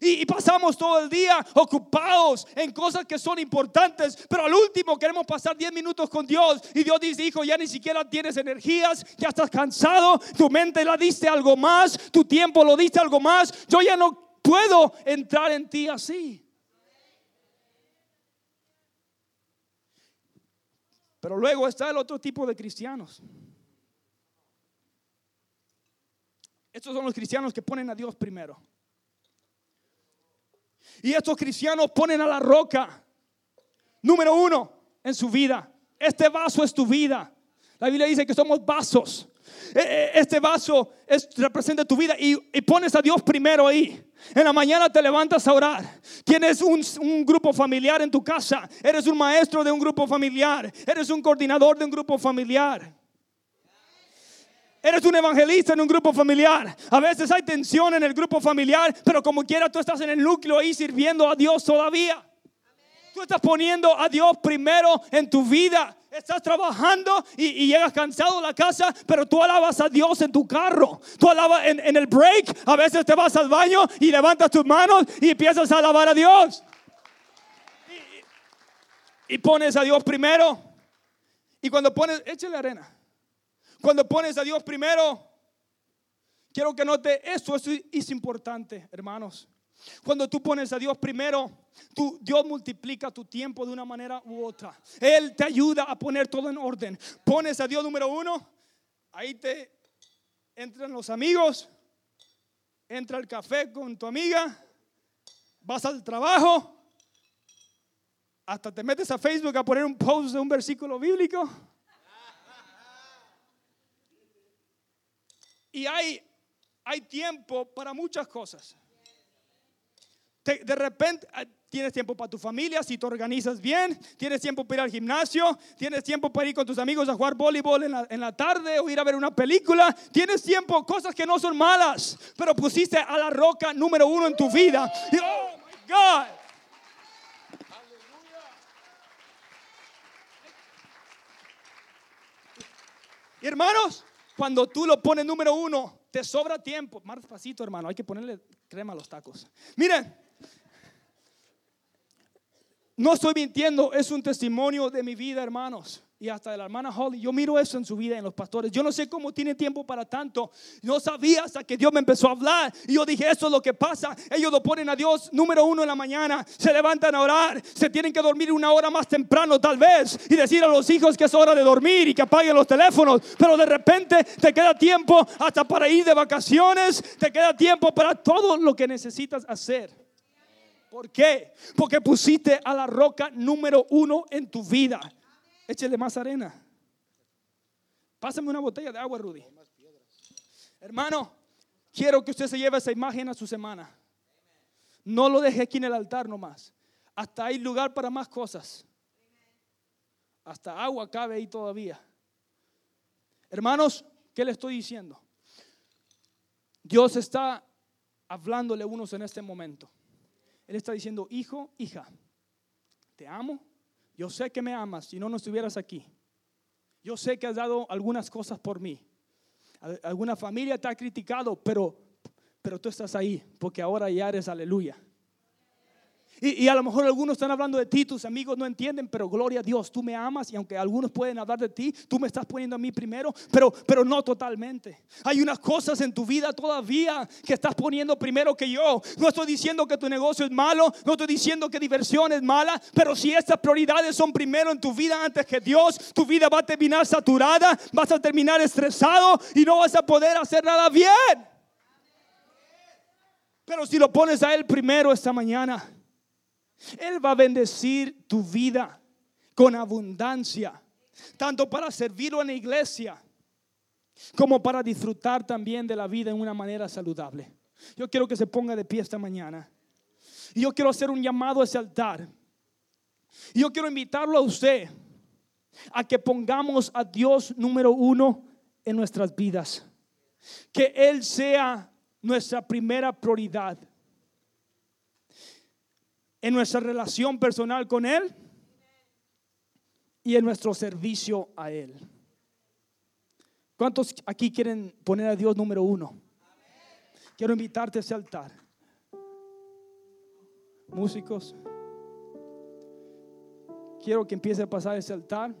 Y, 0.00 0.24
pasamos 0.24 0.78
todo 0.78 1.00
el 1.00 1.10
día 1.10 1.44
ocupados 1.54 2.46
en 2.54 2.72
cosas 2.72 3.04
que 3.04 3.18
son 3.18 3.38
importantes, 3.38 4.16
pero 4.28 4.46
al 4.46 4.54
último 4.54 4.98
queremos 4.98 5.26
pasar 5.26 5.54
10 5.56 5.72
minutos 5.74 6.08
con 6.08 6.26
Dios. 6.26 6.62
Y 6.74 6.82
Dios 6.82 6.98
dice, 6.98 7.22
hijo, 7.22 7.44
ya 7.44 7.58
ni 7.58 7.66
siquiera 7.66 8.08
tienes 8.08 8.36
energías, 8.38 9.04
ya 9.18 9.28
estás 9.28 9.50
cansado, 9.50 10.18
tu 10.38 10.48
mente 10.48 10.84
la 10.84 10.96
diste 10.96 11.28
algo 11.28 11.54
más, 11.54 12.10
tu 12.10 12.24
tiempo 12.24 12.64
lo 12.64 12.76
diste 12.76 12.98
algo 12.98 13.20
más. 13.20 13.66
Yo 13.68 13.82
ya 13.82 13.94
no 13.94 14.38
puedo 14.40 14.94
entrar 15.04 15.52
en 15.52 15.68
ti 15.68 15.88
así. 15.88 16.46
Pero 21.20 21.36
luego 21.36 21.68
está 21.68 21.90
el 21.90 21.98
otro 21.98 22.18
tipo 22.18 22.46
de 22.46 22.56
cristianos. 22.56 23.22
Estos 26.72 26.94
son 26.94 27.04
los 27.04 27.12
cristianos 27.12 27.52
que 27.52 27.60
ponen 27.60 27.90
a 27.90 27.94
Dios 27.94 28.16
primero. 28.16 28.69
Y 31.02 31.12
estos 31.12 31.36
cristianos 31.36 31.90
ponen 31.92 32.20
a 32.20 32.26
la 32.26 32.38
roca, 32.38 33.02
número 34.02 34.34
uno, 34.34 34.72
en 35.02 35.14
su 35.14 35.30
vida. 35.30 35.70
Este 35.98 36.28
vaso 36.28 36.62
es 36.62 36.72
tu 36.72 36.86
vida. 36.86 37.32
La 37.78 37.88
Biblia 37.88 38.06
dice 38.06 38.26
que 38.26 38.34
somos 38.34 38.64
vasos. 38.64 39.28
eh, 39.74 39.80
eh, 39.80 40.10
este 40.14 40.38
vaso 40.38 40.92
es, 41.06 41.28
representa 41.36 41.84
tu 41.84 41.96
vida 41.96 42.14
y, 42.18 42.36
pones 42.62 42.94
a 42.94 43.02
Dios 43.02 43.22
primero 43.22 43.66
ahí. 43.66 44.02
En 44.34 44.44
la 44.44 44.52
mañana 44.52 44.90
te 44.90 45.00
levantas 45.00 45.46
a 45.48 45.52
orar. 45.54 46.00
Tienes 46.24 46.60
un, 46.60 46.82
un, 47.00 47.24
grupo 47.24 47.52
familiar 47.52 48.02
en 48.02 48.10
tu 48.10 48.22
casa. 48.22 48.68
Eres 48.82 49.06
un 49.06 49.16
maestro 49.16 49.64
de 49.64 49.72
un 49.72 49.80
grupo 49.80 50.06
familiar. 50.06 50.70
Eres 50.86 51.08
un 51.08 51.22
coordinador 51.22 51.78
de 51.78 51.86
un 51.86 51.90
grupo 51.90 52.18
familiar. 52.18 52.99
Eres 54.82 55.04
un 55.04 55.14
evangelista 55.14 55.74
en 55.74 55.80
un 55.80 55.88
grupo 55.88 56.12
familiar. 56.12 56.74
A 56.90 57.00
veces 57.00 57.30
hay 57.30 57.42
tensión 57.42 57.92
en 57.94 58.02
el 58.02 58.14
grupo 58.14 58.40
familiar, 58.40 58.94
pero 59.04 59.22
como 59.22 59.44
quiera 59.44 59.70
tú 59.70 59.78
estás 59.78 60.00
en 60.00 60.10
el 60.10 60.18
núcleo 60.18 60.58
ahí 60.58 60.72
sirviendo 60.72 61.28
a 61.28 61.36
Dios 61.36 61.64
todavía. 61.64 62.24
Tú 63.12 63.20
estás 63.22 63.40
poniendo 63.40 63.98
a 63.98 64.08
Dios 64.08 64.38
primero 64.42 65.02
en 65.10 65.28
tu 65.28 65.44
vida. 65.44 65.94
Estás 66.10 66.42
trabajando 66.42 67.24
y, 67.36 67.66
llegas 67.66 67.92
cansado 67.92 68.38
a 68.38 68.42
la 68.42 68.54
casa, 68.54 68.92
pero 69.06 69.26
tú 69.26 69.42
alabas 69.42 69.80
a 69.80 69.88
Dios 69.88 70.20
en 70.22 70.32
tu 70.32 70.46
carro. 70.48 71.00
Tú 71.18 71.28
alabas 71.28 71.66
en, 71.66 71.96
el 71.96 72.06
break. 72.06 72.56
A 72.66 72.74
veces 72.74 73.04
te 73.04 73.14
vas 73.14 73.36
al 73.36 73.48
baño 73.48 73.82
y 74.00 74.10
levantas 74.10 74.50
tus 74.50 74.64
manos 74.64 75.04
y 75.20 75.30
empiezas 75.30 75.70
a 75.70 75.78
alabar 75.78 76.08
a 76.08 76.14
Dios. 76.14 76.64
Y, 79.28 79.34
y 79.34 79.38
pones 79.38 79.76
a 79.76 79.82
Dios 79.82 80.02
primero. 80.02 80.58
Y 81.60 81.68
cuando 81.68 81.92
pones, 81.92 82.22
échale 82.24 82.56
arena. 82.56 82.99
Cuando 83.80 84.06
pones 84.06 84.36
a 84.36 84.44
Dios 84.44 84.62
primero, 84.62 85.26
quiero 86.52 86.74
que 86.74 86.84
note 86.84 87.20
esto, 87.32 87.56
esto 87.56 87.70
es 87.90 88.10
importante, 88.10 88.88
hermanos. 88.92 89.48
Cuando 90.04 90.28
tú 90.28 90.42
pones 90.42 90.72
a 90.72 90.78
Dios 90.78 90.98
primero, 90.98 91.50
Dios 92.20 92.44
multiplica 92.44 93.10
tu 93.10 93.24
tiempo 93.24 93.64
de 93.64 93.72
una 93.72 93.84
manera 93.84 94.20
u 94.26 94.44
otra. 94.44 94.78
Él 95.00 95.34
te 95.34 95.44
ayuda 95.44 95.84
a 95.84 95.98
poner 95.98 96.28
todo 96.28 96.50
en 96.50 96.58
orden. 96.58 96.98
Pones 97.24 97.60
a 97.60 97.66
Dios 97.66 97.82
número 97.82 98.08
uno, 98.08 98.46
ahí 99.12 99.34
te 99.34 99.72
entran 100.54 100.92
los 100.92 101.08
amigos, 101.08 101.68
entra 102.88 103.18
el 103.18 103.26
café 103.26 103.72
con 103.72 103.96
tu 103.96 104.06
amiga, 104.06 104.58
vas 105.60 105.84
al 105.86 106.04
trabajo, 106.04 106.76
hasta 108.44 108.72
te 108.74 108.82
metes 108.82 109.10
a 109.10 109.16
Facebook 109.16 109.56
a 109.56 109.64
poner 109.64 109.84
un 109.84 109.96
post 109.96 110.34
de 110.34 110.40
un 110.40 110.48
versículo 110.48 110.98
bíblico. 110.98 111.48
Y 115.72 115.86
hay, 115.86 116.22
hay 116.84 117.00
tiempo 117.02 117.64
para 117.64 117.92
muchas 117.92 118.26
cosas. 118.26 118.76
de 120.44 120.74
repente 120.74 121.26
ah, 121.32 121.44
tienes 121.68 121.92
tiempo 121.92 122.16
para 122.16 122.28
tu 122.28 122.38
familia 122.38 122.82
si 122.82 122.98
te 122.98 123.06
organizas 123.06 123.60
bien, 123.60 123.98
tienes 124.16 124.40
tiempo 124.40 124.64
para 124.64 124.80
ir 124.80 124.84
al 124.84 124.90
gimnasio, 124.90 125.56
tienes 125.78 126.02
tiempo 126.02 126.32
para 126.32 126.48
ir 126.48 126.54
con 126.54 126.66
tus 126.66 126.78
amigos 126.78 127.08
a 127.08 127.14
jugar 127.14 127.34
voleibol 127.34 127.84
en 127.84 127.92
la, 127.92 128.06
en 128.10 128.20
la 128.20 128.36
tarde 128.36 128.80
o 128.80 128.90
ir 128.90 128.98
a 128.98 129.04
ver 129.04 129.14
una 129.14 129.34
película, 129.34 129.96
tienes 130.12 130.42
tiempo, 130.42 130.84
cosas 130.84 131.14
que 131.14 131.24
no 131.24 131.38
son 131.38 131.56
malas, 131.56 132.18
pero 132.36 132.54
pusiste 132.54 132.98
a 132.98 133.16
la 133.16 133.30
roca 133.30 133.72
número 133.72 134.08
uno 134.08 134.26
en 134.26 134.36
tu 134.36 134.50
vida. 134.50 134.92
Oh 135.12 135.58
my 135.58 135.92
God. 135.92 136.26
Hermanos, 143.42 144.04
cuando 144.40 144.66
tú 144.66 144.86
lo 144.86 145.02
pones 145.02 145.26
número 145.26 145.52
uno, 145.52 146.00
te 146.10 146.24
sobra 146.24 146.58
tiempo. 146.58 147.02
Más 147.04 147.18
despacito, 147.18 147.62
hermano. 147.62 147.88
Hay 147.88 147.94
que 147.94 148.02
ponerle 148.02 148.40
crema 148.68 148.94
a 148.94 148.96
los 148.96 149.06
tacos. 149.06 149.46
Miren, 149.76 150.16
no 152.96 153.12
estoy 153.12 153.34
mintiendo. 153.34 153.92
Es 153.92 154.10
un 154.10 154.22
testimonio 154.22 154.88
de 154.88 155.02
mi 155.02 155.14
vida, 155.14 155.42
hermanos 155.42 156.02
y 156.22 156.28
hasta 156.28 156.50
de 156.50 156.58
la 156.58 156.64
hermana 156.64 156.90
Holly. 156.90 157.18
Yo 157.18 157.32
miro 157.32 157.58
eso 157.58 157.78
en 157.78 157.84
su 157.86 157.96
vida, 157.96 158.18
en 158.18 158.24
los 158.24 158.34
pastores. 158.34 158.70
Yo 158.70 158.82
no 158.82 158.92
sé 158.92 159.08
cómo 159.08 159.32
tiene 159.32 159.54
tiempo 159.54 159.86
para 159.86 160.04
tanto. 160.04 160.50
No 160.82 161.00
sabía 161.00 161.44
hasta 161.44 161.64
que 161.64 161.78
Dios 161.78 161.90
me 161.94 162.00
empezó 162.00 162.28
a 162.28 162.32
hablar. 162.32 162.70
Y 162.86 162.92
yo 162.92 163.06
dije, 163.06 163.24
eso 163.30 163.46
es 163.46 163.52
lo 163.52 163.62
que 163.62 163.72
pasa. 163.72 164.14
Ellos 164.30 164.52
lo 164.52 164.62
ponen 164.62 164.90
a 164.90 164.94
Dios 164.94 165.30
número 165.32 165.64
uno 165.64 165.80
en 165.80 165.88
la 165.88 165.94
mañana. 165.94 166.46
Se 166.46 166.74
levantan 166.74 167.14
a 167.14 167.22
orar. 167.22 167.62
Se 167.64 167.88
tienen 167.88 168.12
que 168.12 168.20
dormir 168.20 168.52
una 168.52 168.70
hora 168.70 168.90
más 168.90 169.08
temprano 169.08 169.58
tal 169.58 169.78
vez. 169.78 170.20
Y 170.28 170.36
decir 170.36 170.62
a 170.62 170.68
los 170.68 170.90
hijos 170.90 171.16
que 171.16 171.24
es 171.24 171.32
hora 171.32 171.54
de 171.54 171.62
dormir 171.62 172.08
y 172.08 172.14
que 172.14 172.20
apaguen 172.20 172.54
los 172.54 172.66
teléfonos. 172.66 173.22
Pero 173.38 173.56
de 173.56 173.64
repente 173.64 174.22
te 174.22 174.52
queda 174.52 174.74
tiempo 174.74 175.26
hasta 175.38 175.64
para 175.64 175.88
ir 175.88 176.04
de 176.04 176.12
vacaciones. 176.12 177.02
Te 177.18 177.32
queda 177.32 177.56
tiempo 177.56 177.94
para 177.94 178.14
todo 178.14 178.58
lo 178.58 178.76
que 178.76 178.86
necesitas 178.86 179.46
hacer. 179.48 179.90
¿Por 180.90 181.08
qué? 181.08 181.54
Porque 181.76 181.98
pusiste 182.02 182.60
a 182.62 182.74
la 182.74 182.86
roca 182.86 183.30
número 183.32 183.86
uno 183.88 184.24
en 184.28 184.50
tu 184.50 184.62
vida. 184.62 185.00
Échele 185.70 185.96
más 185.96 186.16
arena. 186.16 186.52
Pásame 188.18 188.50
una 188.50 188.58
botella 188.58 188.90
de 188.90 188.98
agua, 188.98 189.18
Rudy. 189.18 189.44
Hermano, 190.80 191.32
quiero 191.92 192.24
que 192.24 192.32
usted 192.32 192.48
se 192.48 192.58
lleve 192.58 192.78
esa 192.78 192.90
imagen 192.90 193.28
a 193.28 193.34
su 193.34 193.46
semana. 193.46 193.88
No 195.04 195.28
lo 195.28 195.40
deje 195.40 195.62
aquí 195.62 195.76
en 195.76 195.84
el 195.84 195.94
altar 195.94 196.28
nomás. 196.28 196.74
Hasta 197.14 197.44
hay 197.44 197.58
lugar 197.58 197.94
para 197.94 198.10
más 198.10 198.26
cosas. 198.26 198.84
Hasta 200.42 200.76
agua 200.82 201.08
cabe 201.08 201.36
ahí 201.36 201.46
todavía. 201.46 202.04
Hermanos, 203.48 204.04
¿qué 204.34 204.44
le 204.44 204.50
estoy 204.50 204.74
diciendo? 204.74 205.22
Dios 206.82 207.14
está 207.14 207.64
hablándole 208.26 208.82
a 208.82 208.88
unos 208.88 209.12
en 209.12 209.22
este 209.22 209.40
momento. 209.40 209.88
Él 210.66 210.74
está 210.74 210.90
diciendo, 210.90 211.28
hijo, 211.30 211.70
hija, 211.78 212.08
te 213.14 213.28
amo, 213.28 213.69
yo 214.20 214.28
sé 214.28 214.52
que 214.52 214.60
me 214.60 214.74
amas, 214.74 215.06
si 215.06 215.18
no, 215.18 215.30
no 215.30 215.38
estuvieras 215.38 215.78
aquí. 215.78 216.04
Yo 217.02 217.16
sé 217.16 217.38
que 217.38 217.46
has 217.46 217.56
dado 217.56 217.90
algunas 217.90 218.30
cosas 218.30 218.58
por 218.58 218.78
mí. 218.78 219.00
Alguna 220.02 220.36
familia 220.36 220.76
te 220.76 220.88
ha 220.88 220.94
criticado, 220.94 221.56
pero, 221.56 221.96
pero 222.60 222.78
tú 222.78 222.90
estás 222.90 223.14
ahí, 223.14 223.42
porque 223.58 223.80
ahora 223.80 224.10
ya 224.10 224.28
eres 224.28 224.46
aleluya. 224.46 225.02
Y, 226.40 226.68
a 226.68 226.74
lo 226.74 226.82
mejor 226.82 227.04
algunos 227.04 227.34
están 227.34 227.50
hablando 227.50 227.76
de 227.76 227.84
ti, 227.84 228.04
tus 228.04 228.24
amigos 228.24 228.56
no 228.56 228.64
entienden, 228.64 229.08
pero 229.08 229.28
gloria 229.28 229.60
a 229.60 229.62
Dios, 229.62 229.92
tú 229.92 230.02
me 230.02 230.14
amas 230.14 230.50
y 230.52 230.56
aunque 230.56 230.76
algunos 230.76 231.10
pueden 231.10 231.38
hablar 231.38 231.58
de 231.58 231.68
ti, 231.68 231.92
tú 232.08 232.18
me 232.18 232.26
estás 232.26 232.46
poniendo 232.46 232.76
a 232.76 232.78
mí 232.78 232.90
primero, 232.90 233.34
pero, 233.50 233.70
pero 233.86 234.04
no 234.04 234.22
totalmente. 234.22 235.02
Hay 235.24 235.42
unas 235.42 235.58
cosas 235.58 236.00
en 236.00 236.12
tu 236.12 236.24
vida 236.24 236.52
todavía 236.52 237.28
que 237.44 237.52
estás 237.52 237.74
poniendo 237.74 238.18
primero 238.18 238.56
que 238.56 238.70
yo. 238.70 239.02
No 239.18 239.28
estoy 239.28 239.46
diciendo 239.46 239.86
que 239.86 239.98
tu 239.98 240.08
negocio 240.08 240.46
es 240.46 240.50
malo, 240.50 240.92
no 241.04 241.12
estoy 241.12 241.26
diciendo 241.26 241.68
que 241.68 241.78
diversión 241.78 242.32
es 242.32 242.42
mala, 242.42 242.80
pero 242.94 243.14
si 243.14 243.32
estas 243.32 243.58
prioridades 243.58 244.16
son 244.16 244.32
primero 244.32 244.70
en 244.70 244.80
tu 244.80 244.94
vida 244.94 245.22
antes 245.22 245.44
que 245.44 245.60
Dios, 245.60 246.12
tu 246.14 246.24
vida 246.24 246.48
va 246.48 246.60
a 246.60 246.66
terminar 246.66 247.04
saturada, 247.04 247.78
vas 247.92 248.10
a 248.12 248.18
terminar 248.18 248.60
estresado 248.62 249.38
y 249.54 249.62
no 249.62 249.78
vas 249.78 249.94
a 249.94 250.02
poder 250.02 250.36
hacer 250.38 250.64
nada 250.64 250.88
bien. 250.88 251.50
Pero 253.66 253.86
si 253.86 253.98
lo 253.98 254.10
pones 254.10 254.42
a 254.42 254.54
Él 254.54 254.64
primero 254.64 255.12
esta 255.12 255.32
mañana, 255.32 255.84
él 256.98 257.24
va 257.24 257.32
a 257.32 257.34
bendecir 257.34 258.26
tu 258.26 258.42
vida 258.42 259.00
con 259.54 259.74
abundancia, 259.74 260.80
tanto 261.36 261.68
para 261.68 261.90
servirlo 261.90 262.40
en 262.40 262.48
la 262.48 262.52
iglesia 262.54 263.22
como 264.36 264.62
para 264.62 264.82
disfrutar 264.82 265.46
también 265.46 265.86
de 265.86 265.96
la 265.96 266.06
vida 266.06 266.30
en 266.30 266.40
una 266.40 266.54
manera 266.54 266.88
saludable. 266.88 267.52
Yo 267.96 268.08
quiero 268.08 268.26
que 268.26 268.36
se 268.36 268.46
ponga 268.46 268.76
de 268.76 268.84
pie 268.84 269.00
esta 269.00 269.18
mañana. 269.18 269.70
Y 270.54 270.62
yo 270.62 270.72
quiero 270.72 270.90
hacer 270.90 271.10
un 271.10 271.22
llamado 271.22 271.60
a 271.60 271.64
ese 271.64 271.78
altar. 271.78 272.28
Y 273.54 273.60
yo 273.60 273.70
quiero 273.70 273.88
invitarlo 273.88 274.36
a 274.36 274.42
usted 274.42 274.88
a 275.92 276.04
que 276.04 276.18
pongamos 276.18 276.90
a 276.92 277.04
Dios 277.04 277.54
número 277.56 277.92
uno 277.92 278.44
en 278.84 278.96
nuestras 278.96 279.34
vidas. 279.34 279.86
Que 280.72 280.92
Él 280.94 281.22
sea 281.22 281.90
nuestra 282.20 282.66
primera 282.66 283.12
prioridad 283.12 283.78
en 286.42 286.54
nuestra 286.54 286.80
relación 286.80 287.38
personal 287.38 287.86
con 287.86 288.06
Él 288.06 288.34
y 290.22 290.36
en 290.36 290.44
nuestro 290.44 290.74
servicio 290.74 291.48
a 291.56 291.70
Él. 291.70 291.94
¿Cuántos 293.76 294.14
aquí 294.26 294.52
quieren 294.52 294.94
poner 295.04 295.28
a 295.28 295.36
Dios 295.36 295.56
número 295.56 295.82
uno? 295.82 296.20
Quiero 297.36 297.54
invitarte 297.54 297.98
a 297.98 298.00
ese 298.00 298.14
altar. 298.14 298.52
Músicos, 300.88 301.56
quiero 304.02 304.26
que 304.26 304.34
empiece 304.34 304.62
a 304.62 304.68
pasar 304.68 304.96
ese 304.96 305.12
altar. 305.12 305.54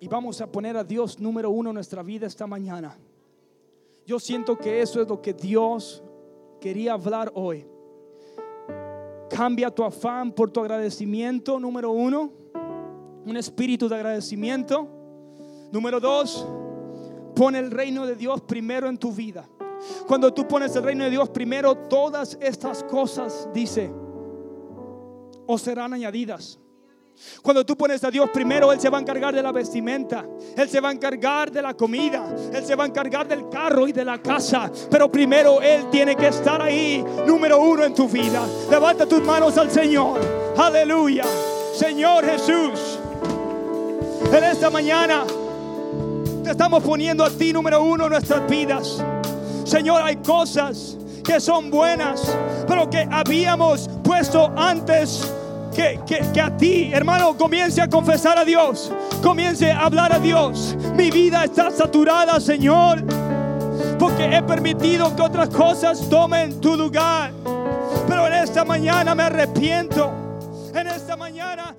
Y 0.00 0.08
vamos 0.08 0.40
a 0.40 0.50
poner 0.50 0.76
a 0.76 0.84
Dios 0.84 1.20
número 1.20 1.50
uno 1.50 1.70
en 1.70 1.74
nuestra 1.74 2.02
vida 2.02 2.26
esta 2.26 2.46
mañana. 2.46 2.98
Yo 4.04 4.18
siento 4.18 4.56
que 4.58 4.82
eso 4.82 5.00
es 5.00 5.08
lo 5.08 5.22
que 5.22 5.32
Dios 5.32 6.02
quería 6.60 6.92
hablar 6.92 7.30
hoy. 7.34 7.66
Cambia 9.28 9.70
tu 9.70 9.82
afán 9.84 10.32
por 10.32 10.50
tu 10.50 10.60
agradecimiento, 10.60 11.58
número 11.58 11.90
uno. 11.90 12.32
Un 13.24 13.36
espíritu 13.36 13.88
de 13.88 13.96
agradecimiento. 13.96 14.88
Número 15.72 15.98
dos, 16.00 16.46
pon 17.34 17.56
el 17.56 17.70
reino 17.70 18.06
de 18.06 18.14
Dios 18.14 18.40
primero 18.42 18.88
en 18.88 18.98
tu 18.98 19.12
vida. 19.12 19.48
Cuando 20.06 20.32
tú 20.32 20.46
pones 20.46 20.74
el 20.76 20.82
reino 20.82 21.04
de 21.04 21.10
Dios 21.10 21.28
primero, 21.30 21.74
todas 21.88 22.38
estas 22.40 22.82
cosas, 22.84 23.48
dice, 23.52 23.92
o 25.46 25.58
serán 25.58 25.92
añadidas. 25.92 26.58
Cuando 27.42 27.64
tú 27.64 27.76
pones 27.76 28.02
a 28.04 28.10
Dios 28.10 28.28
primero, 28.32 28.72
Él 28.72 28.80
se 28.80 28.88
va 28.88 28.98
a 28.98 29.00
encargar 29.00 29.34
de 29.34 29.42
la 29.42 29.52
vestimenta, 29.52 30.24
Él 30.56 30.68
se 30.68 30.80
va 30.80 30.90
a 30.90 30.92
encargar 30.92 31.50
de 31.50 31.62
la 31.62 31.74
comida, 31.74 32.26
Él 32.52 32.64
se 32.64 32.74
va 32.74 32.84
a 32.84 32.86
encargar 32.86 33.26
del 33.26 33.48
carro 33.48 33.86
y 33.88 33.92
de 33.92 34.04
la 34.04 34.20
casa. 34.20 34.70
Pero 34.90 35.10
primero 35.10 35.60
Él 35.60 35.88
tiene 35.90 36.16
que 36.16 36.28
estar 36.28 36.60
ahí, 36.60 37.04
número 37.26 37.60
uno 37.60 37.84
en 37.84 37.94
tu 37.94 38.08
vida. 38.08 38.42
Levanta 38.70 39.06
tus 39.06 39.22
manos 39.22 39.56
al 39.56 39.70
Señor. 39.70 40.20
Aleluya. 40.56 41.24
Señor 41.74 42.24
Jesús, 42.24 42.98
en 44.32 44.44
esta 44.44 44.70
mañana 44.70 45.24
te 46.42 46.50
estamos 46.50 46.82
poniendo 46.82 47.24
a 47.24 47.30
ti 47.30 47.52
número 47.52 47.82
uno 47.82 48.04
en 48.04 48.10
nuestras 48.10 48.48
vidas. 48.48 49.04
Señor, 49.64 50.00
hay 50.02 50.16
cosas 50.16 50.96
que 51.24 51.40
son 51.40 51.70
buenas, 51.70 52.22
pero 52.66 52.88
que 52.88 53.06
habíamos 53.10 53.90
puesto 54.02 54.52
antes 54.56 55.30
que, 55.76 56.40
a 56.40 56.56
ti, 56.56 56.90
hermano, 56.92 57.36
comience 57.36 57.80
a 57.80 57.88
confesar 57.88 58.38
a 58.38 58.44
Dios. 58.44 58.90
Comience 59.22 59.70
a 59.70 59.84
hablar 59.84 60.12
a 60.12 60.18
Dios. 60.18 60.76
Mi 60.94 61.10
vida 61.10 61.44
está 61.44 61.70
saturada, 61.70 62.40
Señor. 62.40 63.04
Porque 63.98 64.24
he 64.36 64.42
permitido 64.42 65.14
que 65.14 65.22
otras 65.22 65.50
cosas 65.50 66.08
tomen 66.08 66.60
tu 66.60 66.76
lugar. 66.76 67.32
Pero 68.08 68.26
en 68.26 68.34
esta 68.34 68.64
mañana 68.64 69.14
me 69.14 69.24
arrepiento. 69.24 70.10
En 70.74 70.86
esta 70.86 71.16
mañana. 71.16 71.74